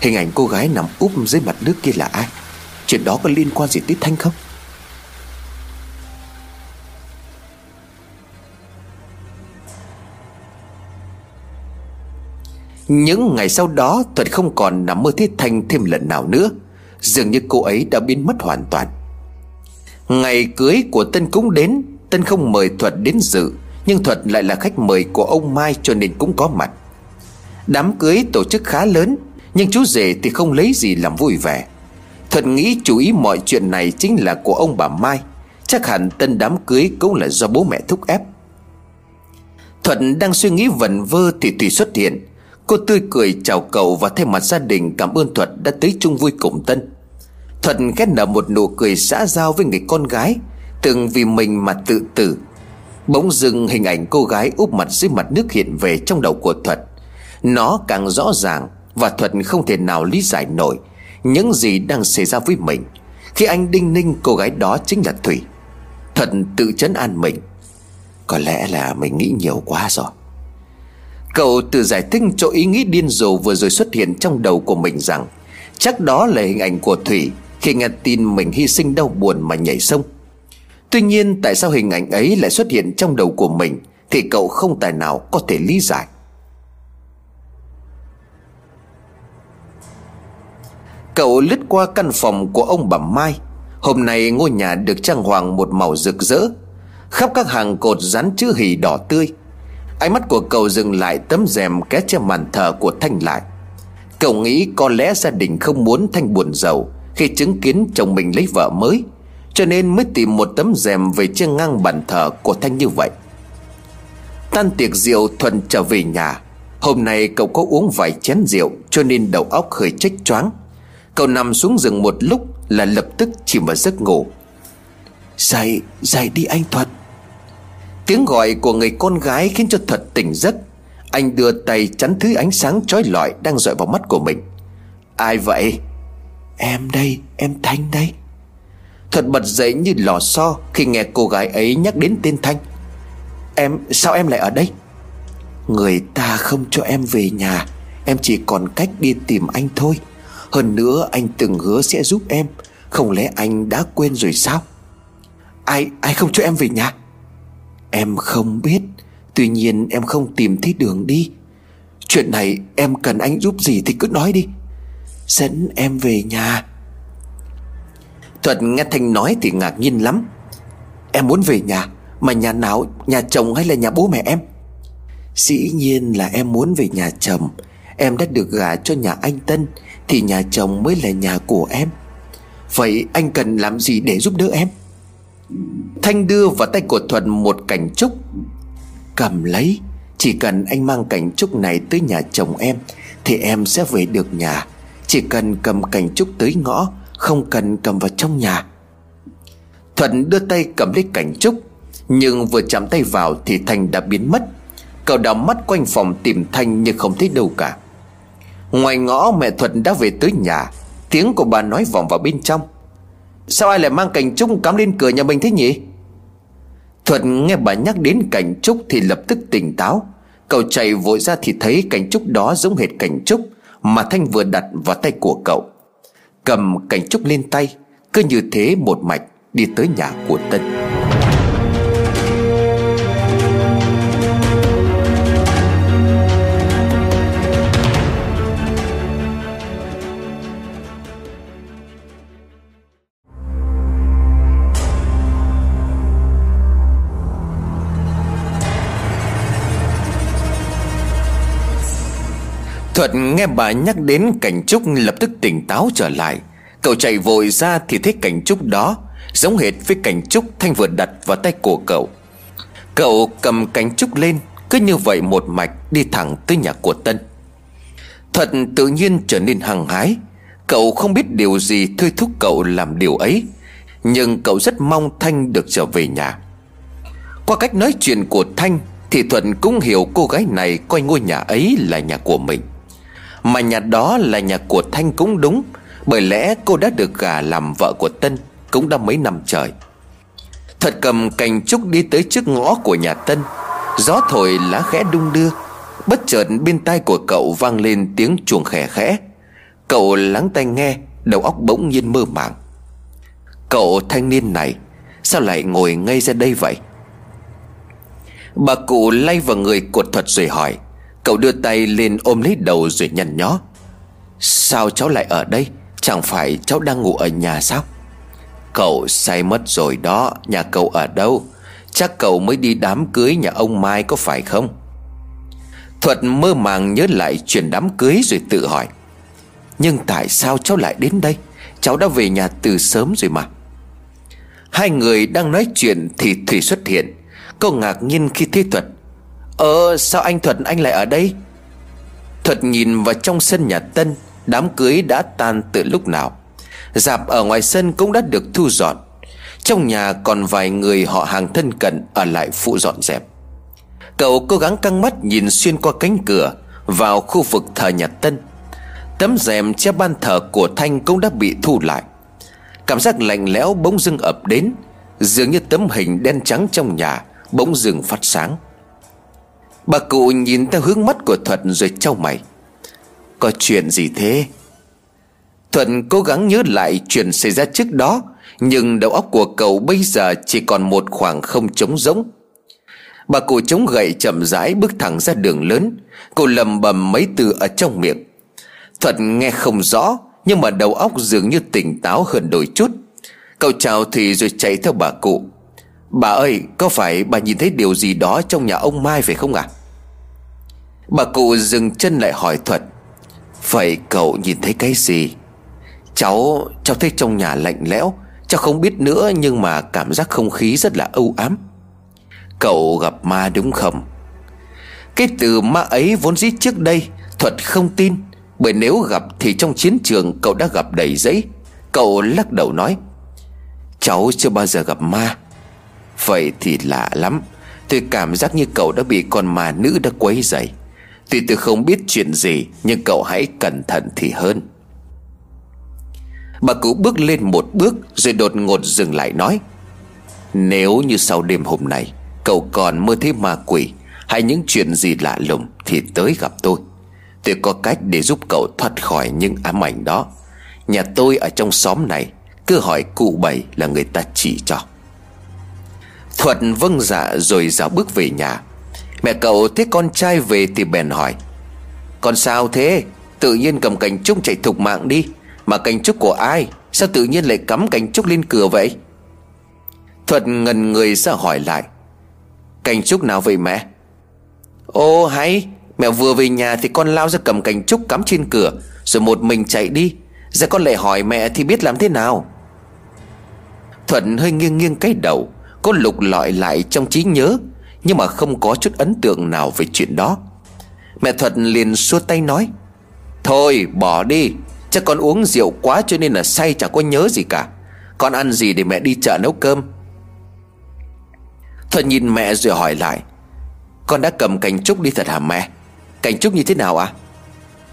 [0.00, 2.26] Hình ảnh cô gái nằm úp dưới mặt nước kia là ai?
[2.86, 4.32] Chuyện đó có liên quan gì tới Thanh không?
[12.92, 16.50] Những ngày sau đó, Thuật không còn nằm mơ thấy Thanh thêm lần nào nữa.
[17.00, 18.86] Dường như cô ấy đã biến mất hoàn toàn.
[20.08, 21.82] Ngày cưới của Tân cũng đến.
[22.10, 23.52] Tân không mời Thuật đến dự,
[23.86, 26.70] Nhưng Thuật lại là khách mời của ông Mai cho nên cũng có mặt.
[27.66, 29.16] Đám cưới tổ chức khá lớn,
[29.54, 31.66] Nhưng chú rể thì không lấy gì làm vui vẻ.
[32.30, 35.20] Thuật nghĩ chú ý mọi chuyện này chính là của ông bà Mai.
[35.66, 38.20] Chắc hẳn tân đám cưới cũng là do bố mẹ thúc ép.
[39.84, 42.26] Thuận đang suy nghĩ vẩn vơ thì tùy xuất hiện.
[42.66, 45.96] Cô tươi cười chào cậu và thay mặt gia đình cảm ơn Thuật đã tới
[46.00, 46.90] chung vui cùng Tân.
[47.62, 50.36] Thuật ghét nở một nụ cười xã giao với người con gái
[50.82, 52.36] Từng vì mình mà tự tử.
[53.06, 56.34] Bỗng dưng hình ảnh cô gái úp mặt dưới mặt nước hiện về trong đầu
[56.34, 56.80] của Thuật.
[57.42, 60.78] Nó càng rõ ràng Và Thuật không thể nào lý giải nổi
[61.24, 62.84] Những gì đang xảy ra với mình.
[63.34, 65.42] Khi anh đinh ninh cô gái đó chính là Thủy.
[66.14, 67.36] Thuật tự chấn an mình.
[68.26, 70.06] Có lẽ là mình nghĩ nhiều quá rồi.
[71.34, 74.60] Cậu tự giải thích cho ý nghĩ điên rồ vừa rồi xuất hiện trong đầu
[74.60, 75.26] của mình rằng,
[75.78, 77.30] Chắc đó là hình ảnh của Thủy
[77.60, 80.02] Khi nghe tin mình hy sinh đau buồn mà nhảy sông.
[80.90, 83.80] Tuy nhiên, tại sao hình ảnh ấy lại xuất hiện trong đầu của mình
[84.10, 86.06] Thì cậu không tài nào có thể lý giải.
[91.14, 93.38] Cậu lướt qua căn phòng của ông bà Mai.
[93.80, 96.40] Hôm nay ngôi nhà được trang hoàng một màu rực rỡ.
[97.10, 99.28] Khắp các hàng cột dán chữ hỉ đỏ tươi.
[100.02, 103.42] Ánh mắt của cậu dừng lại tấm rèm ké che màn thờ của Thanh lại.
[104.18, 108.14] Cậu nghĩ có lẽ gia đình không muốn Thanh buồn giàu Khi chứng kiến chồng
[108.14, 109.04] mình lấy vợ mới
[109.54, 112.88] Cho nên mới tìm một tấm rèm về che ngang bàn thờ của Thanh như
[112.88, 113.10] vậy.
[114.50, 116.40] Tan tiệc rượu Thuần trở về nhà.
[116.80, 120.50] Hôm nay cậu có uống vài chén rượu Cho nên đầu óc hơi trách choáng.
[121.14, 124.26] Cậu nằm xuống giường một lúc Là lập tức chìm vào giấc ngủ.
[125.36, 126.88] Dậy, dậy đi anh Thuật.
[128.12, 130.54] Tiếng gọi của người con gái khiến cho thật tỉnh giấc.
[131.10, 134.42] Anh đưa tay chắn thứ ánh sáng chói lọi Đang dọi vào mắt của mình.
[135.16, 135.78] Ai vậy?
[136.56, 138.12] Em đây, em Thanh đây.
[139.10, 142.56] Thuật bật dậy như lò xo Khi nghe cô gái ấy nhắc đến tên Thanh.
[143.54, 144.70] Em, sao em lại ở đây?
[145.68, 147.66] Người ta không cho em về nhà.
[148.04, 150.00] Em chỉ còn cách đi tìm anh thôi.
[150.50, 152.46] Hơn nữa, anh từng hứa sẽ giúp em.
[152.90, 154.62] Không lẽ anh đã quên rồi sao?
[155.64, 156.94] Ai ai không cho em về nhà?
[157.92, 158.80] Em không biết.
[159.34, 161.30] Tuy nhiên em không tìm thấy đường đi.
[162.08, 164.46] Chuyện này em cần anh giúp gì thì cứ nói đi.
[165.26, 166.66] Dẫn em về nhà.
[168.42, 170.28] Thuật nghe Thanh nói thì ngạc nhiên lắm.
[171.12, 171.86] Em muốn về nhà,
[172.20, 174.38] Mà nhà nào, Nhà chồng hay là nhà bố mẹ em?
[175.34, 177.48] Dĩ nhiên là em muốn về nhà chồng.
[177.96, 179.66] Em đã được gả cho nhà anh Tân,
[180.08, 181.88] Thì nhà chồng mới là nhà của em.
[182.74, 184.68] Vậy anh cần làm gì để giúp đỡ em?
[186.02, 188.12] Thanh đưa vào tay của Thuận một cảnh trúc,
[189.16, 189.80] Cầm lấy.
[190.18, 192.76] Chỉ cần anh mang cảnh trúc này tới nhà chồng em,
[193.24, 194.66] Thì em sẽ về được nhà.
[195.06, 198.66] Chỉ cần cầm cảnh trúc tới ngõ, Không cần cầm vào trong nhà.
[199.96, 201.54] Thuận đưa tay cầm lấy cảnh trúc,
[202.08, 204.42] Nhưng vừa chạm tay vào Thì Thanh đã biến mất.
[205.04, 207.76] Cậu đảo mắt quanh phòng tìm Thanh Nhưng không thấy đâu cả.
[208.72, 210.70] Ngoài ngõ, mẹ Thuận đã về tới nhà.
[211.10, 212.60] Tiếng của bà nói vọng vào bên trong.
[213.48, 215.80] Sao ai lại mang cảnh trúc cắm lên cửa nhà mình thế nhỉ?
[217.04, 220.06] Thuận nghe bà nhắc đến cảnh trúc Thì lập tức tỉnh táo.
[220.48, 223.40] Cậu chạy vội ra thì thấy cảnh trúc đó giống hệt cảnh trúc,
[223.82, 225.64] Mà Thanh vừa đặt vào tay của cậu.
[226.44, 227.76] Cầm cảnh trúc lên tay,
[228.12, 230.60] Cứ như thế một mạch đi tới nhà của Tân.
[252.94, 256.38] Thuật nghe bà nhắc đến cảnh trúc lập tức tỉnh táo trở lại.
[256.82, 258.96] Cậu chạy vội ra thì thấy cảnh trúc đó,
[259.34, 262.08] Giống hệt với cảnh trúc Thanh vừa đặt vào tay của cậu.
[262.94, 264.38] Cậu cầm cảnh trúc lên,
[264.70, 267.18] Cứ như vậy một mạch đi thẳng tới nhà của Tân.
[268.32, 270.16] Thuật tự nhiên trở nên hăng hái.
[270.66, 273.44] Cậu không biết điều gì thôi thúc cậu làm điều ấy,
[274.04, 276.38] Nhưng cậu rất mong Thanh được trở về nhà.
[277.46, 278.78] Qua cách nói chuyện của Thanh
[279.10, 282.60] Thì Thuận cũng hiểu cô gái này coi ngôi nhà ấy là nhà của mình
[283.42, 285.62] mà nhà đó là nhà của Thanh cũng đúng.
[286.06, 288.38] Bởi lẽ cô đã được gả làm vợ của Tân,
[288.70, 289.72] Cũng đã mấy năm trời.
[290.80, 293.38] Thật cầm cành trúc đi tới trước ngõ của nhà Tân.
[293.98, 295.48] Gió thổi lá khẽ đung đưa.
[296.06, 299.16] Bất chợt bên tai của cậu vang lên tiếng chuồng khẽ khẽ.
[299.88, 302.54] Cậu lắng tai nghe, Đầu óc bỗng nhiên mơ màng.
[303.68, 304.74] Cậu thanh niên này,
[305.22, 306.76] Sao lại ngồi ngay ra đây vậy?
[308.54, 310.78] Bà cụ lay vào người cột thuật rồi hỏi.
[311.24, 313.60] Cậu đưa tay lên ôm lấy đầu rồi nhăn nhó.
[314.40, 315.66] Sao cháu lại ở đây?
[316.00, 317.84] Chẳng phải cháu đang ngủ ở nhà sao?
[318.72, 321.44] Cậu say mất rồi đó, Nhà cậu ở đâu?
[321.92, 324.68] Chắc cậu mới đi đám cưới nhà ông Mai có phải không?
[326.00, 328.88] Thuật mơ màng nhớ lại chuyện đám cưới rồi tự hỏi.
[329.78, 331.36] Nhưng tại sao cháu lại đến đây?
[331.80, 333.46] Cháu đã về nhà từ sớm rồi mà.
[334.70, 337.14] Hai người đang nói chuyện thì Thủy xuất hiện.
[337.58, 338.84] Cô ngạc nhiên khi thấy Thuật.
[339.56, 341.34] Ờ sao anh Thuật anh lại ở đây?
[342.44, 344.14] Thuật nhìn vào trong sân nhà Tân,
[344.46, 346.36] Đám cưới đã tan từ lúc nào.
[346.94, 348.96] Dạp ở ngoài sân cũng đã được thu dọn.
[349.62, 353.22] Trong nhà còn vài người họ hàng thân cận Ở lại phụ dọn dẹp.
[354.16, 356.52] Cậu cố gắng căng mắt nhìn xuyên qua cánh cửa,
[356.86, 358.38] Vào khu vực thờ nhà Tân.
[359.18, 362.02] Tấm rèm che ban thờ của Thanh cũng đã bị thu lại.
[362.86, 364.72] Cảm giác lạnh lẽo bỗng dưng ập đến,
[365.20, 367.22] Dường như tấm hình đen trắng trong nhà
[367.52, 368.56] Bỗng dưng phát sáng.
[369.86, 372.40] Bà cụ nhìn theo hướng mắt của Thuận rồi trao mày.
[373.38, 374.44] Có chuyện gì thế?
[375.72, 378.22] Thuận cố gắng nhớ lại chuyện xảy ra trước đó,
[378.60, 382.30] Nhưng đầu óc của cậu bây giờ chỉ còn một khoảng không trống rỗng.
[383.28, 385.96] Bà cụ chống gậy chậm rãi bước thẳng ra đường lớn.
[386.34, 388.24] Cô lầm bầm mấy từ ở trong miệng.
[389.00, 392.90] Thuận nghe không rõ, Nhưng mà đầu óc dường như tỉnh táo hơn đôi chút.
[393.58, 395.44] Cậu chào thì rồi chạy theo bà cụ.
[396.12, 399.34] Bà ơi, có phải bà nhìn thấy điều gì đó trong nhà ông Mai phải
[399.34, 399.62] không ạ?
[399.62, 399.72] À?
[401.08, 402.82] Bà cụ dừng chân lại hỏi Thuật.
[403.70, 405.34] Vậy cậu nhìn thấy cái gì?
[406.14, 408.14] Cháu Cháu thấy trong nhà lạnh lẽo,
[408.46, 411.58] Cháu không biết nữa nhưng mà cảm giác không khí rất là âu ám.
[412.58, 414.04] Cậu gặp ma đúng không?
[415.16, 417.08] Cái từ ma ấy vốn dĩ trước đây,
[417.38, 418.14] Thuật không tin.
[418.58, 421.44] Bởi nếu gặp thì trong chiến trường cậu đã gặp đầy giấy.
[421.92, 422.96] Cậu lắc đầu nói,
[424.00, 425.36] Cháu chưa bao giờ gặp ma.
[426.26, 427.40] Vậy thì lạ lắm.
[427.88, 430.70] Tôi cảm giác như cậu đã bị con ma nữ đã quấy dậy
[431.30, 434.60] Tuy tôi không biết chuyện gì, Nhưng cậu hãy cẩn thận thì hơn.
[436.60, 439.60] Bà cụ bước lên một bước Rồi đột ngột dừng lại nói,
[440.54, 442.12] Nếu như sau đêm hôm nay
[442.44, 443.92] Cậu còn mơ thấy ma quỷ
[444.28, 446.78] Hay những chuyện gì lạ lùng Thì tới gặp tôi.
[447.44, 450.26] Tôi có cách để giúp cậu thoát khỏi những ám ảnh đó.
[450.86, 452.32] Nhà tôi ở trong xóm này,
[452.66, 454.84] Cứ hỏi cụ bảy là người ta chỉ cho.
[456.38, 458.60] Thuận vâng dạ rồi dạo bước về nhà.
[459.22, 461.34] Mẹ cậu thấy con trai về thì bèn hỏi,
[462.20, 463.02] Con sao thế?
[463.40, 465.26] Tự nhiên cầm cành trúc chạy thục mạng đi,
[465.66, 466.68] Mà cành trúc của ai?
[466.92, 468.96] Sao tự nhiên lại cắm cành trúc lên cửa vậy?
[470.26, 471.82] Thuận ngần người ra hỏi lại,
[472.84, 473.86] Cành trúc nào vậy mẹ?
[474.86, 475.68] Ô, hay,
[475.98, 478.72] Mẹ vừa về nhà thì con lao ra cầm cành trúc cắm trên cửa,
[479.04, 480.14] Rồi một mình chạy đi.
[480.50, 482.46] Giờ con lại hỏi mẹ thì biết làm thế nào?
[484.06, 485.48] Thuận hơi nghiêng nghiêng cái đầu.
[485.82, 487.58] Có lục lọi lại trong trí nhớ,
[488.04, 490.38] Nhưng mà không có chút ấn tượng nào về chuyện đó.
[491.20, 492.68] Mẹ Thuận liền xua tay nói,
[493.44, 494.52] Thôi, bỏ đi,
[494.90, 497.68] Chắc con uống rượu quá cho nên là say chẳng có nhớ gì cả.
[498.18, 499.82] Con ăn gì để mẹ đi chợ nấu cơm?
[501.90, 503.22] Thuận nhìn mẹ rồi hỏi lại,
[504.06, 505.68] Con đã cầm cành trúc đi thật hả mẹ?
[506.22, 507.06] Cành trúc như thế nào ạ?
[507.06, 507.14] À?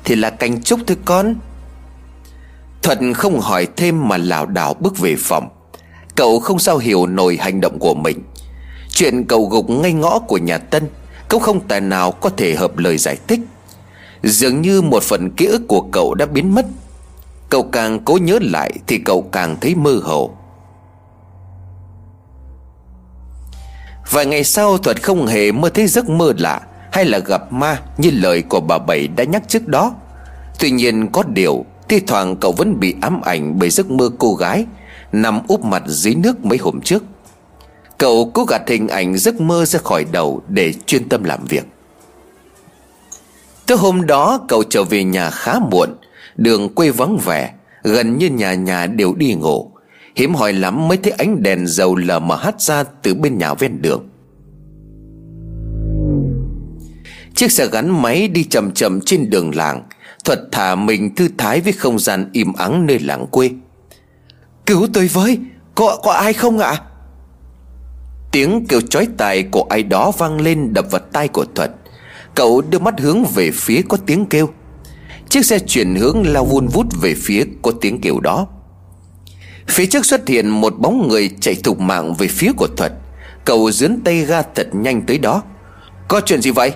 [0.04, 1.36] Thì là cành trúc thôi con.
[2.82, 5.50] Thuận không hỏi thêm mà lảo đảo bước về phòng.
[6.20, 8.24] Cậu không sao hiểu nổi hành động của mình.
[8.90, 10.90] Chuyện cậu gục ngay ngõ của nhà Tân
[11.30, 13.40] Cậu không tài nào có thể hợp lời giải thích.
[14.24, 16.66] Dường như một phần ký ức của cậu đã biến mất.
[17.50, 20.32] Cậu càng cố nhớ lại Thì cậu càng thấy mơ hồ.
[24.10, 27.82] Vài ngày sau, Thuật không hề mơ thấy giấc mơ lạ Hay là gặp ma
[27.98, 29.94] Như lời của bà Bảy đã nhắc trước đó.
[30.60, 34.36] Tuy nhiên có điều, Thi thoảng cậu vẫn bị ám ảnh Bởi giấc mơ cô
[34.36, 34.66] gái.
[35.12, 37.04] Nằm úp mặt dưới nước mấy hôm trước.
[37.98, 41.64] Cậu cố gạt hình ảnh giấc mơ ra khỏi đầu Để chuyên tâm làm việc.
[43.68, 45.90] Tới hôm đó, cậu trở về nhà khá muộn,
[46.36, 47.54] Đường quê vắng vẻ,
[47.84, 49.72] Gần như nhà nhà đều đi ngủ.
[50.16, 53.54] Hiếm hỏi lắm mới thấy ánh đèn dầu lờ mà hắt ra từ bên nhà
[53.54, 54.10] ven đường.
[57.36, 59.84] Chiếc xe gắn máy đi chậm chậm trên đường làng
[60.26, 63.50] Thuật thả mình thư thái với không gian im ắng nơi làng quê.
[64.70, 65.40] Cứu tôi với.
[65.76, 66.82] Có, có ai không ạ?
[68.32, 71.72] Tiếng kêu chói tai của ai đó vang lên đập vào tai của Thuật.
[72.36, 74.50] Cậu đưa mắt hướng về phía có tiếng kêu.
[75.30, 78.48] Chiếc xe chuyển hướng lao vun vút về phía có tiếng kêu đó.
[79.68, 82.94] Phía trước xuất hiện một bóng người chạy thục mạng về phía của Thuật.
[83.46, 85.44] Cậu dướn tay ga thật nhanh tới đó.
[86.08, 86.74] Có chuyện gì vậy?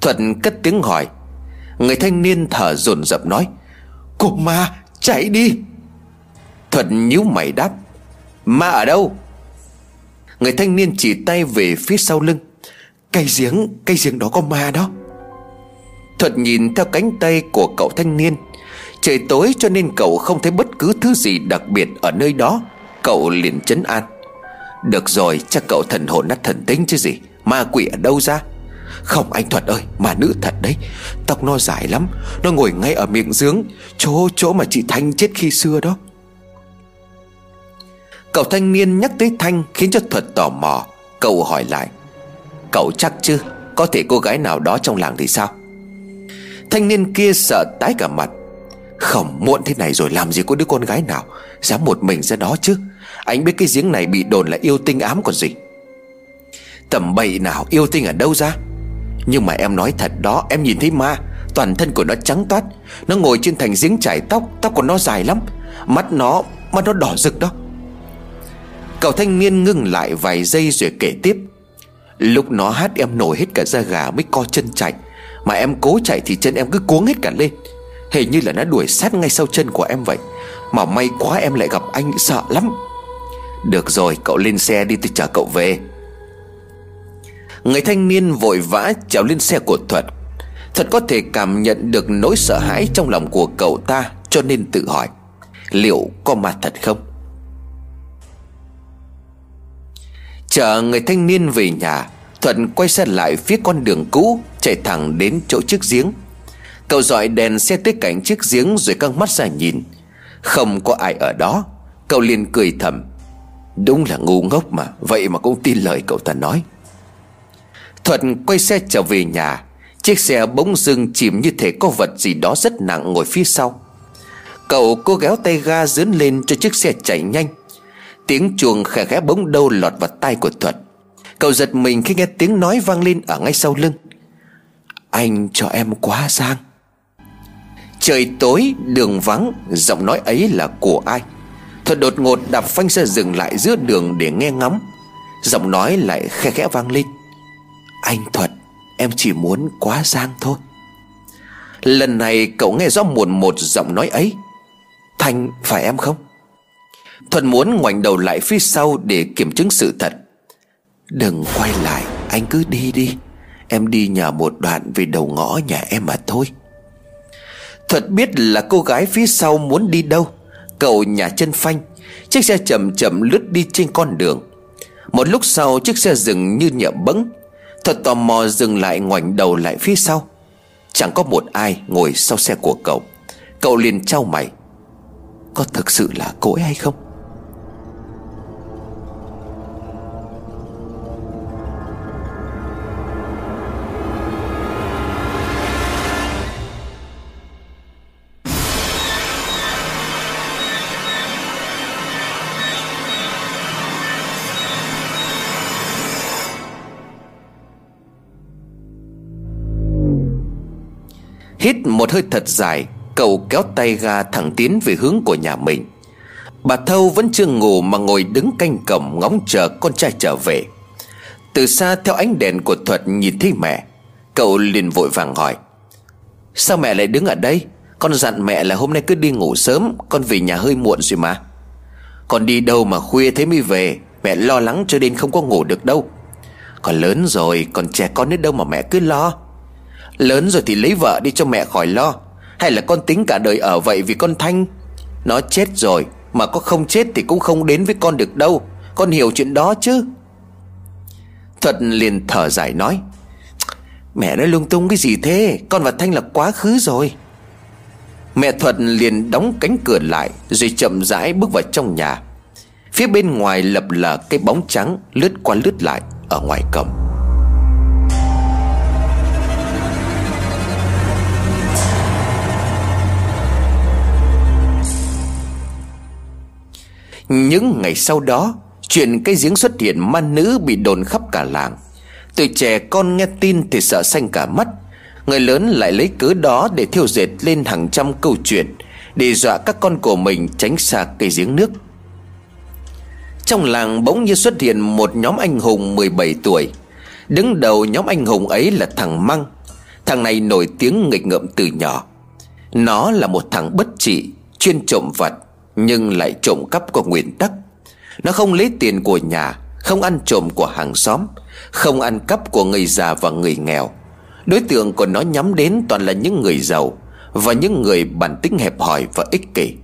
[0.00, 1.06] Thuật cất tiếng hỏi.
[1.78, 3.46] Người thanh niên thở dồn dập nói
[4.18, 5.52] Cô ma chạy đi.
[6.76, 7.70] Thuật nhíu mày đáp,
[8.44, 9.16] Ma ở đâu?
[10.40, 12.38] Người thanh niên chỉ tay về phía sau lưng
[13.12, 14.90] Cây giếng Cây giếng đó có ma đó.
[16.18, 18.36] Thuật nhìn theo cánh tay của cậu thanh niên,
[19.00, 22.32] Trời tối cho nên cậu không thấy bất cứ thứ gì đặc biệt ở nơi
[22.32, 22.62] đó.
[23.02, 24.04] Cậu liền chấn an,
[24.84, 28.20] Được rồi, chắc cậu thần hồn nát thần tính chứ gì, Ma quỷ ở đâu
[28.20, 28.42] ra?
[29.02, 30.76] Không, anh Thuật ơi mà nữ thật đấy,
[31.26, 32.08] Tóc nó dài lắm,
[32.42, 33.62] Nó ngồi ngay ở miệng giếng,
[33.98, 35.96] Chỗ chỗ mà chị Thanh chết khi xưa đó.
[38.36, 40.86] Cậu thanh niên nhắc tới Thanh Khiến cho Thuật tò mò.
[41.20, 41.88] Cậu hỏi lại,
[42.72, 43.38] Cậu chắc chứ?
[43.74, 45.50] Có thể cô gái nào đó trong làng thì sao?
[46.70, 48.30] Thanh niên kia sợ tái cả mặt.
[48.98, 51.24] Không muộn thế này rồi, làm gì có đứa con gái nào
[51.62, 52.76] Dám một mình ra đó chứ?
[53.24, 55.54] Anh biết cái giếng này bị đồn là yêu tinh ám còn gì.
[56.90, 58.56] Tầm bậy nào, yêu tinh ở đâu ra?
[59.26, 61.16] Nhưng mà em nói thật đó, Em nhìn thấy ma,
[61.54, 62.64] Toàn thân của nó trắng toát.
[63.08, 65.40] Nó ngồi trên thành giếng chải tóc Tóc của nó dài lắm.
[65.86, 66.42] Mắt nó
[66.72, 67.50] Mắt nó đỏ rực đó.
[69.00, 71.36] Cậu thanh niên ngưng lại vài giây rồi kể tiếp.
[72.18, 74.92] Lúc nó hát em nổi hết cả da gà mới co chân chạy,
[75.44, 77.50] Mà em cố chạy thì chân em cứ cuống hết cả lên.
[78.12, 80.18] Hình như là nó đuổi sát ngay sau chân của em vậy,
[80.72, 82.70] Mà may quá em lại gặp anh sợ lắm.
[83.70, 85.78] Được rồi, cậu lên xe đi, tôi chở cậu về.
[87.64, 90.04] Người thanh niên vội vã trèo lên xe của Thuật.
[90.74, 94.42] Thuật có thể cảm nhận được nỗi sợ hãi trong lòng của cậu ta, Cho
[94.42, 95.08] nên tự hỏi,
[95.70, 96.98] Liệu có ma thật không?
[100.56, 102.08] Chờ người thanh niên về nhà,
[102.40, 106.12] Thuận quay xe lại phía con đường cũ, Chạy thẳng đến chỗ chiếc giếng.
[106.88, 109.82] Cậu dọi đèn xe tới cảnh chiếc giếng Rồi căng mắt ra nhìn.
[110.42, 111.64] Không có ai ở đó.
[112.08, 113.04] Cậu liền cười thầm.
[113.76, 116.62] Đúng là ngu ngốc mà, Vậy mà cũng tin lời cậu ta nói.
[118.04, 119.64] Thuận quay xe trở về nhà.
[120.02, 123.44] Chiếc xe bỗng dưng chìm như thể có vật gì đó rất nặng ngồi phía
[123.44, 123.80] sau.
[124.68, 127.46] Cậu cố ghéo tay ga dướn lên cho chiếc xe chạy nhanh.
[128.26, 130.76] Tiếng chuông khẽ khẽ bỗng đâu lọt vào tay của Thuật.
[131.38, 133.92] Cậu giật mình khi nghe tiếng nói vang lên ở ngay sau lưng.
[135.10, 136.56] Anh cho em quá sang.
[138.00, 141.22] Trời tối, đường vắng, Giọng nói ấy là của ai?
[141.84, 144.80] Thuật đột ngột đạp phanh xe dừng lại giữa đường để nghe ngóng.
[145.42, 147.06] Giọng nói lại khe khẽ vang lên.
[148.02, 148.50] Anh Thuật,
[148.96, 150.56] Em chỉ muốn quá giang thôi.
[151.82, 154.34] Lần này cậu nghe rõ muộn một giọng nói ấy.
[155.18, 156.16] Thanh phải em không?
[157.30, 160.12] Thuận muốn ngoảnh đầu lại phía sau để kiểm chứng sự thật.
[161.10, 163.16] Đừng quay lại, Anh cứ đi đi.
[163.68, 166.46] Em đi nhờ một đoạn về đầu ngõ nhà em mà thôi.
[167.88, 170.28] Thuật biết là cô gái phía sau muốn đi đâu.
[170.78, 171.80] Cậu nhà chân phanh,
[172.28, 174.40] Chiếc xe chậm chậm lướt đi trên con đường.
[175.12, 177.28] Một lúc sau, chiếc xe dừng như nhậm bẫng.
[177.84, 180.28] Thuật tò mò dừng lại ngoảnh đầu lại phía sau.
[180.92, 183.02] Chẳng có một ai ngồi sau xe của cậu.
[183.60, 184.48] Cậu liền trao mày.
[185.54, 186.94] Có thực sự là cô ấy hay không?
[211.66, 215.56] Hít một hơi thật dài, Cậu kéo tay ga thẳng tiến về hướng của nhà
[215.56, 215.84] mình.
[216.64, 220.36] Bà Thâu vẫn chưa ngủ mà ngồi đứng canh cổng ngóng chờ con trai trở
[220.44, 220.64] về.
[221.54, 223.84] Từ xa theo ánh đèn của Thuật nhìn thấy mẹ,
[224.34, 225.56] Cậu liền vội vàng hỏi,
[226.54, 227.66] Sao mẹ lại đứng ở đây?
[227.98, 231.02] Con dặn mẹ là hôm nay cứ đi ngủ sớm, Con về nhà hơi muộn
[231.02, 231.40] rồi mà.
[232.28, 233.98] Con đi đâu mà khuya thế mới về?
[234.22, 236.08] Mẹ lo lắng cho nên không có ngủ được đâu.
[236.82, 239.45] Con lớn rồi, Còn trẻ con đến đâu mà mẹ cứ lo?
[240.18, 242.14] Lớn rồi thì lấy vợ đi cho mẹ khỏi lo.
[242.58, 244.66] Hay là con tính cả đời ở vậy vì con Thanh?
[245.24, 248.62] Nó chết rồi, Mà có không chết thì cũng không đến với con được đâu.
[248.94, 250.04] Con hiểu chuyện đó chứ?
[251.60, 253.00] Thuật liền thở dài nói,
[254.14, 255.58] Mẹ nói lung tung cái gì thế?
[255.68, 257.12] Con và Thanh là quá khứ rồi.
[258.34, 262.22] Mẹ Thuật liền đóng cánh cửa lại Rồi chậm rãi bước vào trong nhà.
[262.92, 267.05] Phía bên ngoài lập lờ cái bóng trắng Lướt qua lướt lại ở ngoài cổng.
[277.28, 278.54] Những ngày sau đó,
[278.88, 281.76] Chuyện cái giếng xuất hiện ma nữ bị đồn khắp cả làng.
[282.36, 284.68] Tuổi trẻ con nghe tin thì sợ xanh cả mắt.
[285.26, 288.74] Người lớn lại lấy cớ đó để thiêu dệt lên hàng trăm câu chuyện
[289.16, 291.70] Để dọa các con của mình tránh xa cây giếng nước.
[293.44, 296.68] Trong làng bỗng như xuất hiện một nhóm anh hùng 17 tuổi.
[297.28, 299.44] Đứng đầu nhóm anh hùng ấy là thằng Măng.
[300.06, 302.04] Thằng này nổi tiếng nghịch ngợm từ nhỏ.
[302.72, 305.32] Nó là một thằng bất trị, Chuyên trộm vật
[305.76, 307.52] nhưng lại trộm cắp của nguyên tắc
[308.22, 311.26] Nó không lấy tiền của nhà, Không ăn trộm của hàng xóm,
[311.72, 313.90] Không ăn cắp của người già và người nghèo.
[314.46, 316.98] Đối tượng của nó nhắm đến toàn là những người giàu
[317.32, 319.74] Và những người bản tính hẹp hòi và ích kỷ.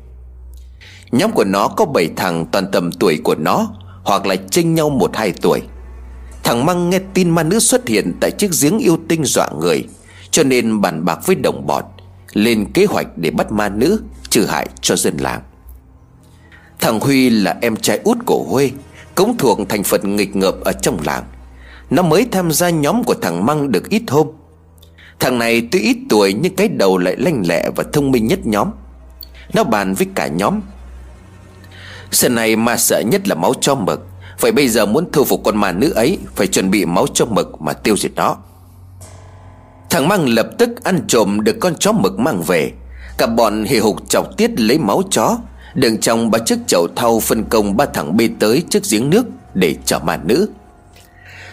[1.12, 3.69] Nhóm của nó có 7 thằng toàn tầm tuổi của nó,
[4.05, 5.60] Hoặc là chênh nhau một hai tuổi.
[6.44, 9.85] Thằng Măng nghe tin ma nữ xuất hiện Tại chiếc giếng yêu tinh dọa người,
[10.31, 11.85] Cho nên bàn bạc với đồng bọn,
[12.32, 15.43] Lên kế hoạch để bắt ma nữ, Trừ hại cho dân làng.
[16.82, 18.70] Thằng Huy là em trai út của Huê,
[19.14, 21.24] Cũng thuộc thành phần nghịch ngợp ở trong làng.
[21.90, 24.26] Nó mới tham gia nhóm của thằng Măng được ít hôm.
[25.20, 28.38] Thằng này tuy ít tuổi nhưng cái đầu lại lanh lẹ và thông minh nhất
[28.44, 28.70] nhóm.
[29.54, 30.60] Nó bàn với cả nhóm.
[32.10, 34.06] Sợ này mà sợ nhất là máu cho mực.
[34.40, 37.26] Vậy bây giờ muốn thu phục con ma nữ ấy, Phải chuẩn bị máu cho
[37.26, 38.36] mực mà tiêu diệt nó.
[39.90, 42.72] Thằng Măng lập tức ăn trộm được con chó mực mang về.
[43.18, 45.38] Cả bọn hì hục chọc tiết lấy máu chó.
[45.74, 49.27] Đựng trong ba chiếc chậu thau phân công ba thằng bê tới trước giếng nước
[49.55, 50.49] Để chở ma nữ.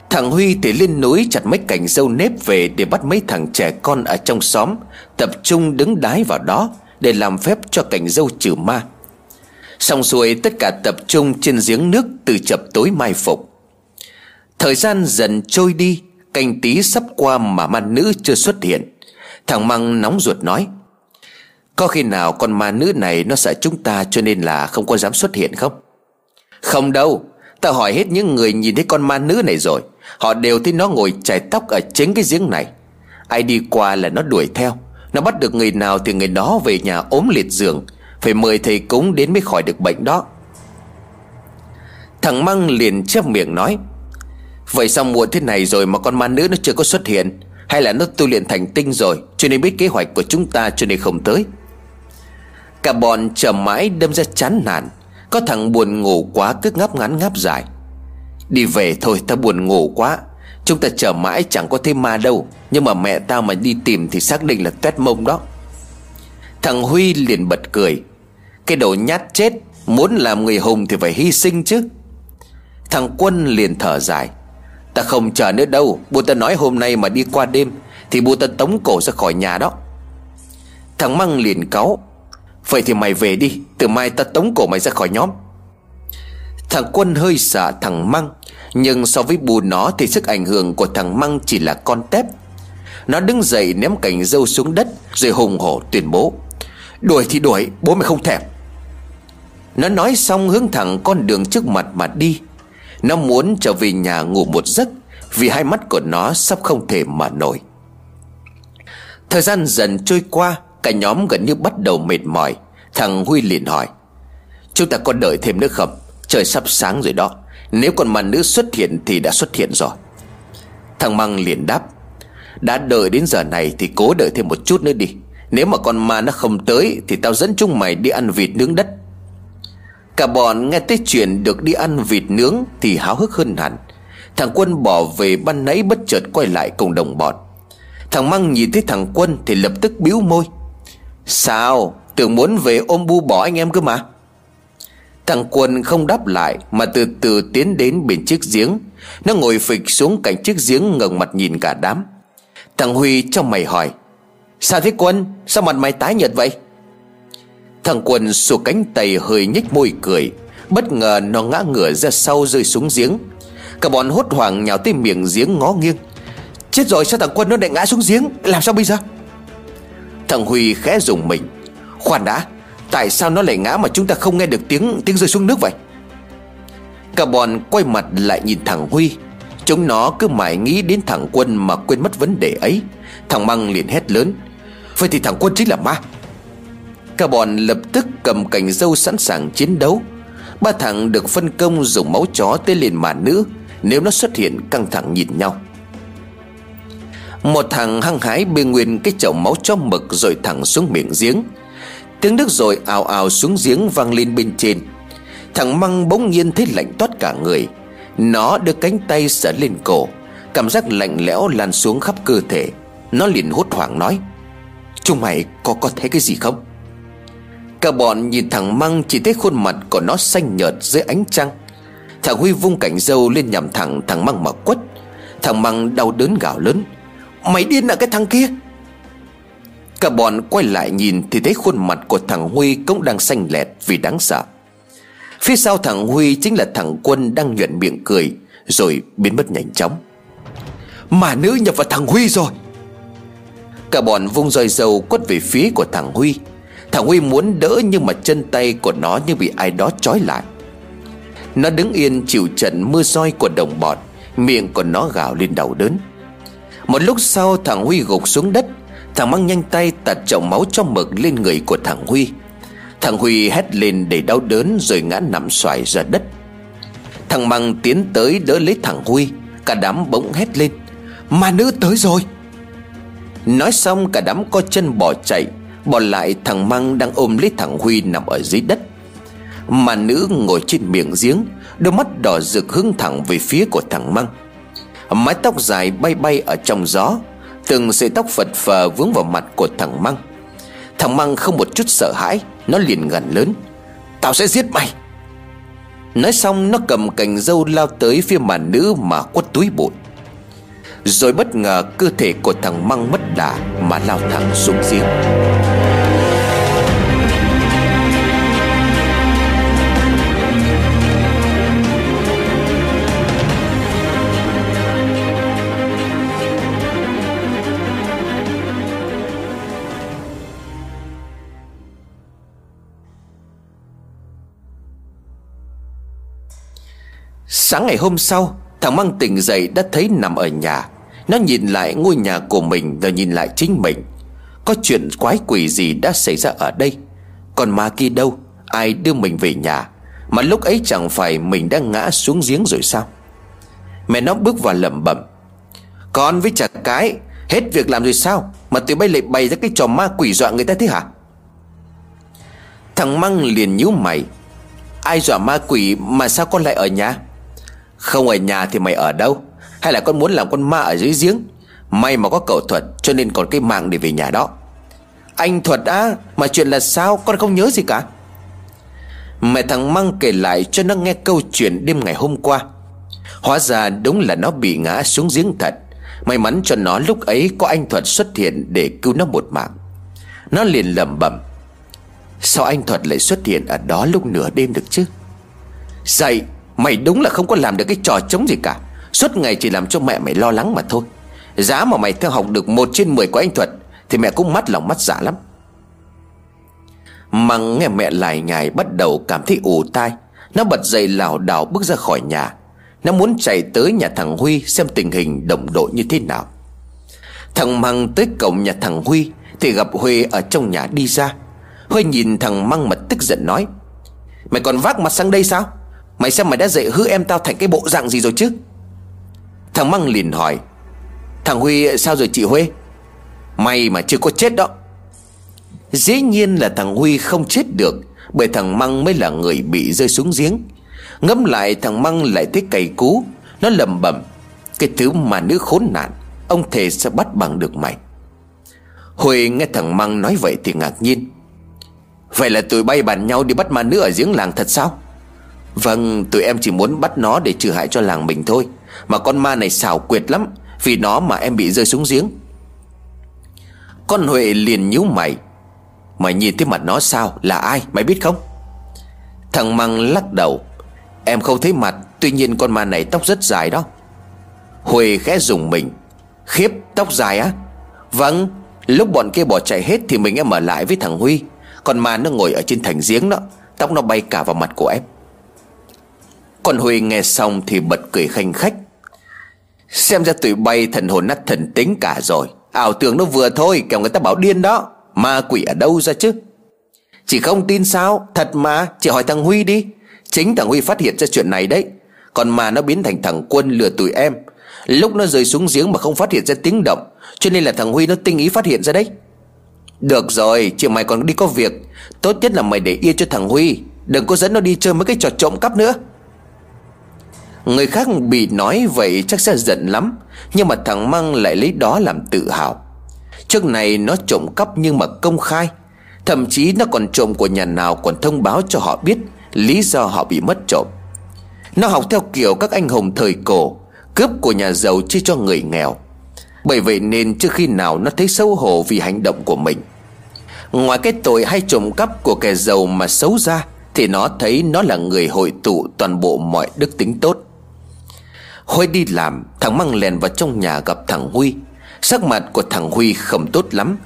[0.10, 3.48] Thằng Huy thì lên núi chặt mấy cành dâu nếp về Để bắt mấy thằng
[3.54, 4.76] trẻ con ở trong xóm,
[5.18, 8.84] Tập trung đứng đái vào đó Để làm phép cho cành dâu trừ ma.
[9.80, 13.50] Xong xuôi, tất cả tập trung trên giếng nước Từ chập tối mai phục.
[14.60, 16.02] Thời gian dần trôi đi,
[16.34, 18.94] canh tí sắp qua mà ma nữ chưa xuất hiện.
[19.48, 20.68] Thằng Măng nóng ruột nói
[21.80, 24.86] có khi nào con ma nữ này nó sợ chúng ta cho nên là không
[24.86, 25.74] có dám xuất hiện không?
[26.62, 27.26] Không đâu,
[27.62, 29.82] Ta hỏi hết những người nhìn thấy con ma nữ này rồi,
[30.20, 32.68] Họ đều thấy nó ngồi chải tóc ở chính cái giếng này.
[33.28, 34.78] Ai đi qua là nó đuổi theo,
[35.14, 37.86] Nó bắt được người nào thì người đó về nhà ốm liệt giường,
[38.22, 40.26] Phải mời thầy cúng đến mới khỏi được bệnh đó.
[42.22, 43.78] Thằng Măng liền chép miệng nói,
[44.72, 47.40] Vậy sao muộn thế này rồi mà con ma nữ nó chưa có xuất hiện?
[47.68, 50.48] Hay là nó tu luyện thành tinh rồi, Cho nên biết kế hoạch của chúng
[50.48, 51.46] ta cho nên không tới?
[52.84, 54.90] Cả bọn chờ mãi đâm ra chán nản.
[55.30, 57.64] Có thằng buồn ngủ quá cứ ngáp ngắn ngáp dài.
[58.50, 60.18] Đi về thôi ta buồn ngủ quá.
[60.66, 62.48] Chúng ta chờ mãi chẳng có thêm ma đâu.
[62.72, 65.40] Nhưng mà mẹ tao mà đi tìm thì xác định là tuét mông đó.
[66.62, 68.04] Thằng Huy liền bật cười.
[68.66, 69.54] Cái đồ nhát chết,
[69.90, 71.88] Muốn làm người hùng thì phải hy sinh chứ.
[72.92, 74.30] Thằng Quân liền thở dài.
[74.94, 76.00] Ta không chờ nữa đâu.
[76.12, 77.72] Bố ta nói hôm nay mà đi qua đêm
[78.12, 79.74] Thì bố ta tống cổ ra khỏi nhà đó.
[80.98, 82.04] Thằng Măng liền cáu.
[82.70, 85.30] Vậy thì mày về đi, Từ mai ta tống cổ mày ra khỏi nhóm.
[86.70, 88.30] Thằng Quân hơi sợ thằng Măng,
[88.74, 92.04] Nhưng so với bù nó Thì sức ảnh hưởng của thằng Măng chỉ là con
[92.10, 92.26] tép.
[93.08, 96.34] Nó đứng dậy ném cành dâu xuống đất Rồi hùng hổ tuyên bố,
[97.02, 98.42] Đuổi thì đuổi, bố mày không thèm.
[99.76, 102.42] Nó nói xong hướng thẳng con đường trước mặt mà đi.
[103.02, 104.90] Nó muốn trở về nhà ngủ một giấc
[105.34, 107.60] Vì hai mắt của nó sắp không thể mở nổi.
[109.30, 112.56] Thời gian dần trôi qua Cả nhóm gần như bắt đầu mệt mỏi.
[112.94, 113.88] Thằng Huy liền hỏi,
[114.74, 116.00] Chúng ta có đợi thêm nữa không?
[116.28, 117.36] Trời sắp sáng rồi đó.
[117.72, 119.90] Nếu con ma nữ xuất hiện thì đã xuất hiện rồi.
[121.00, 121.82] Thằng Măng liền đáp,
[122.62, 125.08] Đã đợi đến giờ này thì cố đợi thêm một chút nữa đi.
[125.52, 128.50] Nếu mà con ma nó không tới Thì tao dẫn chúng mày đi ăn vịt
[128.56, 128.88] nướng đất.
[130.16, 133.78] Cả bọn nghe tới chuyện được đi ăn vịt nướng Thì háo hức hơn hẳn.
[134.36, 137.36] Thằng Quân bỏ về ban nãy bất chợt quay lại cùng đồng bọn.
[138.12, 140.46] Thằng Măng nhìn thấy thằng Quân thì lập tức biếu môi.
[141.30, 141.96] Sao?
[142.16, 144.04] Tưởng muốn về ôm bu bỏ anh em cơ mà.
[145.26, 148.80] Thằng Quân không đáp lại, Mà từ từ tiến đến bên chiếc giếng.
[149.26, 152.06] Nó ngồi phịch xuống cạnh chiếc giếng ngẩng mặt nhìn cả đám.
[152.78, 153.92] Thằng Huy trong mày hỏi,
[154.60, 155.26] Sao thế Quân?
[155.48, 156.50] Sao mặt mày tái nhợt vậy?
[157.84, 160.32] Thằng Quân xù cánh tay hơi nhếch môi cười.
[160.70, 163.18] Bất ngờ nó ngã ngửa ra sau rơi xuống giếng.
[163.82, 165.96] Cả bọn hốt hoảng nhào tới miệng giếng ngó nghiêng.
[166.72, 168.30] Chết rồi, sao thằng Quân nó lại ngã xuống giếng?
[168.44, 168.98] Làm sao bây giờ?
[170.30, 171.42] Thằng Huy khẽ dùng mình.
[172.00, 172.46] Khoan đã,
[172.92, 175.48] Tại sao nó lại ngã mà chúng ta không nghe được tiếng tiếng rơi xuống
[175.48, 175.72] nước vậy?
[177.16, 179.16] Cả bọn quay mặt lại nhìn thằng Huy.
[179.66, 182.82] Chúng nó cứ mãi nghĩ đến thằng Quân mà quên mất vấn đề ấy.
[183.30, 184.34] Thằng Măng liền hét lớn.
[184.98, 186.00] Vậy thì thằng Quân chính là ma.
[187.18, 190.02] Cả bọn lập tức cầm cành dâu sẵn sàng chiến đấu.
[190.62, 193.44] Ba thằng được phân công dùng máu chó tên liền mà nữ.
[193.84, 195.56] Nếu nó xuất hiện, căng thẳng nhìn nhau.
[197.54, 201.12] Một thằng hăng hái bê nguyên cái chậu máu cho mực rồi thẳng xuống miệng
[201.22, 201.44] giếng.
[202.22, 204.80] Tiếng nước rồi ào ào xuống giếng vang lên bên trên.
[205.54, 207.68] Thằng Măng bỗng nhiên thấy lạnh toát cả người.
[208.18, 210.08] Nó đưa cánh tay sờ lên cổ.
[210.54, 212.70] Cảm giác lạnh lẽo lan xuống khắp cơ thể.
[213.12, 214.20] Nó liền hốt hoảng nói,
[215.04, 216.64] Chúng mày có có thấy cái gì không?
[217.82, 221.24] Cả bọn nhìn thằng Măng chỉ thấy khuôn mặt của nó xanh nhợt dưới ánh
[221.26, 221.50] trăng.
[222.24, 224.78] Thằng Huy vung cảnh dâu lên nhằm thẳng thằng Măng mà quất.
[225.42, 226.84] Thằng Măng đau đớn gào lớn.
[227.44, 228.48] Mày điên à cái thằng kia.
[230.02, 233.48] Cả bọn quay lại nhìn thì thấy khuôn mặt của thằng Huy cũng đang xanh
[233.50, 234.44] lẹt vì đáng sợ.
[235.42, 238.32] Phía sau thằng Huy chính là thằng Quân đang nhuận miệng cười,
[238.68, 239.98] Rồi biến mất nhanh chóng.
[241.10, 242.52] Mà nữ nhập vào thằng Huy rồi.
[243.92, 246.36] Cả bọn vung roi dầu quất về phía của thằng Huy.
[246.92, 250.20] Thằng Huy muốn đỡ nhưng mà chân tay của nó như bị ai đó trói
[250.20, 250.44] lại.
[251.56, 253.98] Nó đứng yên chịu trận mưa roi của đồng bọn,
[254.38, 255.98] Miệng của nó gào lên đau đớn.
[256.90, 258.66] Một lúc sau, thằng Huy gục xuống đất.
[259.16, 262.30] Thằng mang nhanh tay tạt chậu máu cho mực lên người của thằng Huy.
[263.02, 266.22] Thằng Huy hét lên để đau đớn rồi ngã nằm xoài ra đất.
[267.30, 269.30] Thằng Măng tiến tới đỡ lấy thằng Huy.
[269.66, 270.72] Cả đám bỗng hét lên
[271.30, 272.22] Ma nữ tới rồi!
[273.46, 275.46] Nói xong, cả đám co chân bỏ chạy.
[275.86, 278.80] Bỏ lại, thằng Măng đang ôm lấy thằng Huy nằm ở dưới đất.
[279.68, 281.46] Mà nữ ngồi trên miệng giếng,
[281.80, 284.28] Đôi mắt đỏ rực hướng thẳng về phía của thằng Măng.
[285.16, 287.18] Mái tóc dài bay bay ở trong gió,
[287.68, 290.16] Từng sợi tóc phật phờ vướng vào mặt của thằng Măng.
[290.98, 293.54] Thằng Măng không một chút sợ hãi, Nó liền gần lớn.
[294.22, 294.94] Tao sẽ giết mày.
[296.16, 299.90] Nói xong, nó cầm cành dâu lao tới phía màn nữ mà quất túi bụi.
[301.06, 305.06] Rồi bất ngờ, cơ thể của thằng Măng mất đà mà lao thẳng xuống giếng.
[327.52, 330.90] Sáng ngày hôm sau, Thằng Măng tỉnh dậy đã thấy nằm ở nhà.
[331.28, 334.04] Nó nhìn lại ngôi nhà của mình Rồi nhìn lại chính mình.
[334.66, 336.98] Có chuyện quái quỷ gì đã xảy ra ở đây?
[337.56, 338.38] Còn ma kia đâu?
[338.66, 339.90] Ai đưa mình về nhà?
[340.30, 343.08] Mà lúc ấy chẳng phải mình đã ngã xuống giếng rồi sao?
[344.08, 345.18] Mẹ nó bước vào lẩm bẩm.
[346.14, 347.16] Con với chả cái,
[347.50, 348.54] Hết việc làm rồi sao?
[348.70, 351.04] Mà tụi bay lại bày ra cái trò ma quỷ dọa người ta thế hả?
[352.96, 354.24] Thằng Măng liền nhíu mày.
[355.04, 357.18] Ai dọa ma quỷ mà sao con lại ở nhà?
[358.00, 359.42] Không ở nhà thì mày ở đâu?
[359.82, 361.44] Hay là con muốn làm con ma ở dưới giếng?
[361.92, 364.50] May mà có cậu Thuật, Cho nên còn cái mạng để về nhà đó.
[365.36, 367.18] Anh Thuật á, Mà chuyện là sao?
[367.18, 368.04] Con không nhớ gì cả.
[369.42, 372.60] Mẹ thằng Măng kể lại cho nó nghe câu chuyện đêm ngày hôm qua.
[373.42, 375.74] Hóa ra đúng là nó bị ngã xuống giếng thật.
[376.26, 379.46] May mắn cho nó lúc ấy có anh Thuật xuất hiện để cứu nó một
[379.52, 379.72] mạng.
[380.52, 381.40] Nó liền lẩm bẩm,
[382.42, 385.06] Sao anh Thuật lại xuất hiện ở đó lúc nửa đêm được chứ?
[386.06, 386.42] Dậy
[386.80, 388.80] Mày đúng là không có làm được cái trò chống gì cả.
[389.14, 391.04] Suốt ngày chỉ làm cho mẹ mày lo lắng mà thôi.
[391.58, 393.70] Giá mà mày theo học được một trên 10 của anh Thuật,
[394.10, 395.36] Thì mẹ cũng mắt lòng mắt dạ lắm.
[397.32, 400.12] Măng nghe mẹ lại nhài bắt đầu cảm thấy ù tai,
[400.56, 402.54] Nó bật dậy lảo đảo bước ra khỏi nhà.
[403.04, 406.46] Nó muốn chạy tới nhà thằng Huy Xem tình hình đồng đội như thế nào.
[407.56, 411.34] Thằng Măng tới cổng nhà thằng Huy, Thì gặp Huy ở trong nhà đi ra.
[411.90, 413.68] Huy nhìn thằng Măng mà tức giận nói,
[414.52, 415.79] Mày còn vác mặt sang đây sao?
[416.20, 418.52] Mày xem mày đã dạy hư em tao thành cái bộ dạng gì rồi chứ?
[419.74, 420.60] Thằng Măng liền hỏi.
[421.46, 422.70] Thằng Huy, sao rồi chị Huê
[423.58, 424.70] May mà chưa có chết đó.
[425.92, 427.96] Dĩ nhiên là thằng Huy không chết được,
[428.34, 430.62] Bởi thằng Măng mới là người bị rơi xuống giếng.
[431.22, 433.24] Ngẫm lại thằng Măng lại thấy cày cú,
[433.62, 434.22] Nó lầm bẩm,
[434.80, 436.12] Cái thứ mà nữ khốn nạn,
[436.48, 437.96] Ông thề sẽ bắt bằng được mày.
[439.16, 441.30] Huy nghe thằng Măng nói vậy thì ngạc nhiên.
[442.36, 445.00] Vậy là tụi bay bàn nhau đi bắt ma nữ ở giếng làng thật sao?
[445.76, 448.68] Vâng tụi em chỉ muốn bắt nó để trừ hại cho làng mình thôi.
[449.08, 450.48] Mà con ma này xảo quyệt lắm,
[450.84, 452.30] Vì nó mà em bị rơi xuống giếng.
[454.08, 455.36] Con Huệ liền nhíu mày.
[456.20, 457.38] Mày nhìn thấy mặt nó sao?
[457.42, 457.82] Là ai?
[457.92, 458.36] Mày biết không?
[459.54, 460.62] Thằng Măng lắc đầu.
[461.26, 463.84] Em không thấy mặt, Tuy nhiên con ma này tóc rất dài đó.
[464.84, 465.92] Huệ khẽ dùng mình.
[466.46, 467.52] Khiếp, tóc dài á?
[468.12, 468.48] Vâng
[468.88, 471.44] Lúc bọn kia bỏ chạy hết Thì mình em ở lại với thằng Huy.
[471.84, 473.38] Còn ma nó ngồi ở trên thành giếng đó.
[473.78, 475.02] Tóc nó bay cả vào mặt của em.
[476.70, 478.74] Còn Huy nghe xong thì bật cười khanh khách.
[479.90, 482.48] Xem ra tụi bay thần hồn nát thần tính cả rồi.
[482.72, 484.92] Ảo tưởng nó vừa thôi, Kẻo người ta bảo điên đó.
[485.16, 486.32] Ma quỷ ở đâu ra chứ?
[487.26, 488.28] Chị không tin sao?
[488.36, 489.86] Thật mà, Chị hỏi thằng Huy đi.
[490.32, 491.86] Chính thằng Huy phát hiện ra chuyện này đấy.
[492.34, 494.34] Còn mà nó biến thành thằng Quân lừa tụi em.
[494.86, 497.08] Lúc nó rơi xuống giếng mà không phát hiện ra tiếng động,
[497.40, 499.10] Cho nên là thằng Huy nó tinh ý phát hiện ra đấy.
[500.02, 501.72] Được rồi, Chị mày còn đi có việc.
[502.22, 503.80] Tốt nhất là mày để yên cho thằng Huy.
[504.06, 505.94] Đừng có dẫn nó đi chơi mấy cái trò trộm cắp nữa.
[507.70, 510.18] Người khác bị nói vậy chắc sẽ giận lắm,
[510.54, 512.86] Nhưng mà thằng Măng lại lấy đó làm tự hào.
[513.48, 515.70] Trước này nó trộm cắp nhưng mà công khai,
[516.26, 519.18] Thậm chí nó còn trộm của nhà nào còn thông báo cho họ biết
[519.54, 520.88] Lý do họ bị mất trộm.
[521.76, 523.78] Nó học theo kiểu các anh hùng thời cổ,
[524.16, 525.96] Cướp của nhà giàu chia cho người nghèo.
[526.66, 529.78] Bởi vậy nên trước khi nào nó thấy xấu hổ vì hành động của mình.
[530.72, 534.64] Ngoài cái tội hay trộm cắp của kẻ giàu mà xấu ra, Thì nó thấy
[534.64, 537.49] nó là người hội tụ toàn bộ mọi đức tính tốt.
[538.70, 541.56] Huy đi làm, Thằng Măng lèn vào trong nhà gặp thằng Huy.
[542.02, 543.98] Sắc mặt của thằng Huy không tốt lắm.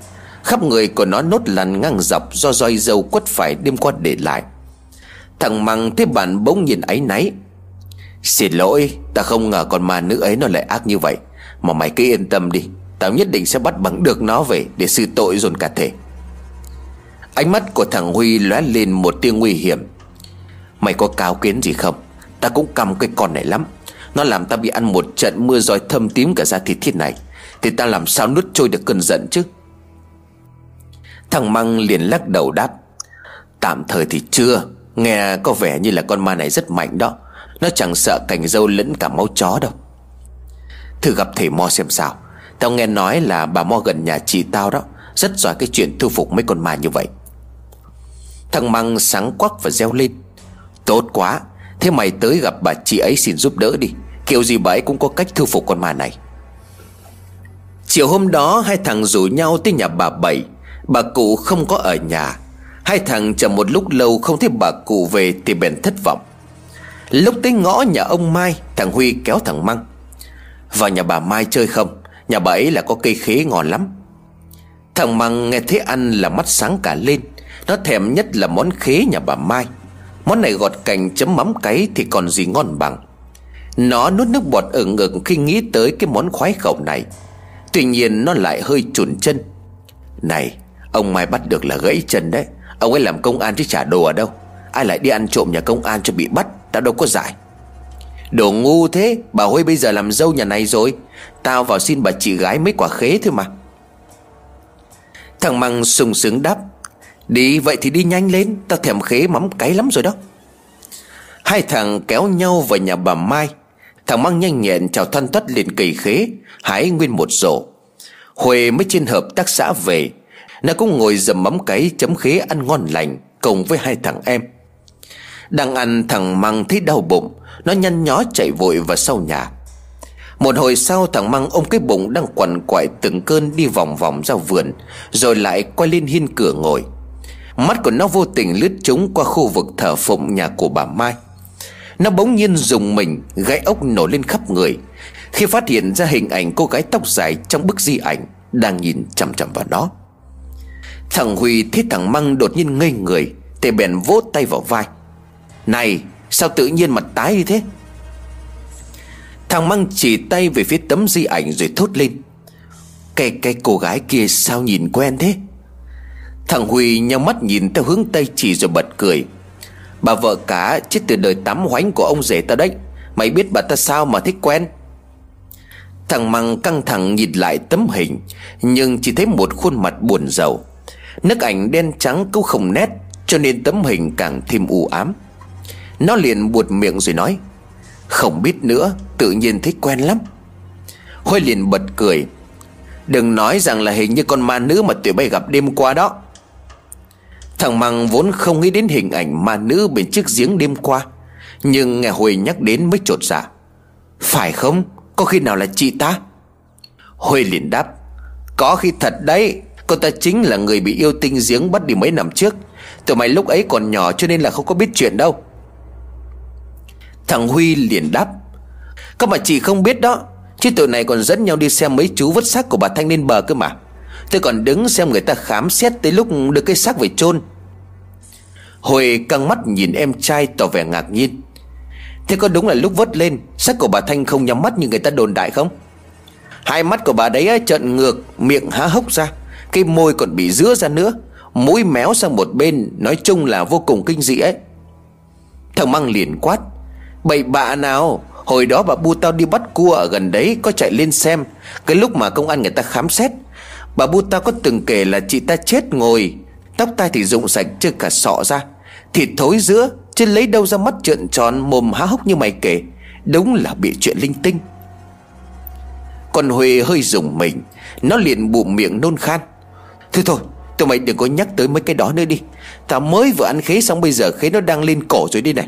[0.43, 3.93] Khắp người của nó nốt lằn ngang dọc Do roi dâu quất phải đêm qua
[3.99, 4.43] để lại.
[5.39, 7.31] Thằng Măng thấy bạn bỗng nhìn áy náy.
[8.23, 11.17] Xin lỗi, Ta không ngờ con ma nữ ấy nó lại ác như vậy.
[11.61, 12.69] Mà mày cứ yên tâm đi,
[12.99, 15.91] Tao nhất định sẽ bắt bằng được nó về Để xử tội dồn cả thể.
[17.33, 19.79] Ánh mắt của thằng Huy lóe lên một tia nguy hiểm.
[20.81, 21.95] Mày có cáo kiến gì không?
[22.39, 23.65] Ta cũng cầm cái con này lắm.
[24.15, 26.95] Nó làm ta bị ăn một trận mưa roi thâm tím cả da thịt thiết
[26.95, 27.13] này.
[27.61, 29.43] Thì ta làm sao nuốt trôi được cơn giận chứ?
[31.31, 32.71] Thằng Măng liền lắc đầu đáp.
[33.59, 34.63] Tạm thời thì chưa.
[34.95, 37.17] Nghe có vẻ như là con ma này rất mạnh đó.
[37.61, 39.71] Nó chẳng sợ cảnh dâu lẫn cả máu chó đâu.
[41.01, 42.15] Thử gặp thầy Mo xem sao.
[42.59, 44.81] Tao nghe nói là bà Mo gần nhà chị tao đó.
[45.15, 47.07] Rất giỏi cái chuyện thu phục mấy con ma như vậy.
[48.51, 50.11] Thằng Măng sáng quắc và reo lên.
[50.85, 51.41] Tốt quá.
[51.83, 53.89] Thế mày tới gặp bà chị ấy xin giúp đỡ đi.
[54.25, 56.17] Kiểu gì bà ấy cũng có cách thu phục con ma này.
[57.87, 60.43] Chiều hôm đó, hai thằng rủ nhau tới nhà bà Bảy.
[60.87, 62.37] Bà cụ không có ở nhà.
[62.85, 66.19] Hai thằng chờ một lúc lâu không thấy bà cụ về Thì bèn thất vọng.
[67.09, 69.85] Lúc tới ngõ nhà ông Mai, Thằng Huy kéo thằng Măng.
[70.75, 72.01] Vào nhà bà Mai chơi không?
[72.27, 73.87] Nhà bà ấy là có cây khế ngon lắm.
[74.95, 77.21] Thằng Măng nghe thấy ăn là mắt sáng cả lên.
[77.67, 79.65] Nó thèm nhất là món khế nhà bà Mai.
[80.25, 82.97] Món này gọt cành chấm mắm cấy Thì còn gì ngon bằng.
[83.77, 87.05] Nó nuốt nước bọt ở ngực khi nghĩ tới cái món khoái khẩu này.
[87.73, 89.39] Tuy nhiên nó lại hơi chùn chân.
[90.21, 90.57] Này,
[90.93, 92.45] Ông Mai bắt được là gãy chân đấy.
[92.79, 94.29] Ông ấy làm công an chứ trả đồ ở đâu?
[94.71, 96.47] Ai lại đi ăn trộm nhà công an cho bị bắt?
[96.71, 97.33] Tao đâu có giải.
[98.31, 100.95] Đồ ngu thế, Bà Huê bây giờ làm dâu nhà này rồi.
[101.43, 103.45] Tao vào xin bà chị gái mấy quả khế thôi mà.
[105.39, 106.57] Thằng Măng sung sướng đáp.
[107.27, 110.13] Đi vậy thì đi nhanh lên Tao thèm khế mắm cái lắm rồi đó.
[111.45, 113.49] Hai thằng kéo nhau vào nhà bà Mai.
[114.07, 116.27] Thằng Mang nhanh nhẹn chào thân tất liền cầy khế,
[116.63, 117.65] Hái nguyên một rổ.
[118.35, 120.09] Huệ mới trên hợp tác xã về.
[120.63, 124.21] Nó cũng ngồi dầm mắm cái chấm khế ăn ngon lành, Cùng với hai thằng
[124.25, 124.41] em.
[125.49, 127.33] Đang ăn, thằng Măng thấy đau bụng,
[127.65, 129.51] Nó nhăn nhó chạy vội vào sau nhà.
[130.39, 133.95] Một hồi sau, thằng Măng ôm cái bụng đang quằn quại từng cơn đi vòng
[133.95, 134.71] vòng ra vườn,
[135.11, 136.83] Rồi lại quay lên hiên cửa ngồi.
[137.57, 140.85] Mắt của nó vô tình lướt trúng qua khu vực thờ phụng nhà của bà
[140.85, 141.13] Mai.
[141.99, 144.77] Nó bỗng nhiên dùng mình Gãy ốc nổ lên khắp người.
[145.31, 148.77] Khi phát hiện ra hình ảnh cô gái tóc dài Trong bức di ảnh, Đang
[148.77, 149.89] nhìn chằm chằm vào nó.
[151.09, 154.85] Thằng Huy thấy thằng Măng đột nhiên ngây người, Thì bèn vỗ tay vào vai.
[155.67, 157.61] Này, sao tự nhiên mặt tái như thế?
[159.49, 162.21] Thằng Măng chỉ tay về phía tấm di ảnh rồi thốt lên.
[163.15, 165.35] Cái cái cô gái kia sao nhìn quen thế?
[166.47, 169.25] Thằng Huy nhau mắt nhìn theo hướng Tây chỉ rồi bật cười.
[170.01, 172.71] Bà vợ cả chết từ đời tắm hoánh của ông rể ta đấy.
[173.15, 174.67] Mày biết bà ta sao mà thích quen?
[176.07, 178.19] Thằng Măng căng thẳng nhìn lại tấm hình,
[178.61, 180.65] Nhưng chỉ thấy một khuôn mặt buồn rầu.
[181.23, 182.89] Nước ảnh đen trắng cũng không nét,
[183.27, 185.13] Cho nên tấm hình càng thêm u ám.
[185.99, 187.37] Nó liền buột miệng rồi nói,
[188.07, 190.17] Không biết nữa, Tự nhiên thích quen lắm.
[191.23, 192.25] Huy liền bật cười,
[193.07, 195.93] Đừng nói rằng là hình như con ma nữ mà tụi bay gặp đêm qua
[195.93, 196.22] đó.
[197.59, 201.05] Thằng Măng vốn không nghĩ đến hình ảnh ma nữ bên chiếc giếng đêm qua,
[201.63, 203.47] Nhưng nghe Huệ nhắc đến mới trột dạ.
[204.19, 204.83] Phải không?
[205.15, 206.19] Có khi nào là chị ta?
[207.17, 207.87] Huệ liền đáp,
[208.57, 209.61] Có khi thật đấy.
[209.87, 212.55] Cô ta chính là người bị yêu tinh giếng bắt đi mấy năm trước.
[213.05, 215.43] Tụi mày lúc ấy còn nhỏ cho nên là không có biết chuyện đâu.
[217.27, 218.27] Thằng Huy liền đáp
[219.19, 220.23] Các mà chị không biết đó.
[220.59, 223.07] Chứ tụi này còn dẫn nhau đi xem mấy chú vứt xác của bà Thanh
[223.07, 223.75] lên bờ cơ mà.
[224.33, 227.41] Tôi còn đứng xem người ta khám xét tới lúc được cái xác về chôn.
[228.81, 231.41] Hồi căng mắt nhìn em trai tỏ vẻ ngạc nhiên.
[232.27, 234.87] Thế có đúng là lúc vớt lên, Xác của bà Thanh không nhắm mắt như
[234.87, 235.69] người ta đồn đại không?
[236.65, 239.31] Hai mắt của bà đấy trợn ngược, Miệng há hốc ra.
[239.71, 241.13] Cái môi còn bị rứa ra nữa,
[241.53, 244.55] Mũi méo sang một bên, Nói chung là vô cùng kinh dị ấy.
[245.75, 246.59] Thằng Măng liền quát,
[247.23, 250.71] Bậy bạ nào, Hồi đó bà bu tao đi bắt cua ở gần đấy, Có
[250.71, 251.43] chạy lên xem.
[251.85, 253.31] Cái lúc mà công an người ta khám xét
[253.95, 256.35] Bà bu ta có từng kể là chị ta chết ngồi.
[256.77, 258.65] Tóc tai thì rụng sạch chưa cả sọ ra.
[259.13, 262.51] Thịt thối giữa Chứ lấy đâu ra mắt trợn tròn, mồm há hốc như mày
[262.51, 262.81] kể.
[263.25, 264.57] Đúng là bị chuyện linh tinh.
[266.33, 267.61] Con Huê hơi rùng mình.
[268.01, 269.39] Nó liền bụng miệng nôn khan.
[270.11, 270.39] Thôi thôi,
[270.77, 272.41] Tụi mày đừng có nhắc tới mấy cái đó nữa đi.
[272.87, 275.53] Tao mới vừa ăn khế xong bây giờ khế nó đang lên cổ rồi đi
[275.53, 275.67] này.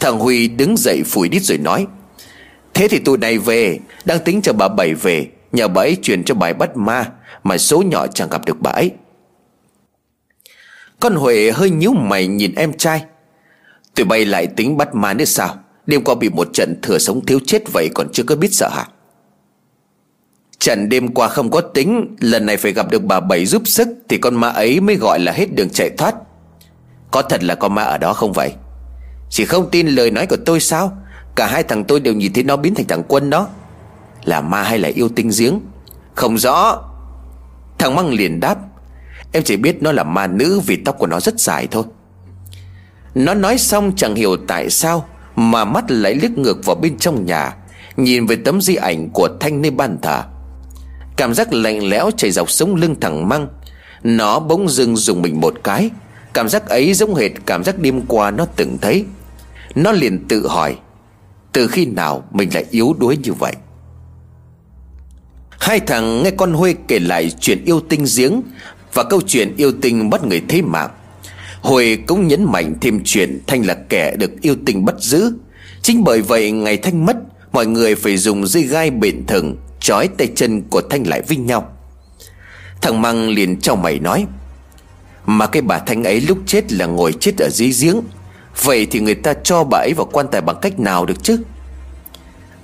[0.00, 1.86] Thằng Huy đứng dậy phủi đít rồi nói,
[2.74, 5.26] Thế thì tụi này về, Đang tính cho bà Bảy về.
[5.52, 7.10] Nhờ bà ấy truyền cho bài bắt ma,
[7.44, 8.92] Mà số nhỏ chẳng gặp được bà ấy.
[11.00, 13.04] Con Huệ hơi nhíu mày nhìn em trai.
[13.94, 15.56] Tụi bay lại tính bắt ma nữa sao?
[15.86, 18.68] Đêm qua bị một trận thừa sống thiếu chết vậy Còn chưa có biết sợ
[18.68, 18.86] hả?
[20.58, 23.88] Trận đêm qua không có tính, Lần này phải gặp được bà Bảy giúp sức
[24.08, 26.14] Thì con ma ấy mới gọi là hết đường chạy thoát.
[27.10, 28.52] Có thật là con ma ở đó không vậy?
[29.30, 30.98] Chỉ không tin lời nói của tôi sao?
[31.36, 33.48] Cả hai thằng tôi đều nhìn thấy nó biến thành thằng quân đó.
[34.28, 35.60] Là ma hay là yêu tinh giếng?
[36.14, 36.82] Không rõ.
[37.78, 38.58] Thằng Măng liền đáp,
[39.32, 41.84] Em chỉ biết nó là ma nữ vì tóc của nó rất dài thôi.
[43.14, 47.26] Nó nói xong chẳng hiểu tại sao Mà mắt lại liếc ngược vào bên trong
[47.26, 47.56] nhà,
[47.96, 50.22] Nhìn về tấm di ảnh của Thanh nơi ban thờ.
[51.16, 53.48] Cảm giác lạnh lẽo chảy dọc sống lưng thằng Măng,
[54.02, 55.90] Nó bỗng dưng dùng mình một cái.
[56.32, 59.04] Cảm giác ấy giống hệt cảm giác đêm qua nó từng thấy.
[59.74, 60.76] Nó liền tự hỏi,
[61.52, 63.52] Từ khi nào mình lại yếu đuối như vậy?
[65.60, 68.42] Hai thằng nghe con Huê kể lại chuyện yêu tinh giếng
[68.94, 70.90] Và câu chuyện yêu tinh bắt người thế mạng.
[71.60, 75.32] Huê cũng nhấn mạnh thêm chuyện Thanh là kẻ được yêu tinh bắt giữ.
[75.82, 77.16] Chính bởi vậy, ngày Thanh mất,
[77.52, 81.36] Mọi người phải dùng dây gai bền thừng Chói tay chân của Thanh lại với
[81.36, 81.68] nhau.
[82.80, 84.26] Thằng Măng liền cho mày nói,
[85.26, 88.00] Mà cái bà Thanh ấy lúc chết là ngồi chết ở dưới giếng.
[88.62, 91.38] Vậy thì người ta cho bà ấy vào quan tài bằng cách nào được chứ?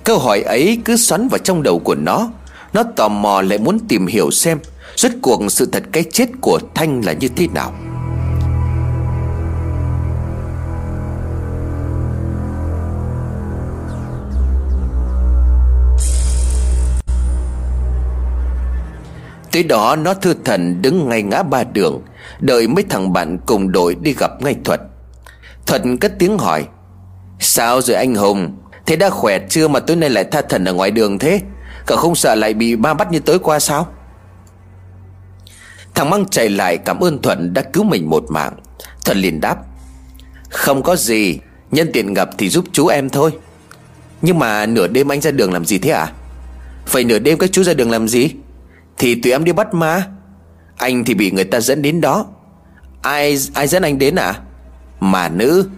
[0.03, 2.29] Câu hỏi ấy cứ xoắn vào trong đầu của nó.
[2.75, 4.59] Nó tò mò lại muốn tìm hiểu xem
[4.95, 7.73] Rốt cuộc sự thật cái chết của Thanh là như thế nào.
[19.51, 22.01] Tới đó nó thư thần đứng ngay ngã ba đường,
[22.39, 24.81] Đợi mấy thằng bạn cùng đội đi gặp ngay Thuật.
[25.67, 26.65] Thuật cất tiếng hỏi,
[27.39, 28.57] Sao rồi anh Hùng?
[28.85, 31.41] Thế đã khỏe chưa mà tối nay lại tha thần ở ngoài đường thế?
[31.85, 33.87] Cậu không sợ lại bị ba bắt như tối qua sao?
[35.95, 38.53] Thằng Măng chạy lại cảm ơn Thuận đã cứu mình một mạng.
[39.05, 39.57] Thuận liền đáp,
[40.49, 41.39] Không có gì,
[41.71, 43.31] Nhân tiện gặp thì giúp chú em thôi.
[44.21, 46.11] Nhưng mà nửa đêm anh ra đường làm gì thế à
[46.91, 48.29] Vậy nửa đêm các chú ra đường làm gì?
[48.97, 50.07] Thì tụi em đi bắt ma.
[50.77, 52.25] Anh thì bị người ta dẫn đến đó.
[53.01, 54.39] Ai ai dẫn anh đến à
[54.99, 55.69] Mà nữ.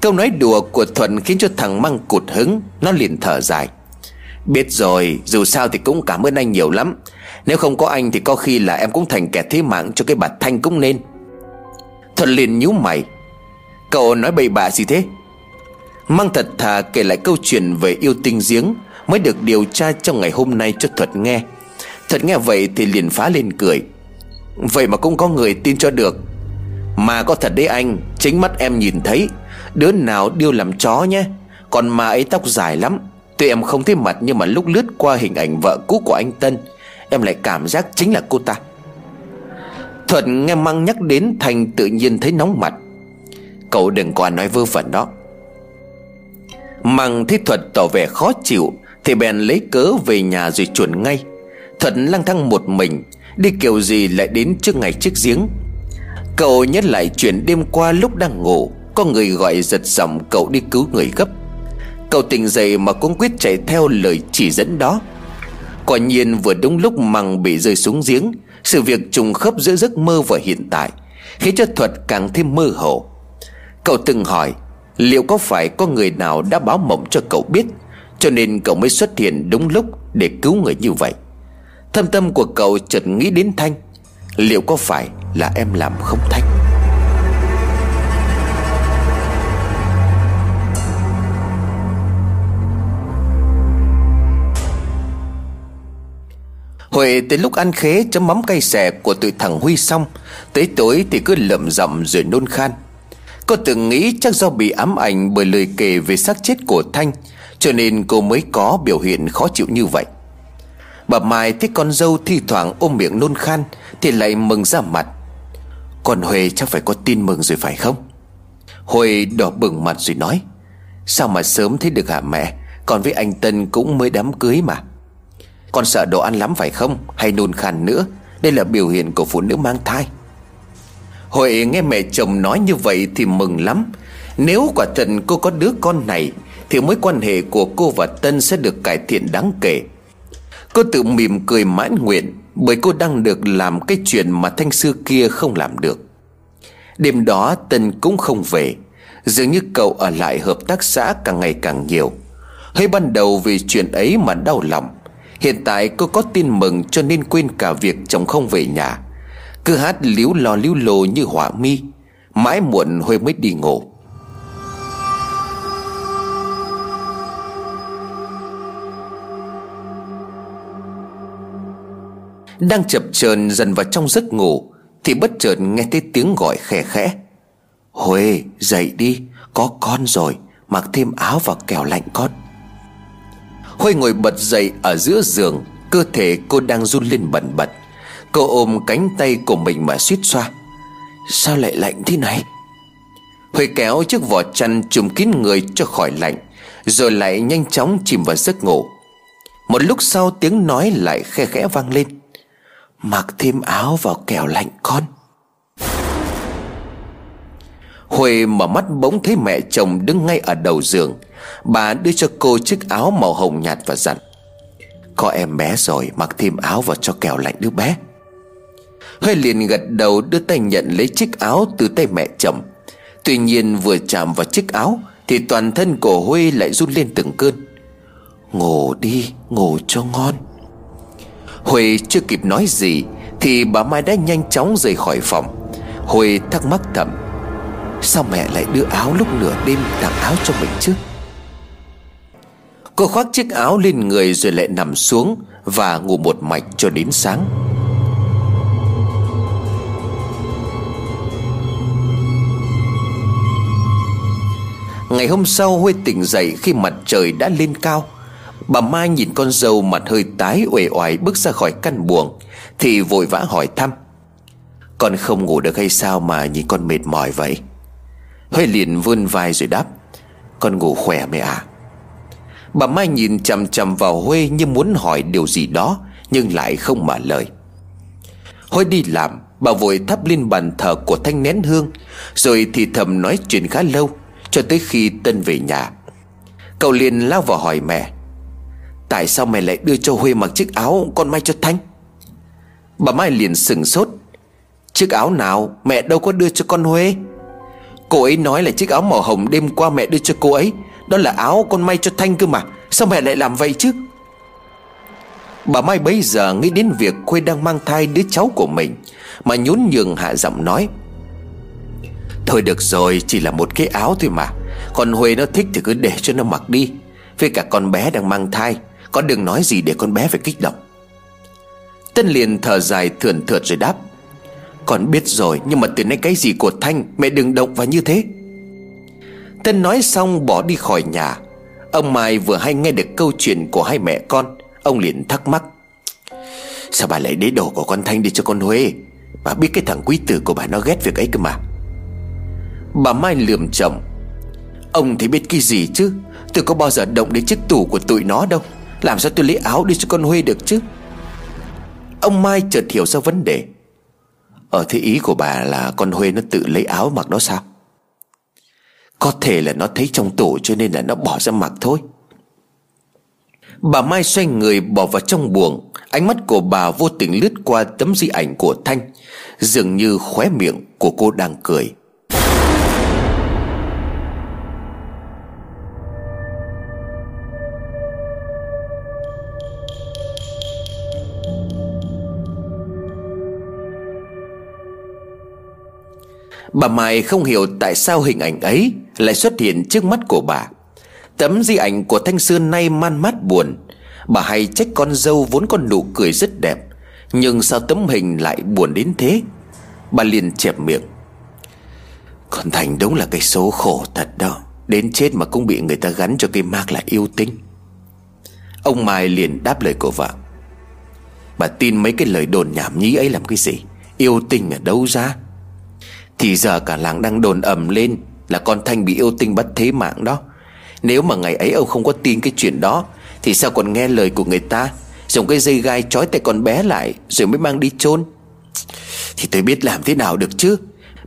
[0.00, 3.68] Câu nói đùa của Thuận khiến cho thằng Măng cụt hứng, Nó liền thở dài.
[4.46, 6.96] Biết rồi, Dù sao thì cũng cảm ơn anh nhiều lắm.
[7.46, 10.04] Nếu không có anh thì có khi là em cũng thành kẻ thế mạng Cho
[10.04, 10.98] cái bà Thanh cũng nên.
[12.16, 13.04] Thuận liền nhíu mày.
[13.90, 15.04] Cậu nói bậy bạ gì thế?
[16.08, 18.74] Mang thật thà kể lại câu chuyện về yêu tinh giếng
[19.06, 21.40] Mới được điều tra trong ngày hôm nay cho Thuật nghe.
[22.08, 23.82] Thuật nghe vậy thì liền phá lên cười.
[24.56, 26.16] Vậy mà cũng có người tin cho được.
[26.96, 29.28] Mà có thật đấy anh, Chính mắt em nhìn thấy,
[29.74, 31.24] Đứa nào điêu làm chó nhé.
[31.70, 32.98] Còn ma ấy tóc dài lắm.
[33.40, 36.14] Tuy em không thấy mặt, nhưng mà lúc lướt qua hình ảnh vợ cũ của
[36.14, 36.58] anh Tân,
[37.10, 38.54] Em lại cảm giác chính là cô ta.
[40.08, 42.74] Thuận nghe Măng nhắc đến Thành tự nhiên thấy nóng mặt.
[43.70, 45.08] Cậu đừng qua nói vơ vẩn đó.
[46.82, 48.72] Măng thấy Thuật tỏ vẻ khó chịu,
[49.04, 51.24] Thì bèn lấy cớ về nhà rồi chuẩn ngay.
[51.80, 53.02] Thuật lang thang một mình,
[53.36, 55.48] Đi kiểu gì lại đến trước ngày chiếc giếng.
[56.36, 60.48] Cậu nhớ lại chuyện đêm qua lúc đang ngủ, Có người gọi giật giọng cậu
[60.48, 61.28] đi cứu người gấp.
[62.10, 65.00] Cậu tỉnh dậy mà cũng quyết chạy theo lời chỉ dẫn đó.
[65.86, 68.32] Quả nhiên vừa đúng lúc măng bị rơi xuống giếng,
[68.64, 70.90] Sự việc trùng khớp giữa giấc mơ và hiện tại,
[71.38, 73.04] Khiến cho Thuật càng thêm mơ hồ.
[73.84, 74.54] Cậu từng hỏi,
[74.96, 77.66] Liệu có phải có người nào đã báo mộng cho cậu biết,
[78.18, 79.84] Cho nên cậu mới xuất hiện đúng lúc
[80.14, 81.12] Để cứu người như vậy?
[81.92, 83.74] Thâm tâm của cậu chợt nghĩ đến Thanh,
[84.36, 86.59] Liệu có phải là em làm không Thanh?
[96.90, 100.04] Huệ tới lúc ăn khế, chấm mắm cay xè của tụi thằng Huy xong.
[100.52, 102.70] Tới tối thì cứ lậm rậm rồi nôn khan.
[103.46, 106.82] Cô từng nghĩ chắc do bị ám ảnh bởi lời kể về xác chết của
[106.92, 107.12] Thanh,
[107.58, 110.04] Cho nên cô mới có biểu hiện khó chịu như vậy.
[111.08, 113.64] Bà Mai thấy con dâu thi thoảng ôm miệng nôn khan,
[114.00, 115.06] Thì lại mừng ra mặt.
[116.04, 117.96] Còn Huệ chắc phải có tin mừng rồi phải không?
[118.84, 120.40] Huệ đỏ bừng mặt rồi nói,
[121.06, 122.54] Sao mà sớm thấy được hả mẹ?
[122.86, 124.82] Còn với anh Tân cũng mới đám cưới mà.
[125.72, 126.98] Con sợ đồ ăn lắm phải không?
[127.16, 128.06] Hay nôn khan nữa?
[128.42, 130.06] Đây là biểu hiện của phụ nữ mang thai.
[131.28, 133.92] Hội nghe mẹ chồng nói như vậy thì mừng lắm.
[134.36, 136.32] Nếu quả thật cô có đứa con này,
[136.70, 139.82] Thì mối quan hệ của cô và Tân sẽ được cải thiện đáng kể.
[140.72, 144.70] Cô tự mỉm cười mãn nguyện, Bởi cô đang được làm cái chuyện mà Thanh
[144.70, 145.98] sư kia không làm được.
[146.98, 148.74] Đêm đó, Tân cũng không về.
[149.24, 152.12] Dường như cậu ở lại hợp tác xã càng ngày càng nhiều.
[152.74, 154.88] Hơi ban đầu vì chuyện ấy mà đau lòng.
[155.40, 158.98] Hiện tại cô có tin mừng cho nên quên cả việc chồng không về nhà.
[159.64, 161.80] Cứ hát líu lo líu lồ như họa mi.
[162.34, 163.82] Mãi muộn Huê mới đi ngủ.
[172.58, 174.72] Đang chập chờn dần vào trong giấc ngủ,
[175.04, 177.14] Thì bất chợt nghe thấy tiếng gọi khẽ khẽ.
[177.92, 179.20] Huê, dậy đi,
[179.54, 180.36] Có con rồi,
[180.68, 182.30] Mặc thêm áo và kẻo lạnh con.
[183.80, 187.70] Huê ngồi bật dậy ở giữa giường, Cơ thể cô đang run lên bẩn bật.
[188.32, 190.50] Cô ôm cánh tay của mình mà suýt xoa.
[191.30, 192.44] Sao lại lạnh thế này?
[193.52, 196.34] Huệ kéo chiếc vỏ chăn trùm kín người cho khỏi lạnh,
[196.84, 198.86] Rồi lại nhanh chóng chìm vào giấc ngủ.
[199.68, 202.06] Một lúc sau tiếng nói lại khe khẽ vang lên.
[203.02, 205.02] Mặc thêm áo vào kẻo lạnh con.
[208.08, 211.18] Huệ mở mắt bỗng thấy mẹ chồng đứng ngay ở đầu giường.
[211.64, 214.16] Bà đưa cho cô chiếc áo màu hồng nhạt và dặn
[215.16, 217.96] Có em bé rồi mặc thêm áo vào cho kẻo lạnh đứa bé.
[219.20, 222.62] Huệ liền gật đầu đưa tay nhận lấy chiếc áo từ tay mẹ chồng.
[223.24, 227.10] Tuy nhiên vừa chạm vào chiếc áo Thì toàn thân của Huy lại run lên
[227.14, 227.54] từng cơn.
[228.52, 230.34] Ngủ đi, ngủ cho ngon.
[231.64, 233.04] Huệ chưa kịp nói gì
[233.40, 235.70] Thì bà Mai đã nhanh chóng rời khỏi phòng.
[236.06, 237.10] Huệ thắc mắc thầm
[238.02, 240.92] Sao mẹ lại đưa áo lúc nửa đêm tặng áo cho mình chứ?
[242.96, 246.90] Cô khoác chiếc áo lên người rồi lại nằm xuống Và ngủ một mạch cho
[246.90, 247.44] đến sáng.
[255.10, 258.04] Ngày hôm sau, Huê tỉnh dậy khi mặt trời đã lên cao.
[258.68, 262.38] Bà Mai nhìn con dâu mặt hơi tái uể oải bước ra khỏi căn buồng,
[262.78, 263.90] Thì vội vã hỏi thăm.
[264.98, 267.58] Con không ngủ được hay sao mà nhìn con mệt mỏi vậy?
[268.50, 269.84] Huê liền vươn vai rồi đáp,
[270.60, 271.64] Con ngủ khỏe mẹ à
[272.74, 276.76] Bà Mai nhìn chằm chằm vào Huê như muốn hỏi điều gì đó, Nhưng lại
[276.76, 277.46] không mở lời.
[278.70, 281.90] Huê đi làm, Bà vội thắp lên bàn thờ của Thanh nén hương,
[282.34, 284.10] Rồi thì thầm nói chuyện khá lâu,
[284.50, 285.90] Cho tới khi Tân về nhà.
[286.78, 288.10] Cậu liền lao vào hỏi mẹ,
[289.08, 291.76] Tại sao mẹ lại đưa cho Huê mặc chiếc áo Con may cho Thanh?
[292.98, 294.08] Bà Mai liền sừng sốt,
[294.92, 295.76] Chiếc áo nào?
[295.84, 297.14] Mẹ đâu có đưa cho con Huê?
[298.08, 300.72] Cô ấy nói là chiếc áo màu hồng đêm qua mẹ đưa cho cô ấy
[301.10, 302.62] đó là áo con may cho Thanh cơ mà.
[302.90, 303.92] Sao mẹ lại làm vậy chứ?
[305.64, 308.94] Bà Mai bây giờ nghĩ đến việc Khuê đang mang thai đứa cháu của mình,
[309.44, 310.88] Mà nhún nhường hạ giọng nói.
[312.46, 314.46] Thôi được rồi, Chỉ là một cái áo thôi mà.
[314.94, 316.90] Còn Huê nó thích thì cứ để cho nó mặc đi.
[317.38, 318.76] Với cả con bé đang mang thai
[319.12, 320.74] Con đừng nói gì để con bé phải kích động.
[322.14, 323.94] Tân liền thở dài thườn thượt rồi đáp.
[324.86, 327.86] Con biết rồi, Nhưng mà từ nay cái gì của Thanh, Mẹ đừng động vào
[327.86, 328.24] như thế.
[329.64, 331.36] Tân nói xong bỏ đi khỏi nhà.
[331.92, 335.48] Ông Mai vừa hay nghe được câu chuyện của hai mẹ con, Ông liền thắc
[335.48, 335.62] mắc.
[336.90, 338.92] Sao bà lại để đồ của con Thanh đi cho con Huê?
[339.44, 341.56] Bà biết cái thằng quý tử của bà nó ghét việc ấy cơ mà.
[342.94, 344.02] Bà Mai lườm chồng.
[344.92, 346.12] Ông thì biết cái gì chứ?
[346.54, 348.62] Tôi có bao giờ động đến chiếc tủ của tụi nó đâu.
[349.02, 350.78] Làm sao tôi lấy áo đi cho con Huê được chứ?
[352.20, 353.64] Ông Mai chợt hiểu ra vấn đề.
[354.70, 357.64] Ở thế ý của bà là con Huê nó tự lấy áo mặc đó sao?
[359.20, 361.98] Có thể là nó thấy trong tủ cho nên là nó bỏ ra mặc thôi.
[363.80, 365.92] Bà Mai xoay người bỏ vào trong buồng.
[366.10, 369.00] Ánh mắt của bà vô tình lướt qua tấm di ảnh của Thanh.
[369.58, 371.92] Dường như khóe miệng của cô đang cười.
[386.72, 390.40] Bà Mai không hiểu tại sao hình ảnh ấy Lại xuất hiện trước mắt của
[390.40, 390.66] bà.
[391.36, 393.76] Tấm di ảnh của Thanh Xưa nay man mát buồn.
[394.28, 396.78] Bà hay trách con dâu vốn con nụ cười rất đẹp,
[397.32, 399.42] Nhưng sao tấm hình lại buồn đến thế?
[400.10, 401.02] Bà liền chẹp miệng.
[402.50, 404.60] Con Thành đúng là cái số khổ thật đó.
[404.88, 407.58] Đến chết mà cũng bị người ta gắn cho cái mác là yêu tinh.
[408.82, 410.30] Ông Mai liền đáp lời của vợ.
[411.58, 413.84] Bà tin mấy cái lời đồn nhảm nhí ấy làm cái gì?
[414.16, 415.36] Yêu tinh ở đâu ra?
[416.40, 418.16] Thì giờ cả làng đang đồn ầm lên
[418.48, 420.38] Là con Thanh bị yêu tinh bắt thế mạng đó.
[421.02, 423.04] Nếu mà ngày ấy ông không có tin cái chuyện đó,
[423.42, 424.90] Thì sao còn nghe lời của người ta,
[425.28, 428.24] Dùng cái dây gai trói tay con bé lại Rồi mới mang đi chôn?
[429.36, 430.76] Thì tôi biết làm thế nào được chứ.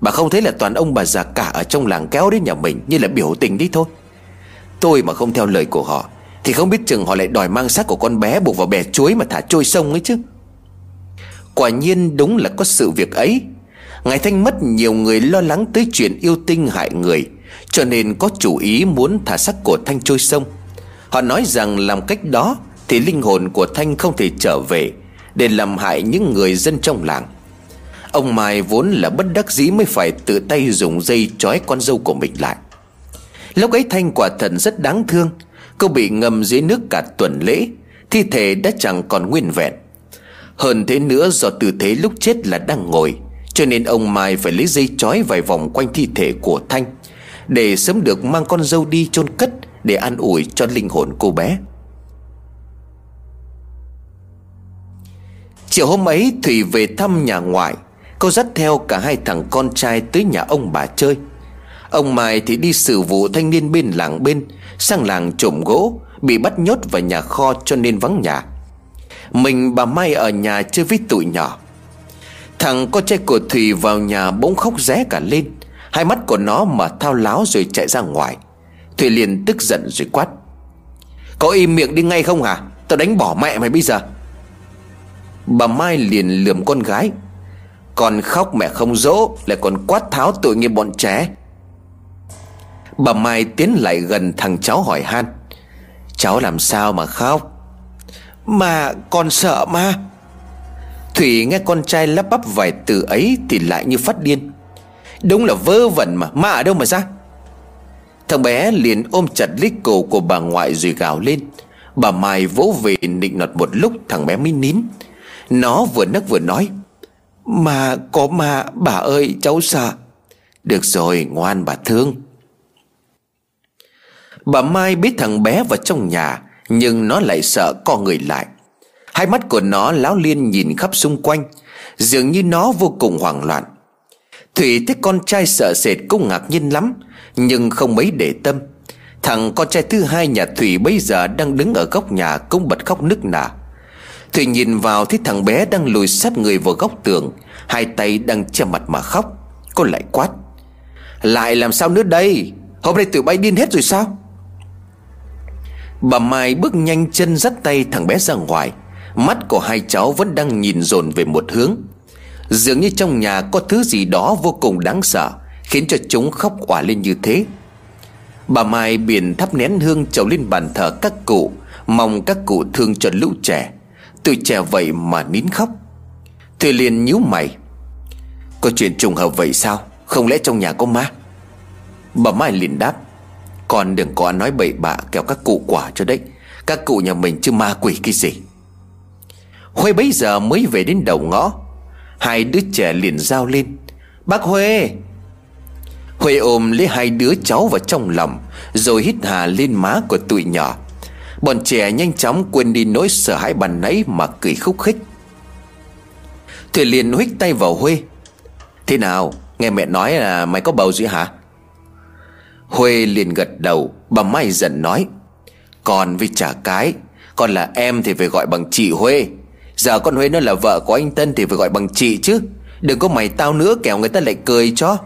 [0.01, 2.53] Bà không thấy là toàn ông bà già cả Ở trong làng kéo đến nhà
[2.53, 3.85] mình Như là biểu tình đi thôi.
[4.79, 6.09] Tôi mà không theo lời của họ,
[6.43, 8.83] Thì không biết chừng họ lại đòi mang xác của con bé Buộc vào bè
[8.83, 10.17] chuối mà thả trôi sông ấy chứ.
[11.55, 13.41] Quả nhiên đúng là có sự việc ấy.
[14.03, 17.25] Ngài Thanh mất, nhiều người lo lắng tới chuyện yêu tinh hại người,
[17.71, 20.43] Cho nên có chủ ý muốn thả xác của Thanh trôi sông.
[21.09, 22.57] Họ nói rằng làm cách đó
[22.87, 24.91] Thì linh hồn của Thanh không thể trở về
[25.35, 27.27] Để làm hại những người dân trong làng.
[28.11, 31.81] Ông Mai vốn là bất đắc dĩ mới phải tự tay dùng dây trói con
[31.81, 32.55] dâu của mình lại.
[33.55, 35.29] Lúc ấy Thanh quả thật rất đáng thương,
[35.77, 37.67] Cô bị ngâm dưới nước cả tuần lễ,
[38.09, 39.73] Thi thể đã chẳng còn nguyên vẹn.
[40.55, 43.15] Hơn thế nữa, do tư thế lúc chết là đang ngồi
[43.53, 46.85] cho nên ông Mai phải lấy dây trói vài vòng quanh thi thể của Thanh,
[47.47, 49.49] Để sớm được mang con dâu đi chôn cất
[49.83, 51.57] Để an ủi cho linh hồn cô bé.
[55.69, 57.73] Chiều hôm ấy, Thủy về thăm nhà ngoại.
[58.19, 61.17] Cô dắt theo cả hai thằng con trai tới nhà ông bà chơi.
[61.89, 64.45] Ông Mai thì đi xử vụ thanh niên bên làng bên,
[64.79, 68.45] Sang làng trộm gỗ, Bị bắt nhốt vào nhà kho cho nên vắng nhà.
[69.31, 71.57] Mình, bà Mai ở nhà chơi với tụi nhỏ.
[72.63, 75.51] Thằng con trai của Thủy vào nhà bỗng khóc ré cả lên.
[75.91, 78.37] Hai mắt của nó mà thao láo rồi chạy ra ngoài.
[78.97, 80.27] Thủy liền tức giận rồi quát.
[81.39, 82.61] Có im miệng đi ngay không hả?
[82.87, 83.99] Tao đánh bỏ mẹ mày bây giờ.
[85.45, 87.11] Bà Mai liền lườm con gái.
[87.95, 91.29] Còn khóc mẹ không dỗ, Lại còn quát tháo tội nghiệp bọn trẻ.
[92.97, 95.25] Bà Mai tiến lại gần thằng cháu hỏi han.
[96.17, 97.51] Cháu làm sao mà khóc?
[98.45, 99.93] Mà con sợ ma
[101.13, 104.51] Thủy nghe con trai lắp bắp vài từ ấy Thì lại như phát điên.
[105.23, 107.03] Đúng là vơ vẩn mà, Ma ở đâu mà ra?
[108.27, 111.39] Thằng bé liền ôm chặt lấy cổ của bà ngoại rồi gào lên.
[111.95, 114.77] Bà Mai vỗ về nịnh nọt một lúc, thằng bé mới nín.
[115.49, 116.69] Nó vừa nấc vừa nói,
[117.45, 119.93] Mà có ma, bà ơi, cháu sợ.
[120.63, 122.15] Được rồi, ngoan bà thương.
[124.45, 128.45] Bà Mai biết thằng bé vào trong nhà, Nhưng nó lại sợ co người lại.
[129.13, 131.43] Hai mắt của nó láo liên nhìn khắp xung quanh,
[131.97, 133.63] Dường như nó vô cùng hoảng loạn.
[134.55, 136.93] Thủy thấy con trai sợ sệt cũng ngạc nhiên lắm,
[137.35, 138.59] Nhưng không mấy để tâm.
[139.23, 142.67] Thằng con trai thứ hai nhà Thủy bây giờ đang đứng ở góc nhà cũng
[142.67, 143.49] bật khóc nức nở.
[144.33, 147.31] Thủy nhìn vào thấy thằng bé đang lùi sát người vào góc tường,
[147.67, 149.25] Hai tay đang che mặt mà khóc.
[149.75, 150.29] Cô lại quát,
[151.21, 152.51] Lại làm sao nữa đây?
[152.83, 154.17] Hôm nay tụi bay điên hết rồi sao?
[156.01, 158.71] Bà Mai bước nhanh chân dắt tay thằng bé ra ngoài.
[159.15, 161.75] Mắt của hai cháu vẫn đang nhìn dồn về một hướng.
[162.49, 165.31] Dường như trong nhà có thứ gì đó vô cùng đáng sợ,
[165.63, 167.45] Khiến cho chúng khóc òa lên như thế.
[168.47, 171.51] Bà Mai biển thắp nén hương trầu lên bàn thờ các cụ,
[171.87, 173.71] Mong các cụ thương cho lũ trẻ.
[174.23, 175.69] Tuổi trẻ vậy mà nín khóc.
[176.59, 177.57] Thùy liền nhíu mày.
[178.61, 179.81] Có chuyện trùng hợp vậy sao?
[180.05, 181.11] Không lẽ trong nhà có ma?
[182.13, 182.93] Bà Mai liền đáp.
[183.67, 186.19] Con đừng có nói bậy bạ kéo các cụ quả cho đấy.
[186.65, 188.33] Các cụ nhà mình chứ ma quỷ cái gì?
[189.73, 191.51] Huê bấy giờ mới về đến đầu ngõ.
[192.19, 193.77] Hai đứa trẻ liền giao lên.
[194.25, 194.91] Bác Huê
[196.17, 198.39] Huê ôm lấy hai đứa cháu vào trong lòng,
[198.73, 200.77] Rồi hít hà lên má của tụi nhỏ.
[201.41, 204.97] Bọn trẻ nhanh chóng quên đi nỗi sợ hãi bàn nãy mà cười khúc khích.
[206.73, 208.01] Thủy liền huých tay vào Huê
[208.87, 209.33] Thế nào?
[209.59, 211.31] Nghe mẹ nói là mày có bầu rồi hả?
[212.67, 215.05] Huê liền gật đầu, Bà Mai giận nói,
[215.83, 216.93] Con với trả cái,
[217.35, 219.27] Con là em thì phải gọi bằng chị Huê
[219.83, 222.39] Giờ con Huê nó là vợ của anh Tân Thì phải gọi bằng chị chứ.
[222.81, 224.97] Đừng có mày tao nữa, kẻo người ta lại cười cho.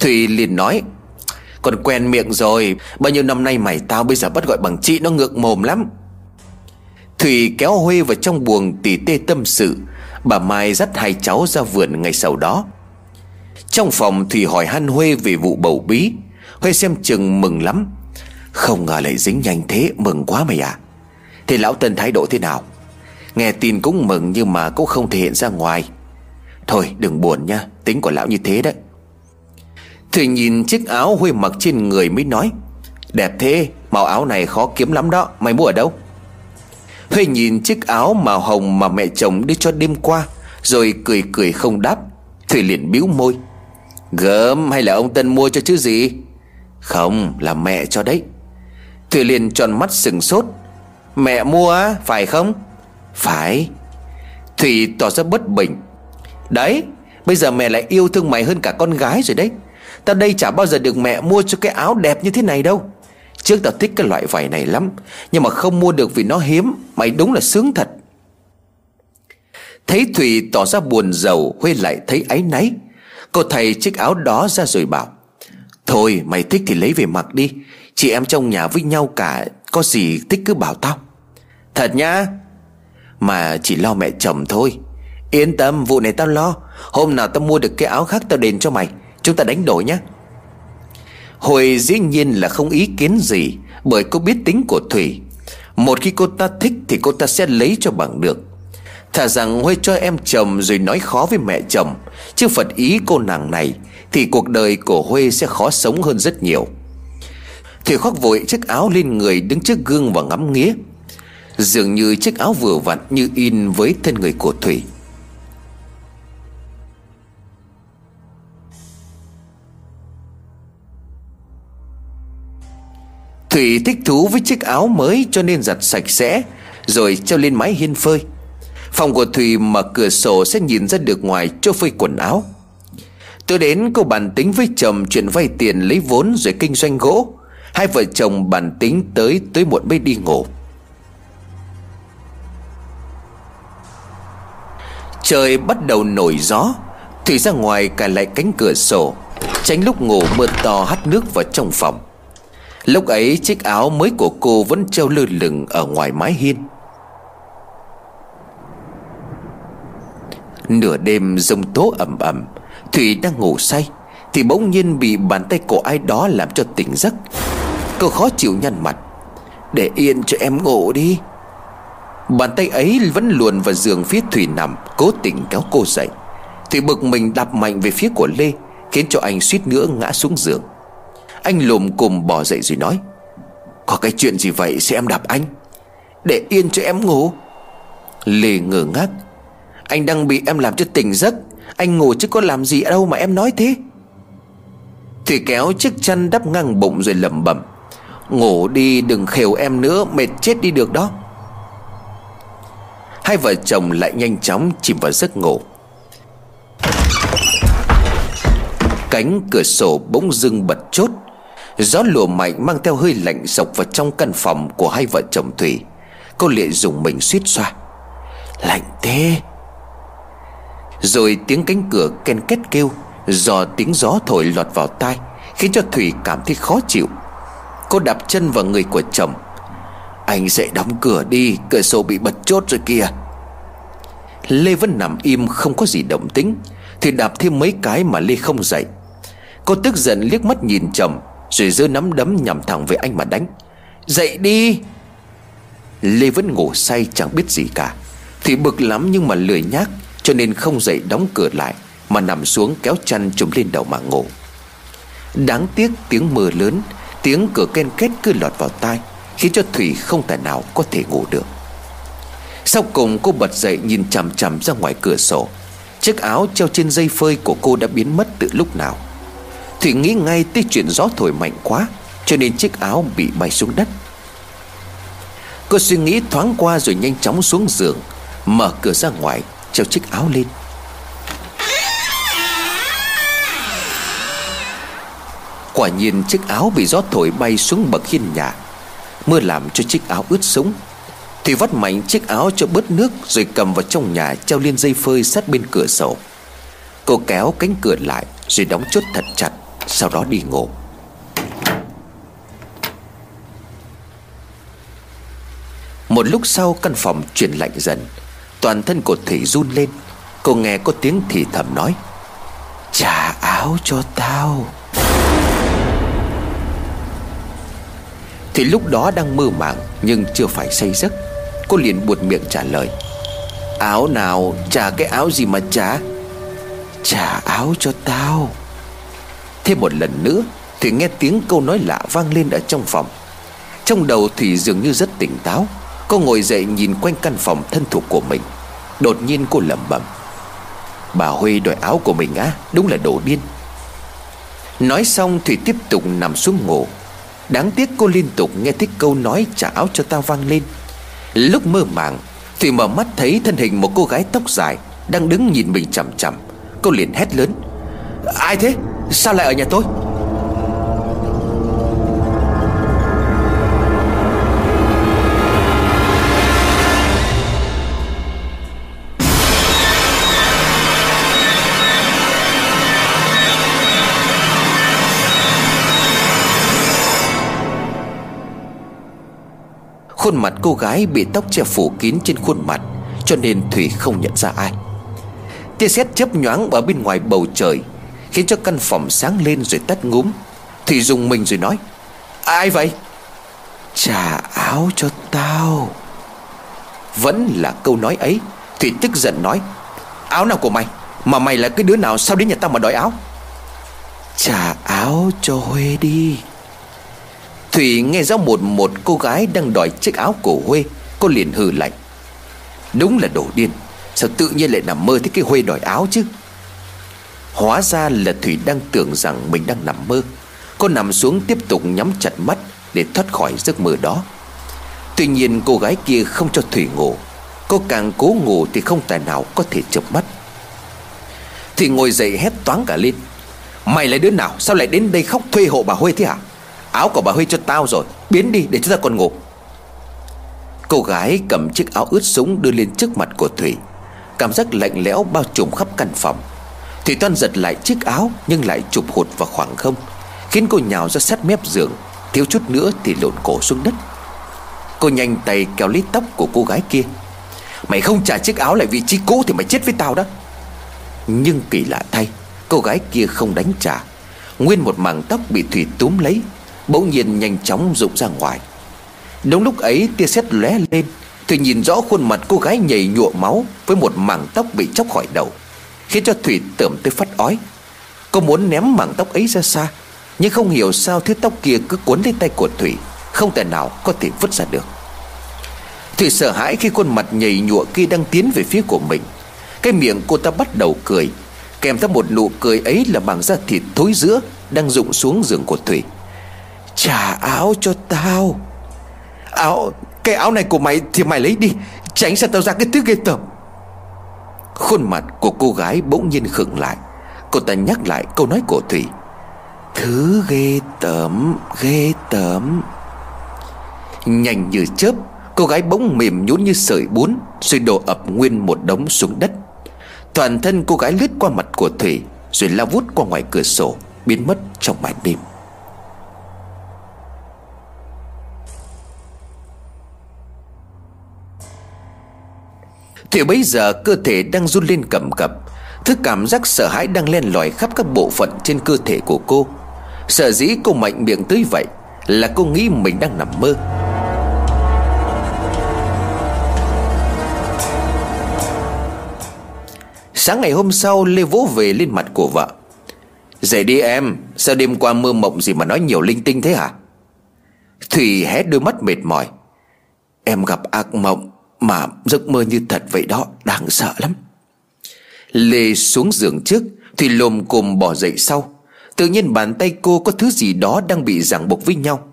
[0.00, 0.82] Thùy liền nói,
[1.62, 4.78] Con quen miệng rồi, Bao nhiêu năm nay mày tao bây giờ bắt gọi bằng
[4.82, 5.84] chị Nó ngược mồm lắm.
[7.18, 9.76] Thùy kéo Huê vào trong buồng tỉ tê tâm sự.
[10.24, 12.64] Bà Mai dắt hai cháu ra vườn ngày sau đó.
[13.70, 16.12] Trong phòng, Thùy hỏi han Huê về vụ bầu bí.
[16.60, 17.86] Huê xem chừng mừng lắm.
[18.52, 20.78] Không ngờ lại dính nhanh thế, Mừng quá mày à.
[21.46, 22.62] Thì lão Tân thái độ thế nào?
[23.38, 25.88] Nghe tin cũng mừng nhưng mà cũng không thể hiện ra ngoài.
[26.66, 28.74] Thôi, đừng buồn nha, Tính của lão như thế đấy.
[30.12, 32.50] Thủy nhìn chiếc áo Huê mặc trên người mới nói,
[33.12, 35.92] Đẹp thế, Màu áo này khó kiếm lắm đó, Mày mua ở đâu?
[37.10, 40.26] Huê nhìn chiếc áo màu hồng mà mẹ chồng đưa cho đêm qua,
[40.62, 41.98] Rồi cười cười không đáp.
[42.48, 43.36] Thủy liền bĩu môi,
[44.12, 46.10] Gớm, hay là ông Tân mua cho chứ gì?
[46.80, 48.22] Không, là mẹ cho đấy.
[49.10, 50.44] Thủy liền tròn mắt sừng sốt,
[51.16, 52.52] Mẹ mua á, phải không?
[53.18, 53.68] Phải.
[54.56, 55.76] Thủy tỏ ra bất bình.
[56.50, 56.82] Đấy,
[57.28, 59.50] Bây giờ mẹ lại yêu thương mày hơn cả con gái rồi đấy.
[60.04, 62.62] Tao đây chả bao giờ được mẹ mua cho cái áo đẹp như thế này
[62.62, 62.90] đâu.
[63.42, 64.90] Trước tao thích cái loại vải này lắm,
[65.32, 66.72] Nhưng mà không mua được vì nó hiếm.
[66.96, 67.88] Mày đúng là sướng thật.
[69.86, 72.72] Thấy Thủy tỏ ra buồn giàu Huê lại thấy áy náy.
[73.32, 75.08] Cô thầy chiếc áo đó ra rồi bảo,
[75.86, 77.50] Thôi, mày thích thì lấy về mặc đi.
[77.94, 80.98] Chị em trong nhà với nhau cả, Có gì thích cứ bảo tao.
[81.74, 82.26] Thật nhá
[83.20, 84.78] mà chỉ lo mẹ chồng thôi.
[85.30, 86.56] Yên tâm, vụ này tao lo.
[86.92, 88.88] Hôm nào tao mua được cái áo khác tao đền cho mày.
[89.22, 89.98] Chúng ta đánh đổi nhé
[91.38, 95.20] Hồi dĩ nhiên là không ý kiến gì, Bởi cô biết tính của Thủy.
[95.76, 98.38] Một khi cô ta thích thì cô ta sẽ lấy cho bằng được.
[99.12, 101.94] Thà rằng Huê cho em chồng rồi nói khó với mẹ chồng.
[102.34, 103.74] Chứ phật ý cô nàng này,
[104.12, 106.66] Thì cuộc đời của Huê sẽ khó sống hơn rất nhiều.
[107.84, 110.72] Thủy khoác vội chiếc áo lên người đứng trước gương và ngắm nghía.
[111.58, 114.82] Dường như chiếc áo vừa vặn như in với thân người của Thủy.
[123.50, 126.42] Thủy thích thú với chiếc áo mới cho nên giặt sạch sẽ,
[126.86, 128.20] Rồi treo lên mái hiên phơi.
[128.92, 132.44] Phòng của Thủy mở cửa sổ sẽ nhìn ra được ngoài cho phơi quần áo.
[133.46, 136.98] Tôi đến cô bàn tính với chồng chuyện vay tiền lấy vốn rồi kinh doanh
[136.98, 137.32] gỗ,
[137.74, 140.46] Hai vợ chồng bàn tính tới tới muộn mới đi ngủ.
[145.28, 146.74] Trời bắt đầu nổi gió
[147.24, 149.14] Thủy ra ngoài cài lại cánh cửa sổ,
[149.64, 152.00] Tránh lúc ngủ mưa to hắt nước vào trong phòng.
[152.84, 156.56] Lúc ấy, chiếc áo mới của cô vẫn treo lơ lửng ở ngoài mái hiên.
[160.68, 162.44] Nửa đêm rông tố ẩm ẩm,
[162.92, 163.88] Thủy đang ngủ say,
[164.32, 167.14] Thì bỗng nhiên bị bàn tay của ai đó làm cho tỉnh giấc.
[167.98, 168.96] Cô khó chịu nhăn mặt.
[169.72, 171.18] Để yên cho em ngủ đi.
[172.28, 176.08] Bàn tay ấy vẫn luồn vào giường phía Thủy nằm, Cố tình kéo cô dậy.
[176.70, 178.52] Thủy bực mình đạp mạnh về phía của Lê,
[178.92, 180.62] Khiến cho anh suýt nữa ngã xuống giường.
[181.42, 182.98] Anh lùm cùng bỏ dậy rồi nói,
[183.86, 185.42] Có cái chuyện gì vậy sẽ em đạp anh?
[186.24, 187.32] Để yên cho em ngủ.
[188.24, 189.08] Lê ngờ ngác,
[189.84, 191.34] Anh đang bị em làm cho tỉnh giấc,
[191.76, 193.74] Anh ngủ chứ có làm gì đâu mà em nói thế?
[195.26, 197.62] Thủy kéo chiếc chăn đắp ngang bụng rồi lẩm bẩm,
[198.30, 201.10] Ngủ đi, đừng khều em nữa, Mệt chết đi được đó.
[203.28, 205.60] Hai vợ chồng lại nhanh chóng chìm vào giấc ngủ.
[209.10, 211.10] Cánh cửa sổ bỗng dưng bật chốt.
[211.78, 215.22] Gió lùa mạnh mang theo hơi lạnh sộc vào trong căn phòng của hai vợ
[215.30, 215.80] chồng Thủy.
[216.38, 217.72] Cô lệ dùng mình suýt xoa.
[218.66, 219.36] Lạnh thế.
[221.00, 222.90] Rồi tiếng cánh cửa ken kết kêu,
[223.26, 225.18] Do tiếng gió thổi lọt vào tai,
[225.54, 227.06] Khiến cho Thủy cảm thấy khó chịu.
[227.90, 229.34] Cô đạp chân vào người của chồng.
[230.28, 233.06] Anh sẽ đóng cửa đi, Cửa sổ bị bật chốt rồi kìa.
[234.48, 236.56] Lê vẫn nằm im, không có gì động tính
[237.00, 238.84] Thì đạp thêm mấy cái mà Lê không dậy.
[239.64, 243.16] Cô tức giận liếc mắt nhìn chồng, Rồi giơ nắm đấm nhằm thẳng về anh
[243.16, 243.46] mà đánh.
[244.06, 244.80] Dậy đi!
[246.02, 247.94] Lê vẫn ngủ say, chẳng biết gì cả.
[248.44, 249.90] Thì bực lắm nhưng mà lười nhác,
[250.22, 251.74] Cho nên không dậy đóng cửa lại,
[252.08, 254.24] Mà nằm xuống kéo chăn trùm lên đầu mà ngủ.
[255.34, 256.82] Đáng tiếc tiếng mưa lớn,
[257.22, 259.00] Tiếng cửa ken kết cứ lọt vào tai.
[259.38, 261.46] Khiến cho Thủy không thể nào có thể ngủ được.
[262.64, 265.48] Sau cùng, cô bật dậy nhìn chằm chằm ra ngoài cửa sổ.
[266.00, 268.96] Chiếc áo treo trên dây phơi của cô đã biến mất từ lúc nào.
[269.80, 271.86] Thủy nghĩ ngay tới chuyện gió thổi mạnh quá,
[272.26, 273.88] Cho nên chiếc áo bị bay xuống đất.
[275.68, 277.96] Cô suy nghĩ thoáng qua rồi nhanh chóng xuống giường,
[278.46, 279.42] Mở cửa ra ngoài,
[279.72, 280.44] Treo chiếc áo lên.
[285.74, 288.54] Quả nhiên chiếc áo bị gió thổi bay xuống bậc hiên nhà.
[289.28, 290.72] Mưa làm cho chiếc áo ướt sũng.
[291.44, 294.76] Thì vắt mạnh chiếc áo cho bớt nước Rồi cầm vào trong nhà treo lên
[294.76, 296.16] dây phơi sát bên cửa sổ.
[297.04, 299.50] Cô kéo cánh cửa lại Rồi đóng chốt thật chặt,
[299.86, 300.68] Sau đó đi ngủ.
[306.08, 308.06] Một lúc sau, căn phòng chuyển lạnh dần.
[308.60, 309.90] Toàn thân của Thủy run lên.
[310.42, 311.94] Cô nghe có tiếng thì thầm nói,
[312.92, 314.66] Trả áo cho tao.
[318.58, 321.12] Thì lúc đó đang mơ màng, Nhưng chưa phải say giấc.
[321.68, 322.88] Cô liền buột miệng trả lời,
[323.78, 325.98] Áo nào trả cái áo gì mà trả
[327.02, 328.50] Trả áo cho tao.
[329.64, 330.42] Thêm một lần nữa,
[330.80, 333.06] Thì nghe tiếng câu nói lạ vang lên ở trong phòng.
[333.84, 335.66] Trong đầu Thủy dường như rất tỉnh táo,
[336.08, 338.40] Cô ngồi dậy nhìn quanh căn phòng thân thuộc của mình.
[339.00, 340.02] Đột nhiên cô lẩm bẩm,
[341.14, 343.38] Bà Huy đòi áo của mình á, Đúng là đồ điên.
[344.80, 346.86] Nói xong thì tiếp tục nằm xuống ngủ.
[347.48, 350.62] Đáng tiếc cô liên tục nghe thấy câu nói trả áo cho tao vang lên
[351.34, 352.18] Lúc mơ màng
[352.60, 354.76] Thì mở mắt thấy thân hình một cô gái tóc dài
[355.08, 356.34] Đang đứng nhìn mình chằm chằm
[356.82, 357.52] Cô liền hét lớn
[358.34, 358.74] Ai thế?
[359.10, 359.82] Sao lại ở nhà tôi?
[380.28, 382.80] Khuôn mặt cô gái bị tóc che phủ kín trên khuôn mặt,
[383.24, 384.72] Cho nên Thủy không nhận ra ai.
[385.78, 387.80] Tia sét chớp nhoáng ở bên ngoài bầu trời,
[388.30, 390.30] Khiến cho căn phòng sáng lên rồi tắt ngúm.
[390.86, 391.78] Thủy dùng mình rồi nói,
[392.44, 392.90] Ai vậy?
[393.94, 395.90] Trả áo cho tao.
[397.16, 398.40] Vẫn là câu nói ấy,
[398.80, 399.60] Thủy tức giận nói,
[400.28, 400.86] Áo nào của mày?
[401.24, 403.12] Mà mày là cái đứa nào sao đến nhà tao mà đòi áo?
[404.36, 406.38] Trả áo cho Huê đi.
[407.78, 410.84] Thủy nghe rõ một một cô gái đang đòi chiếc áo của Huê,
[411.18, 411.92] Cô liền hừ lạnh.
[412.94, 413.70] Đúng là đồ điên,
[414.14, 416.24] Sao tự nhiên lại nằm mơ thấy cái Huê đòi áo chứ?
[417.52, 420.22] Hóa ra là Thủy đang tưởng rằng mình đang nằm mơ.
[420.78, 422.58] Cô nằm xuống tiếp tục nhắm chặt mắt
[422.94, 424.22] Để thoát khỏi giấc mơ đó.
[425.16, 427.16] Tuy nhiên cô gái kia không cho Thủy ngủ.
[427.68, 430.24] Cô càng cố ngủ thì không tài nào có thể chợp mắt.
[431.76, 433.14] Thủy ngồi dậy hét toáng cả lên.
[433.84, 434.54] Mày là đứa nào?
[434.58, 436.36] Sao lại đến đây khóc thuê hộ bà Huê thế hả?
[436.92, 438.04] Áo của bà Huy cho tao rồi.
[438.30, 439.32] Biến đi để chúng ta còn ngủ.
[440.88, 443.76] Cô gái cầm chiếc áo ướt súng đưa lên trước mặt của Thủy.
[444.38, 446.40] Cảm giác lạnh lẽo bao trùm khắp căn phòng.
[447.04, 449.94] Thủy toan giật lại chiếc áo Nhưng lại chụp hụt vào khoảng không,
[450.50, 451.90] Khiến cô nhào ra sát mép giường.
[452.32, 453.94] Thiếu chút nữa thì lộn cổ xuống đất.
[455.00, 457.02] Cô nhanh tay kéo lít tóc của cô gái kia.
[457.88, 460.24] Mày không trả chiếc áo lại vị trí cũ Thì mày chết với tao đó.
[461.26, 462.28] Nhưng kỳ lạ thay,
[462.68, 464.04] Cô gái kia không đánh trả.
[464.58, 466.42] Nguyên một mảng tóc bị Thủy túm lấy
[466.88, 468.60] Bỗng nhiên nhanh chóng rụng ra ngoài.
[469.44, 471.04] Đúng lúc ấy, tia sét lóe lên
[471.48, 474.88] Thủy nhìn rõ khuôn mặt cô gái nhảy nhụa máu Với một mảng tóc bị
[474.94, 475.52] chóc khỏi đầu,
[476.08, 477.58] Khiến cho Thủy tưởng tới phát ói.
[478.30, 479.88] Cô muốn ném mảng tóc ấy ra xa,
[480.38, 482.94] Nhưng không hiểu sao thứ tóc kia cứ cuốn lấy tay của Thủy,
[483.32, 484.84] Không thể nào có thể vứt ra được.
[486.16, 489.22] Thủy sợ hãi khi khuôn mặt nhảy nhụa kia đang tiến về phía của mình.
[489.82, 491.30] Cái miệng cô ta bắt đầu cười,
[491.80, 494.40] Kèm theo một nụ cười ấy là mảng da thịt thối giữa
[494.70, 496.02] Đang rụng xuống giường của Thủy.
[496.98, 498.60] Trả áo cho tao.
[499.50, 499.92] Áo,
[500.24, 501.72] Cái áo này của mày thì mày lấy đi.
[502.14, 503.40] Tránh sao tao ra cái thứ ghê tởm.
[504.74, 506.96] Khuôn mặt của cô gái bỗng nhiên khựng lại.
[507.50, 509.04] Cô ta nhắc lại câu nói của Thủy.
[509.94, 512.82] Thứ ghê tởm Ghê tởm.
[514.26, 515.12] Nhanh như chớp,
[515.56, 519.38] Cô gái bỗng mềm nhún như sợi bún, Rồi đổ ập nguyên một đống xuống
[519.38, 519.50] đất.
[520.34, 522.22] Toàn thân cô gái lướt qua mặt của Thủy,
[522.52, 523.96] Rồi lao vút qua ngoài cửa sổ,
[524.26, 525.38] Biến mất trong màn đêm.
[533.30, 535.50] Thì bây giờ cơ thể đang run lên cầm cập.
[536.04, 539.20] Thứ cảm giác sợ hãi đang len lỏi khắp các bộ phận trên cơ thể
[539.20, 539.66] của cô.
[540.28, 541.84] Sợ dĩ cô mạnh miệng tới vậy
[542.26, 543.74] Là cô nghĩ mình đang nằm mơ.
[550.34, 552.72] Sáng ngày hôm sau, Lê vỗ về lên mặt của vợ.
[553.60, 556.74] Dậy đi em, Sao đêm qua mơ mộng gì mà nói nhiều linh tinh thế
[556.74, 556.90] hả?
[558.10, 559.46] Thủy hé đôi mắt mệt mỏi.
[560.44, 561.50] Em gặp ác mộng.
[561.80, 564.34] Mà giấc mơ như thật vậy đó Đáng sợ lắm.
[565.52, 566.82] Lê xuống giường trước
[567.16, 568.74] Thủy lồm cồm bỏ dậy sau.
[569.16, 572.32] Tự nhiên bàn tay cô có thứ gì đó Đang bị ràng buộc với nhau.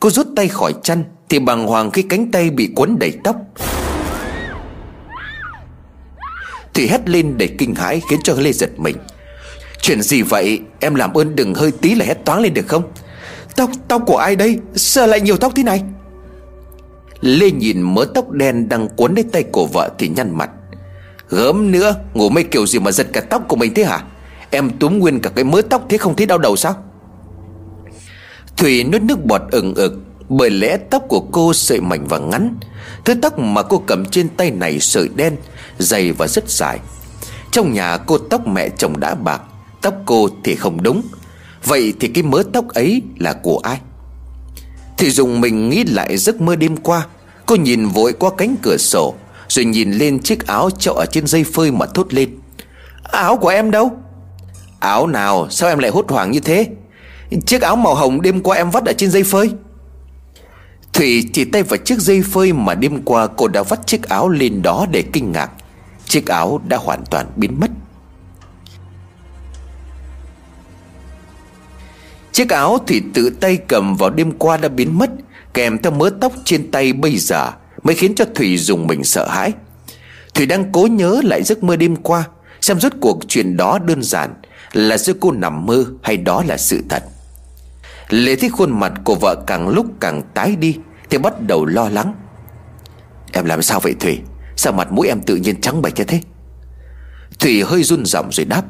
[0.00, 3.36] Cô rút tay khỏi chăn Thì bàng hoàng khi cánh tay bị quấn đầy tóc.
[6.74, 8.96] Thì hét lên để kinh hãi Khiến cho Lê giật mình.
[9.82, 10.60] Chuyện gì vậy?
[10.80, 12.92] Em làm ơn đừng hơi tí là hét toáng lên được không?
[13.56, 14.58] Tóc tóc của ai đây?
[14.74, 15.82] Sao lại nhiều tóc thế này.
[17.20, 20.50] Lê nhìn mớ tóc đen đang cuốn lấy tay của vợ thì nhăn mặt.
[21.28, 24.04] Gớm nữa, Ngủ mê kiểu gì mà giật cả tóc của mình thế hả?
[24.50, 26.74] Em túm nguyên cả cái mớ tóc thế không thấy đau đầu sao?
[28.56, 29.92] Thủy nuốt nước bọt ừng ực,
[30.28, 32.56] Bởi lẽ tóc của cô sợi mảnh và ngắn.
[33.04, 35.36] Thứ tóc mà cô cầm trên tay này sợi đen,
[35.78, 36.78] Dày và rất dài.
[37.52, 39.42] Trong nhà cô tóc mẹ chồng đã bạc,
[39.82, 41.02] Tóc cô thì không đúng.
[41.64, 43.80] Vậy thì cái mớ tóc ấy là của ai?
[45.00, 47.06] Thì dùng mình nghĩ lại giấc mơ đêm qua.
[47.46, 49.14] Cô nhìn vội qua cánh cửa sổ,
[49.48, 52.38] Rồi nhìn lên chiếc áo treo ở trên dây phơi mà thốt lên.
[53.02, 53.90] Áo của em đâu?
[54.80, 55.46] Áo nào?
[55.50, 56.66] Sao em lại hốt hoảng như thế?
[57.46, 59.50] Chiếc áo màu hồng đêm qua em vắt ở trên dây phơi.
[60.92, 64.28] Thủy chỉ tay vào chiếc dây phơi mà đêm qua cô đã vắt chiếc áo
[64.28, 65.50] lên đó để kinh ngạc.
[66.06, 67.70] Chiếc áo đã hoàn toàn biến mất.
[72.40, 75.10] Chiếc áo thì tự tay cầm vào đêm qua đã biến mất,
[75.54, 77.50] Kèm theo mớ tóc trên tay bây giờ
[77.82, 79.52] Mới khiến cho Thủy dùng mình sợ hãi.
[80.34, 82.24] Thủy đang cố nhớ lại giấc mơ đêm qua,
[82.60, 84.34] Xem rốt cuộc chuyện đó đơn giản
[84.72, 87.02] Là do cô nằm mơ hay đó là sự thật.
[88.08, 90.76] Lệ thấy khuôn mặt của vợ càng lúc càng tái đi
[91.10, 92.14] Thì bắt đầu lo lắng.
[93.32, 94.20] Em làm sao vậy Thủy?
[94.56, 96.20] Sao mặt mũi em tự nhiên trắng bệch như thế?
[97.38, 98.62] Thủy hơi run giọng rồi đáp.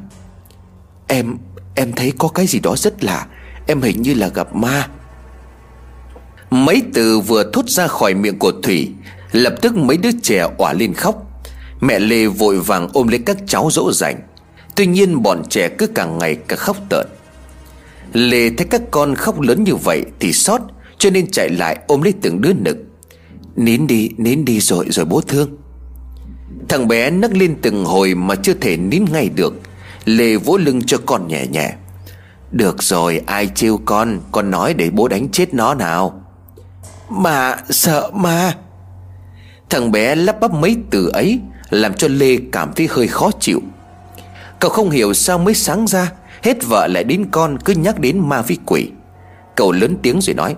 [1.07, 1.37] Em
[1.75, 3.27] Em thấy có cái gì đó rất lạ.
[3.67, 4.87] Em hình như là gặp ma.
[6.49, 8.91] Mấy từ vừa thốt ra khỏi miệng của Thủy,
[9.31, 11.43] Lập tức mấy đứa trẻ òa lên khóc.
[11.81, 14.21] Mẹ Lê vội vàng ôm lấy các cháu dỗ dành.
[14.75, 17.07] Tuy nhiên bọn trẻ cứ càng ngày càng khóc tợn.
[18.13, 20.61] Lê thấy các con khóc lớn như vậy Thì sót
[20.97, 22.77] Cho nên chạy lại ôm lấy từng đứa nực.
[23.55, 25.49] Nín đi nín đi rồi rồi bố thương.
[26.69, 29.53] Thằng bé nấc lên từng hồi Mà chưa thể nín ngay được.
[30.05, 31.75] Lê vỗ lưng cho con nhẹ nhẹ.
[32.51, 36.21] Được rồi, ai trêu con Con nói để bố đánh chết nó nào.
[37.09, 38.53] Mà, sợ ma
[39.69, 43.61] Thằng bé lắp bắp mấy từ ấy, Làm cho Lê cảm thấy hơi khó chịu.
[44.59, 46.11] Cậu không hiểu sao mới sáng ra,
[46.43, 48.89] Hết vợ lại đến con cứ nhắc đến ma với quỷ.
[49.55, 50.55] Cậu lớn tiếng rồi nói,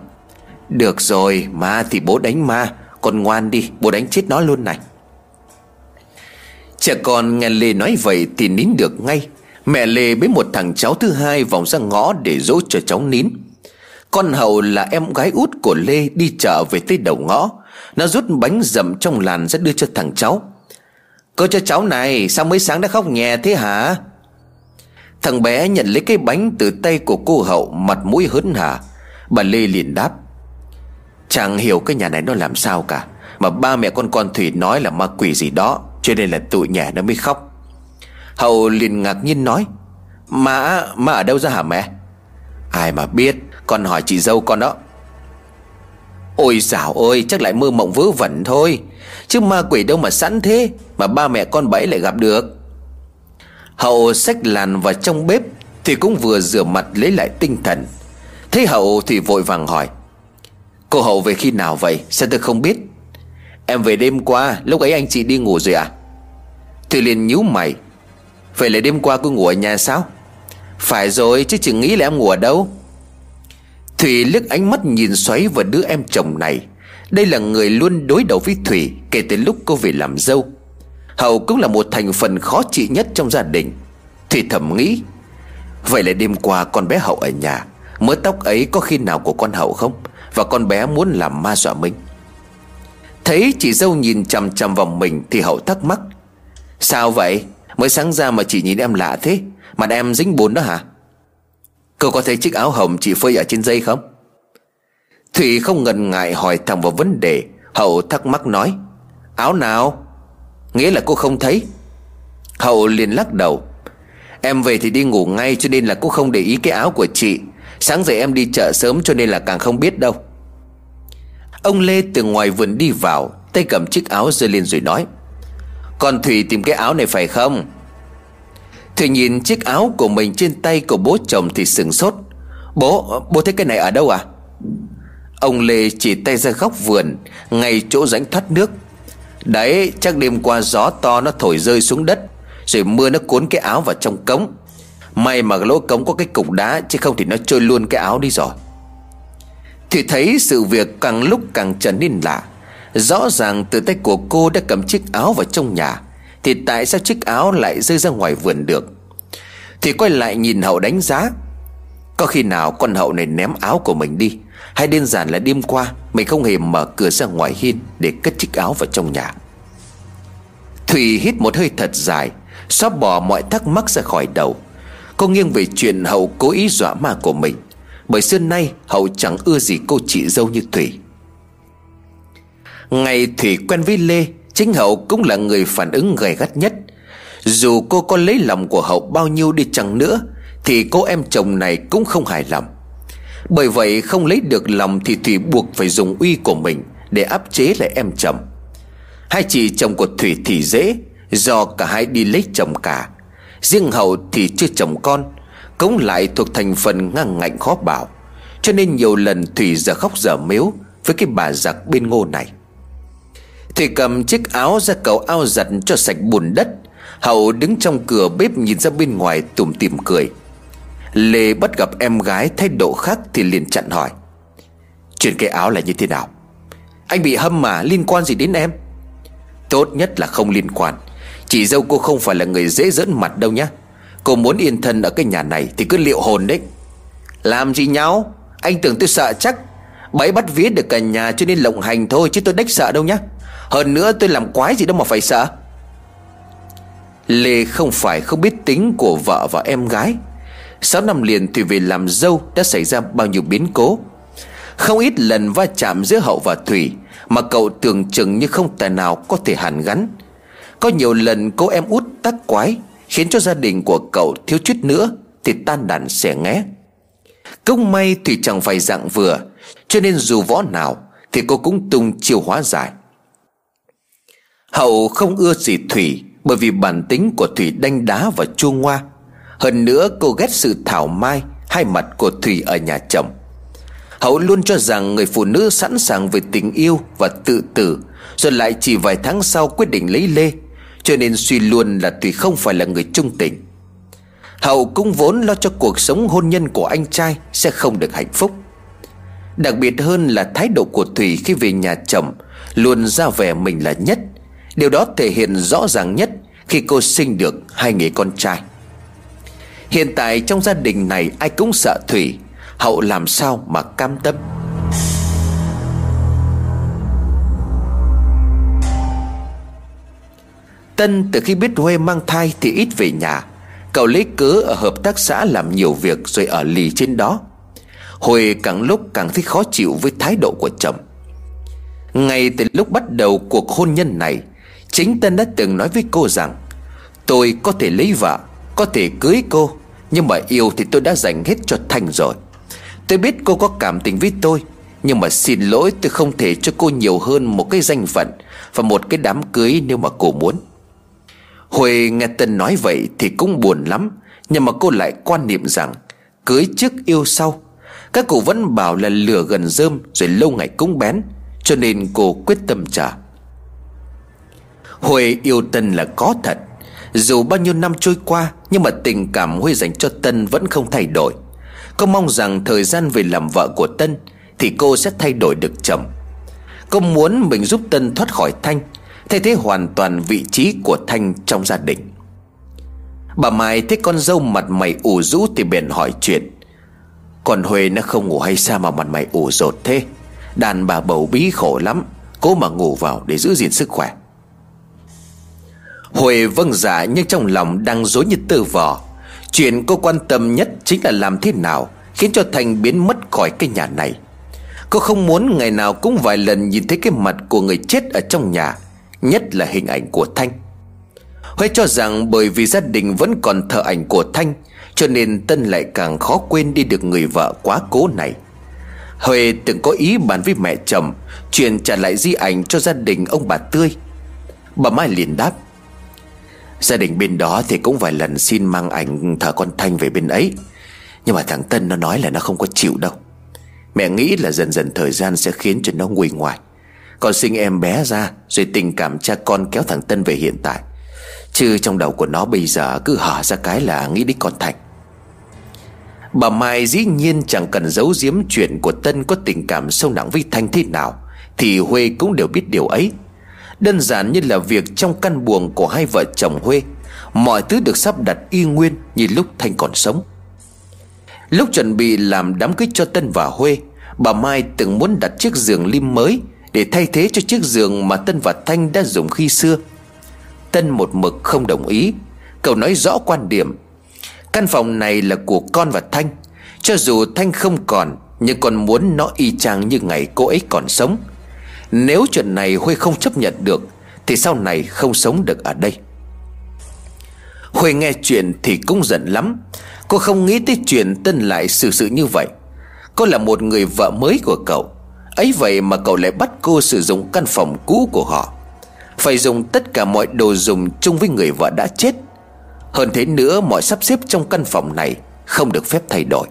[0.69, 4.63] Được rồi, ma thì bố đánh ma, Con ngoan đi, bố đánh chết nó luôn
[4.63, 4.79] này.
[6.77, 9.27] Trẻ con nghe Lê nói vậy thì nín được ngay.
[9.65, 13.01] Mẹ Lê với một thằng cháu thứ hai vòng ra ngõ để dỗ cho cháu
[13.01, 13.29] nín.
[14.11, 17.49] Con Hậu là em gái út của Lê đi chợ về tới đầu ngõ.
[17.95, 20.41] Nó rút bánh dầm trong làn ra đưa cho thằng cháu.
[21.35, 23.95] Cô cho cháu này, sao mới sáng đã khóc nhẹ thế hả?
[25.21, 28.79] Thằng bé nhận lấy cái bánh từ tay của cô Hậu, Mặt mũi hớn hả
[29.29, 30.11] Bà Lê liền đáp
[31.29, 33.05] Chẳng hiểu cái nhà này nó làm sao cả.
[33.39, 36.39] Mà ba mẹ con con Thủy nói là ma quỷ gì đó, Cho nên là
[36.51, 37.52] tụi nhẹ nó mới khóc.
[38.37, 39.65] Hậu liền ngạc nhiên nói
[40.29, 41.89] Mà, mà ở đâu ra hả mẹ?
[42.71, 43.35] Ai mà biết
[43.67, 44.75] Con hỏi chị dâu con đó.
[46.35, 48.81] Ôi dào ơi chắc lại mơ mộng vớ vẩn thôi.
[49.27, 52.45] Chứ ma quỷ đâu mà sẵn thế Mà ba mẹ con bẫy lại gặp được.
[53.75, 55.41] Hậu xách làn vào trong bếp
[55.83, 57.85] Thì cũng vừa rửa mặt lấy lại tinh thần.
[58.51, 59.89] Thấy Hậu thì vội vàng hỏi
[60.89, 61.99] Cô Hậu về khi nào vậy?
[62.09, 62.77] Sao tôi không biết?
[63.65, 65.91] Em về đêm qua lúc ấy anh chị đi ngủ rồi à
[66.89, 67.75] Thì liền nhíu mày
[68.57, 70.05] Vậy là đêm qua cô ngủ ở nhà sao?
[70.79, 72.67] Phải rồi, chứ chừng nghĩ là em ngủ ở đâu?
[73.97, 76.65] Thủy liếc ánh mắt nhìn xoáy vào đứa em chồng này.
[77.11, 80.45] Đây là người luôn đối đầu với Thủy, Kể từ lúc cô về làm dâu.
[81.17, 83.71] Hậu cũng là một thành phần khó chịu nhất trong gia đình.
[84.29, 85.01] Thủy thầm nghĩ,
[85.87, 87.65] Vậy là đêm qua con bé Hậu ở nhà,
[87.99, 89.93] Mớ tóc ấy có khi nào của con Hậu không?
[90.35, 91.93] Và con bé muốn làm ma dọa mình.
[93.23, 95.99] Thấy chị dâu nhìn chằm chằm vào mình Thì Hậu thắc mắc,
[96.79, 97.43] Sao vậy?
[97.77, 99.39] Mới sáng ra mà chị nhìn em lạ thế.
[99.77, 100.83] Mặt em dính bùn đó hả?
[101.99, 103.99] Cô có thấy chiếc áo hồng chị phơi ở trên dây không?
[105.33, 107.43] Thủy không ngần ngại hỏi thẳng vào vấn đề.
[107.73, 108.73] Hậu thắc mắc nói,
[109.35, 110.07] Áo nào?
[110.73, 111.63] Nghĩa là cô không thấy.
[112.59, 113.63] Hậu liền lắc đầu,
[114.45, 116.91] Em về thì đi ngủ ngay cho nên là cô không để ý cái áo
[116.91, 117.39] của chị.
[117.79, 120.15] Sáng dậy em đi chợ sớm cho nên là càng không biết đâu.
[121.63, 125.05] Ông Lê từ ngoài vườn đi vào, Tay cầm chiếc áo rơi lên rồi nói
[126.03, 127.65] con Thủy tìm cái áo này phải không?
[128.95, 132.13] Thủy nhìn chiếc áo của mình trên tay của bố chồng thì sừng sốt.
[132.75, 134.19] Bố, bố thấy cái này ở đâu à?
[135.39, 137.15] Ông Lê chỉ tay ra góc vườn
[137.51, 138.71] Ngay chỗ rãnh thoát nước.
[139.45, 142.19] Đấy chắc đêm qua gió to nó thổi rơi xuống đất
[142.65, 144.53] Rồi mưa nó cuốn cái áo vào trong cống.
[145.15, 148.01] May mà lỗ cống có cái cục đá Chứ không thì nó trôi luôn cái
[148.01, 148.49] áo đi rồi.
[149.89, 152.43] Thì thấy sự việc càng lúc càng trở nên lạ.
[152.93, 156.01] Rõ ràng từ tay của cô đã cầm chiếc áo vào trong nhà,
[156.43, 158.85] Thì tại sao chiếc áo lại rơi ra ngoài vườn được?
[159.81, 161.29] Thì quay lại nhìn Hậu đánh giá.
[162.17, 164.37] Có khi nào con Hậu này ném áo của mình đi,
[164.75, 168.13] hay đơn giản là đêm qua Mình không hề mở cửa ra ngoài hiên Để
[168.23, 169.33] cất chiếc áo vào trong nhà?
[170.87, 172.31] Thủy hít một hơi thật dài,
[172.69, 174.55] Xóa bỏ mọi thắc mắc ra khỏi đầu.
[175.17, 177.55] Cô nghiêng về chuyện Hậu cố ý dọa ma của mình.
[178.07, 180.99] Bởi xưa nay Hậu chẳng ưa gì cô chị dâu như Thủy
[182.93, 186.73] Ngày Thủy quen với Lê, Chính Hậu cũng là người phản ứng gay gắt nhất.
[187.43, 190.21] Dù cô có lấy lòng của Hậu bao nhiêu đi chăng nữa,
[190.65, 192.65] Thì cô em chồng này cũng không hài lòng.
[193.49, 197.23] Bởi vậy không lấy được lòng thì Thủy buộc phải dùng uy của mình Để
[197.23, 198.37] áp chế lại em chồng.
[199.29, 200.95] Hai chị chồng của Thủy thì dễ,
[201.31, 203.09] Do cả hai đi lấy chồng cả.
[203.61, 205.23] Riêng Hậu thì chưa chồng con,
[205.77, 208.09] Cũng lại thuộc thành phần ngang ngạnh khó bảo.
[208.61, 210.73] Cho nên nhiều lần Thủy giờ khóc giờ mếu
[211.05, 212.47] Với cái bà giặc bên ngô này.
[213.75, 216.67] Thủy cầm chiếc áo ra cầu ao giặt cho sạch bùn đất.
[217.19, 220.29] Hậu đứng trong cửa bếp nhìn ra bên ngoài tủm tìm cười.
[221.13, 224.09] Lê bắt gặp em gái thái độ khác Thì liền chặn hỏi.
[225.19, 226.27] Chuyện cái áo là như thế nào?
[227.07, 228.71] Anh bị hâm mà liên quan gì đến em?
[229.69, 230.95] Tốt nhất là không liên quan.
[231.47, 233.67] Chị dâu cô không phải là người dễ dẫn mặt đâu nhá.
[234.23, 236.59] Cô muốn yên thân ở cái nhà này Thì cứ liệu hồn đấy.
[237.43, 238.35] Làm gì nhau?
[238.61, 239.55] Anh tưởng tôi sợ chắc.
[240.13, 242.91] Bấy bắt vía được cả nhà cho nên lộng hành thôi Chứ tôi đếch sợ
[242.91, 243.17] đâu nhá.
[243.73, 245.47] Hơn nữa tôi làm quái gì đâu mà phải sợ.
[247.27, 250.15] Lê không phải không biết tính của vợ và em gái.
[250.81, 253.99] Sáu năm liền Thủy về làm dâu Đã xảy ra bao nhiêu biến cố.
[254.77, 256.91] Không ít lần va chạm giữa Hậu và Thủy
[257.29, 260.07] Mà cậu tưởng chừng như không tài nào có thể hàn gắn.
[260.79, 262.77] Có nhiều lần cô em út tắc quái,
[263.07, 265.11] Khiến cho gia đình của cậu thiếu chút nữa
[265.43, 266.63] Thì tan đàn xẻ nghé.
[267.65, 269.39] Công may Thủy chẳng phải dạng vừa,
[269.87, 270.97] Cho nên dù võ nào
[271.31, 272.91] Thì cô cũng tung chiều hóa giải.
[274.73, 278.71] Hậu không ưa gì Thủy, Bởi vì bản tính của Thủy đanh đá và chua
[278.71, 279.03] ngoa.
[279.59, 283.31] Hơn nữa, cô ghét sự thảo mai, Hai mặt của Thủy ở nhà chồng.
[284.19, 287.99] Hậu luôn cho rằng người phụ nữ sẵn sàng về tình yêu và tự tử,
[288.37, 290.51] Rồi lại chỉ vài tháng sau quyết định lấy Lê.
[291.03, 293.65] Cho nên suy luôn là Thủy không phải là người trung tình.
[294.61, 298.13] Hậu cũng vốn lo cho cuộc sống hôn nhân của anh trai sẽ không được
[298.13, 298.51] hạnh phúc.
[299.57, 302.33] Đặc biệt hơn là thái độ của Thủy khi về nhà chồng,
[302.75, 304.19] Luôn ra vẻ mình là nhất.
[304.75, 306.29] Điều đó thể hiện rõ ràng nhất
[306.67, 308.61] khi cô sinh được hai người con trai.
[309.89, 312.39] Hiện tại trong gia đình này ai cũng sợ Thủy,
[312.77, 314.35] Hậu làm sao mà cam tâm?
[320.95, 323.45] Tân từ khi biết Huê mang thai thì ít về nhà.
[323.93, 327.39] Cậu lấy cớ ở hợp tác xã làm nhiều việc rồi ở lì trên đó.
[328.19, 330.95] Huê càng lúc càng thấy khó chịu với thái độ của chồng.
[332.13, 334.41] Ngay từ lúc bắt đầu cuộc hôn nhân này
[334.93, 336.55] Chính Tân đã từng nói với cô rằng,
[337.25, 338.39] Tôi có thể lấy vợ,
[338.75, 339.71] Có thể cưới cô,
[340.11, 342.33] nhưng mà yêu thì tôi đã dành hết cho Thanh rồi.
[343.07, 344.63] Tôi biết cô có cảm tình với tôi,
[345.03, 348.31] Nhưng mà xin lỗi tôi không thể cho cô nhiều hơn một cái danh phận
[348.75, 350.55] Và một cái đám cưới nếu mà cô muốn.
[351.69, 354.11] Huệ nghe Tân nói vậy thì cũng buồn lắm,
[354.49, 355.93] Nhưng mà cô lại quan niệm rằng,
[356.45, 357.61] Cưới trước yêu sau.
[358.13, 361.21] Các cụ vẫn bảo là lửa gần rơm, Rồi lâu ngày cũng bén,
[361.63, 363.22] Cho nên cô quyết tâm trả.
[365.03, 366.57] Huệ yêu Tân là có thật.
[367.13, 370.67] Dù bao nhiêu năm trôi qua, Nhưng mà tình cảm Huệ dành cho Tân vẫn
[370.67, 371.33] không thay đổi.
[371.97, 374.17] Cô mong rằng thời gian về làm vợ của Tân
[374.59, 376.05] Thì cô sẽ thay đổi được chồng
[376.89, 378.79] Cô muốn mình giúp Tân thoát khỏi Thanh,
[379.29, 381.99] Thay thế hoàn toàn vị trí của Thanh trong gia đình.
[383.37, 386.49] Bà Mai thấy con dâu mặt mày ủ rũ Thì bèn hỏi chuyện.
[387.43, 390.03] Còn Huệ nó không ngủ hay sao mà mặt mày ủ rột thế?
[390.55, 392.03] Đàn bà bầu bí khổ lắm,
[392.41, 394.11] Cố mà ngủ vào để giữ gìn sức khỏe.
[396.13, 399.01] Huệ vâng giả dạ, nhưng trong lòng đang dối như tơ vò.
[399.51, 403.31] Chuyện cô quan tâm nhất chính là làm thế nào Khiến cho Thành biến mất
[403.31, 404.13] khỏi cái nhà này.
[404.89, 408.13] Cô không muốn ngày nào cũng vài lần nhìn thấy cái mặt của người chết
[408.13, 408.77] ở trong nhà
[409.21, 410.49] Nhất là hình ảnh của Thanh.
[411.41, 414.53] Huệ cho rằng bởi vì gia đình vẫn còn thờ ảnh của Thanh
[414.95, 418.33] Cho nên Tân lại càng khó quên đi được người vợ quá cố này.
[419.17, 421.13] Huệ từng có ý bàn với mẹ chồng
[421.51, 423.95] Chuyện trả lại di ảnh cho gia đình ông bà Tươi.
[424.75, 425.51] Bà Mai liền đáp
[426.83, 430.09] Gia đình bên đó thì cũng vài lần xin mang ảnh thờ con Thanh về
[430.09, 430.53] bên ấy.
[431.25, 433.11] Nhưng mà thằng Tân nó nói là nó không có chịu đâu.
[433.95, 436.59] Mẹ nghĩ là dần dần thời gian sẽ khiến cho nó nguôi ngoại
[437.19, 440.57] Còn sinh em bé ra, Rồi tình cảm cha con kéo thằng Tân về hiện
[440.63, 440.79] tại.
[441.53, 444.53] Chứ trong đầu của nó bây giờ cứ hở ra cái là nghĩ đến con
[444.59, 444.75] Thành
[446.33, 450.11] Bà Mai dĩ nhiên chẳng cần giấu giếm chuyện của Tân có tình cảm sâu
[450.11, 451.19] nặng với Thanh thế nào,
[451.57, 453.11] Thì Huê cũng đều biết điều ấy.
[453.83, 456.81] Đơn giản như là việc trong căn buồng của hai vợ chồng Huê.
[457.33, 460.23] Mọi thứ được sắp đặt y nguyên như lúc Thanh còn sống.
[461.49, 463.77] Lúc chuẩn bị làm đám cưới cho Tân và Huê,
[464.17, 466.41] Bà Mai từng muốn đặt chiếc giường lim mới
[466.73, 469.77] Để thay thế cho chiếc giường mà Tân và Thanh đã dùng khi xưa.
[470.71, 472.13] Tân một mực không đồng ý.
[472.61, 473.75] Cậu nói rõ quan điểm.
[474.53, 476.29] Căn phòng này là của con và Thanh.
[476.81, 480.61] Cho dù Thanh không còn, Nhưng con muốn nó y chang như ngày cô ấy
[480.69, 481.17] còn sống.
[481.95, 483.81] Nếu chuyện này Huê không chấp nhận được,
[484.27, 485.97] Thì sau này không sống được ở đây.
[487.71, 489.61] Huê nghe chuyện thì cũng giận lắm.
[490.07, 492.47] Cô không nghĩ tới chuyện Tân lại xử sự như vậy.
[493.15, 494.91] Cô là một người vợ mới của cậu.
[495.35, 498.53] Ấy vậy mà cậu lại bắt cô sử dụng căn phòng cũ của họ.
[499.17, 502.15] Phải dùng tất cả mọi đồ dùng chung với người vợ đã chết.
[502.91, 505.15] Hơn thế nữa, mọi sắp xếp trong căn phòng này
[505.45, 506.47] Không được phép thay đổi.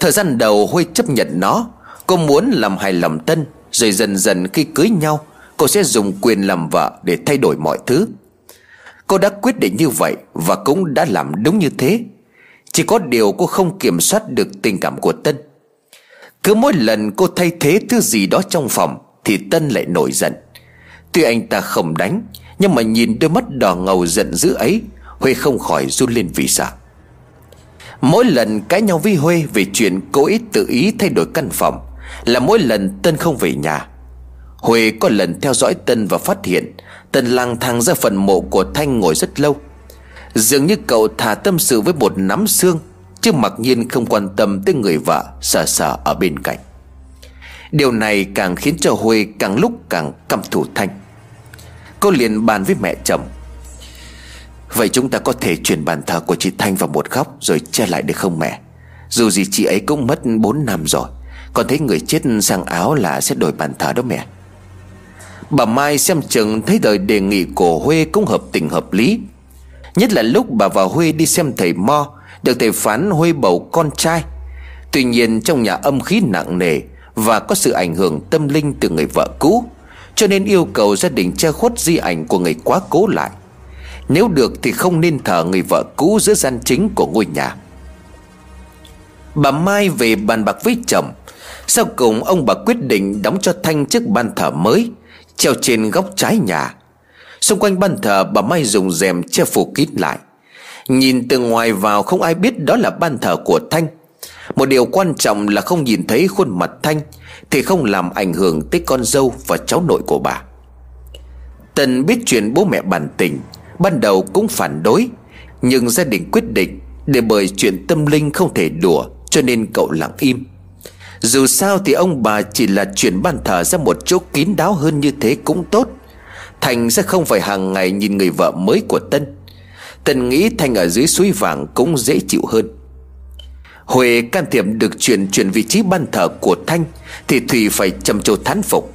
[0.00, 1.66] Thời gian đầu Huy chấp nhận nó.
[2.06, 3.46] Cô muốn làm hài lòng Tân.
[3.74, 5.26] Rồi dần dần khi cưới nhau,
[5.56, 8.06] Cô sẽ dùng quyền làm vợ để thay đổi mọi thứ.
[9.06, 12.00] Cô đã quyết định như vậy Và cũng đã làm đúng như thế.
[12.72, 15.36] Chỉ có điều cô không kiểm soát được tình cảm của Tân.
[16.42, 20.12] Cứ mỗi lần cô thay thế thứ gì đó trong phòng Thì Tân lại nổi
[20.12, 20.32] giận.
[21.12, 22.22] Tuy anh ta không đánh,
[22.58, 24.82] Nhưng mà nhìn đôi mắt đỏ ngầu giận dữ ấy,
[25.18, 26.66] Huê không khỏi run lên vì sợ.
[28.00, 31.48] Mỗi lần cãi nhau với Huê Về chuyện cố ý tự ý thay đổi căn
[31.50, 31.93] phòng
[32.24, 33.86] là mỗi lần Tân không về nhà.
[34.56, 36.72] Huệ có lần theo dõi Tân và phát hiện
[37.12, 39.56] Tân lang thang ra phần mộ của Thanh ngồi rất lâu.
[40.34, 42.78] Dường như cậu thả tâm sự với một nắm xương,
[43.20, 46.58] Chứ mặc nhiên không quan tâm tới người vợ Sợ sợ ở bên cạnh.
[47.72, 50.88] Điều này càng khiến cho huệ càng lúc càng căm thù Thanh.
[52.00, 53.28] Cô liền bàn với mẹ chồng,
[54.74, 57.60] Vậy chúng ta có thể chuyển bàn thờ của chị Thanh vào một góc Rồi
[57.70, 58.60] che lại được không mẹ?
[59.08, 61.08] Dù gì chị ấy cũng mất 4 năm rồi
[61.54, 64.26] con thấy người chết sang áo là sẽ đổi bàn thờ đó mẹ.
[65.50, 69.20] Bà Mai xem chừng thấy lời đề nghị của Huê cũng hợp tình hợp lý.
[69.96, 72.10] Nhất là lúc bà và Huê đi xem thầy Mo
[72.42, 74.24] Được thầy phán Huê bầu con trai.
[74.92, 76.80] Tuy nhiên trong nhà âm khí nặng nề
[77.14, 79.64] Và có sự ảnh hưởng tâm linh từ người vợ cũ,
[80.14, 83.30] Cho nên yêu cầu gia đình che khuất di ảnh của người quá cố lại.
[84.08, 87.56] Nếu được thì không nên thờ người vợ cũ giữa gian chính của ngôi nhà.
[89.34, 91.12] Bà Mai về bàn bạc với chồng
[91.66, 94.90] sau cùng ông bà quyết định đóng cho Thanh chiếc ban thờ mới,
[95.36, 96.74] Treo trên góc trái nhà.
[97.40, 100.18] Xung quanh ban thờ, bà Mai dùng rèm che phủ kín lại.
[100.88, 103.86] Nhìn từ ngoài vào, không ai biết đó là ban thờ của Thanh.
[104.56, 107.00] Một điều quan trọng là không nhìn thấy khuôn mặt Thanh,
[107.50, 110.42] Thì không làm ảnh hưởng tới con dâu và cháu nội của bà.
[111.74, 113.38] Tần biết chuyện bố mẹ bàn tình,
[113.78, 115.08] Ban đầu cũng phản đối,
[115.62, 119.66] Nhưng gia đình quyết định Để bởi chuyện tâm linh không thể đùa, Cho nên
[119.72, 120.44] cậu lặng im.
[121.24, 124.72] Dù sao thì ông bà chỉ là chuyển ban thờ ra một chỗ kín đáo
[124.72, 125.88] hơn như thế cũng tốt.
[126.60, 129.36] Thành sẽ không phải hàng ngày nhìn người vợ mới của Tân.
[130.04, 132.68] Tân nghĩ Thành ở dưới suối vàng cũng dễ chịu hơn.
[133.84, 136.84] Huệ can thiệp được chuyển chuyển vị trí ban thờ của Thanh
[137.28, 138.94] Thì Thùy phải trầm trồ thán phục.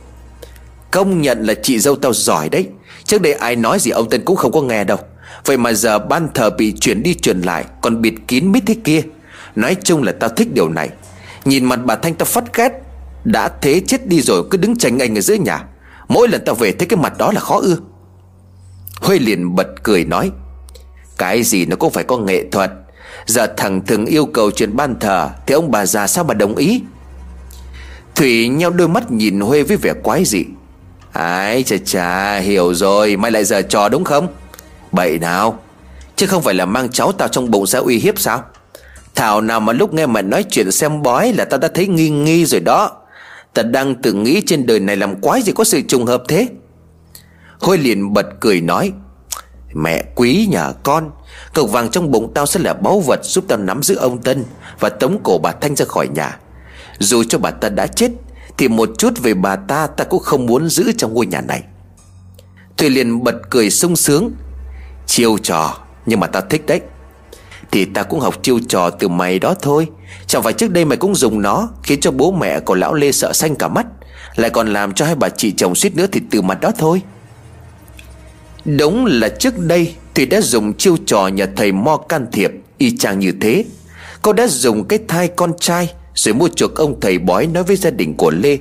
[0.92, 2.68] Công nhận là chị dâu tao giỏi đấy.
[3.04, 4.98] Trước đây ai nói gì ông Tân cũng không có nghe đâu.
[5.46, 8.76] Vậy mà giờ ban thờ bị chuyển đi chuyển lại Còn bịt kín mít thế
[8.84, 9.02] kia.
[9.56, 10.90] Nói chung là tao thích điều này.
[11.50, 12.72] Nhìn mặt bà Thanh tao phát ghét
[13.24, 15.64] Đã thế chết đi rồi, cứ đứng tranh anh ở dưới nhà.
[16.08, 17.78] Mỗi lần tao về thấy cái mặt đó là khó ưa.
[19.02, 20.32] Huê liền bật cười nói,
[21.18, 22.72] Cái gì nó cũng phải có nghệ thuật.
[23.26, 26.56] Giờ thằng thường yêu cầu chuyện ban thờ, Thì ông bà già sao mà đồng
[26.56, 26.82] ý?
[28.16, 30.46] Thủy nhau đôi mắt nhìn Huê với vẻ quái dị.
[31.12, 34.28] Ái chà chà, hiểu rồi, Mày lại giờ trò đúng không?
[34.92, 35.60] Bậy nào,
[36.16, 38.44] Chứ không phải là mang cháu tao trong bụng ra uy hiếp sao?
[39.20, 42.10] Thảo nào mà lúc nghe mày nói chuyện xem bói Là tao đã thấy nghi
[42.10, 42.92] nghi rồi đó.
[43.54, 46.48] Ta đang tự nghĩ trên đời này làm quái gì có sự trùng hợp thế?
[47.60, 48.92] Hôi liền bật cười nói,
[49.74, 51.12] Mẹ quý nhà con
[51.54, 54.46] Cậu vàng trong bụng tao sẽ là báu vật Giúp tao nắm giữ ông Tân
[54.80, 56.40] Và tống cổ bà Thanh ra khỏi nhà.
[57.00, 58.12] Dù cho bà ta đã chết,
[58.58, 61.64] Thì một chút về bà ta ta cũng không muốn giữ trong ngôi nhà này.
[62.78, 64.32] Thùy liền bật cười sung sướng,
[65.06, 66.82] Chiêu trò, Nhưng mà tao thích đấy.
[67.72, 69.88] Thì ta cũng học chiêu trò từ mày đó thôi.
[70.28, 73.12] Chẳng phải trước đây mày cũng dùng nó, Khiến cho bố mẹ của lão Lê
[73.12, 73.86] sợ xanh cả mắt.
[74.36, 77.02] Lại còn làm cho hai bà chị chồng suýt nữa thì từ mặt đó thôi.
[78.66, 82.98] Đúng là trước đây Thủy đã dùng chiêu trò nhà thầy Mo can thiệp, Y
[82.98, 83.66] chang như thế.
[84.22, 87.76] Cô đã dùng cái thai con trai, Rồi mua chuộc ông thầy bói nói với
[87.76, 88.58] gia đình của Lê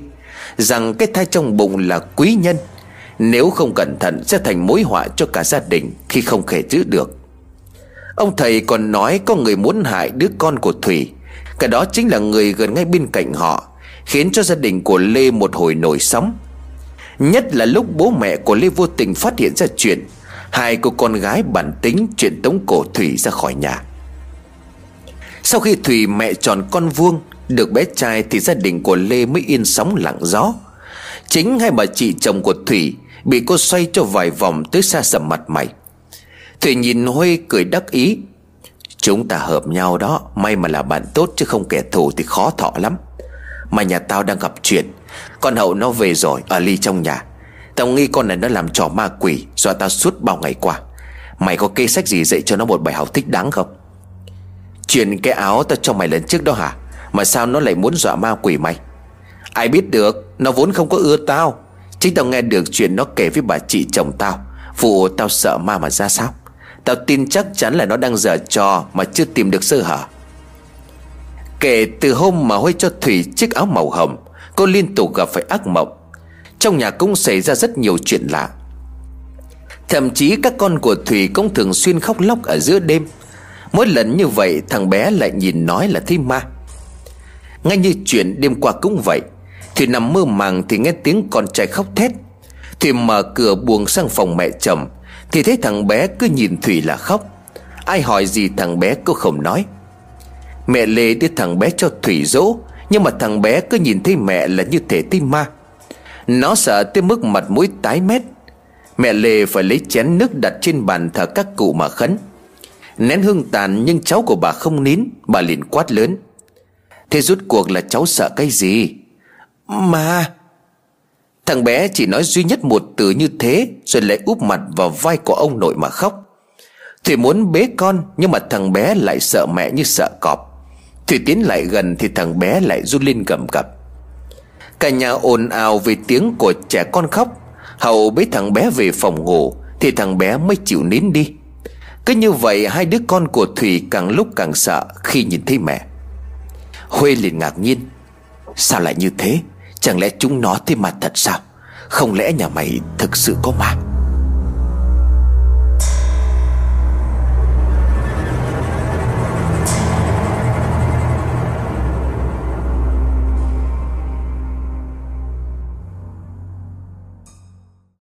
[0.57, 2.57] Rằng cái thai trong bụng là quý nhân.
[3.19, 6.63] Nếu không cẩn thận sẽ thành mối họa cho cả gia đình Khi không thể
[6.69, 7.18] giữ được.
[8.19, 11.11] Ông thầy còn nói có người muốn hại đứa con của Thủy.
[11.59, 13.67] Cả đó chính là người gần ngay bên cạnh họ,
[14.05, 16.37] Khiến cho gia đình của Lê một hồi nổi sóng.
[17.19, 20.07] Nhất là lúc bố mẹ của Lê vô tình phát hiện ra chuyện,
[20.51, 23.83] Hai cô con gái bản tính chuyện tống cổ Thủy ra khỏi nhà.
[25.43, 29.25] Sau khi Thủy mẹ tròn con vuông, Được bé trai thì gia đình của Lê
[29.25, 30.53] mới yên sóng lặng gió.
[31.27, 35.01] Chính hai bà chị chồng của Thủy Bị cô xoay cho vài vòng tới xa
[35.01, 35.67] sầm mặt mày.
[36.61, 38.17] Thủy nhìn Huê cười đắc ý.
[38.97, 42.23] Chúng ta hợp nhau đó, May mà là bạn tốt chứ không kẻ thù thì
[42.23, 42.97] khó thọ lắm.
[43.71, 44.91] Mà nhà tao đang gặp chuyện.
[45.41, 47.23] Con hậu nó về rồi, Ở ly trong nhà.
[47.75, 50.79] Tao nghi con này nó làm trò ma quỷ Dọa tao suốt bao ngày qua.
[51.39, 53.75] Mày có kê sách gì dạy cho nó một bài học thích đáng không?
[54.87, 56.75] Chuyện cái áo tao cho mày lần trước đó hả?
[57.11, 58.79] Mà sao nó lại muốn dọa ma quỷ mày?
[59.53, 61.59] Ai biết được, Nó vốn không có ưa tao.
[61.99, 64.45] Chính tao nghe được chuyện nó kể với bà chị chồng tao.
[64.79, 66.33] Vụ tao sợ ma mà ra sao?
[66.89, 69.99] Tao tin chắc chắn là nó đang dở trò Mà chưa tìm được sơ hở.
[71.59, 74.17] Kể từ hôm mà Huy cho Thủy chiếc áo màu hồng,
[74.55, 75.97] Cô liên tục gặp phải ác mộng.
[76.59, 78.49] Trong nhà cũng xảy ra rất nhiều chuyện lạ.
[79.89, 83.07] Thậm chí các con của Thủy cũng thường xuyên khóc lóc ở giữa đêm.
[83.71, 86.41] Mỗi lần như vậy, thằng bé lại nhìn nói là thi ma.
[87.63, 89.21] Ngay như chuyện đêm qua cũng vậy,
[89.75, 92.11] Thủy nằm mơ màng thì nghe tiếng con trai khóc thét.
[92.79, 94.89] Thủy mở cửa buồng sang phòng mẹ chồng
[95.31, 97.25] thì thấy thằng bé cứ nhìn Thủy là khóc.
[97.85, 99.65] Ai hỏi gì thằng bé cũng không nói.
[100.67, 102.57] Mẹ Lê đưa thằng bé cho Thủy dỗ,
[102.89, 105.45] Nhưng mà thằng bé cứ nhìn thấy mẹ là như thể tim ma.
[106.27, 108.21] Nó sợ tới mức mặt mũi tái mét.
[108.97, 112.17] Mẹ Lê phải lấy chén nước đặt trên bàn thờ các cụ mà khấn.
[112.97, 116.17] Nén hương tàn nhưng cháu của bà không nín, Bà liền quát lớn.
[117.09, 118.95] Thế rút cuộc là cháu sợ cái gì?
[119.67, 120.25] Mà
[121.49, 124.89] Thằng bé chỉ nói duy nhất một từ như thế Rồi lại úp mặt vào
[124.89, 126.13] vai của ông nội mà khóc.
[127.03, 130.39] Thủy muốn bế con, Nhưng mà thằng bé lại sợ mẹ như sợ cọp.
[131.07, 133.67] Thủy tiến lại gần thì thằng bé lại run lên gầm gập
[134.79, 137.27] Cả nhà ồn ào vì tiếng của trẻ con khóc.
[137.77, 141.33] Hậu bế thằng bé về phòng ngủ Thì thằng bé mới chịu nín đi.
[142.05, 145.57] Cứ như vậy, hai đứa con của Thủy càng lúc càng sợ khi nhìn thấy
[145.57, 145.81] mẹ.
[146.89, 147.79] Huê liền ngạc nhiên.
[148.55, 149.39] Sao lại như thế?
[149.81, 151.39] Chẳng lẽ chúng nó thấy mặt thật sao?
[151.89, 153.75] Không lẽ nhà mày thực sự có ma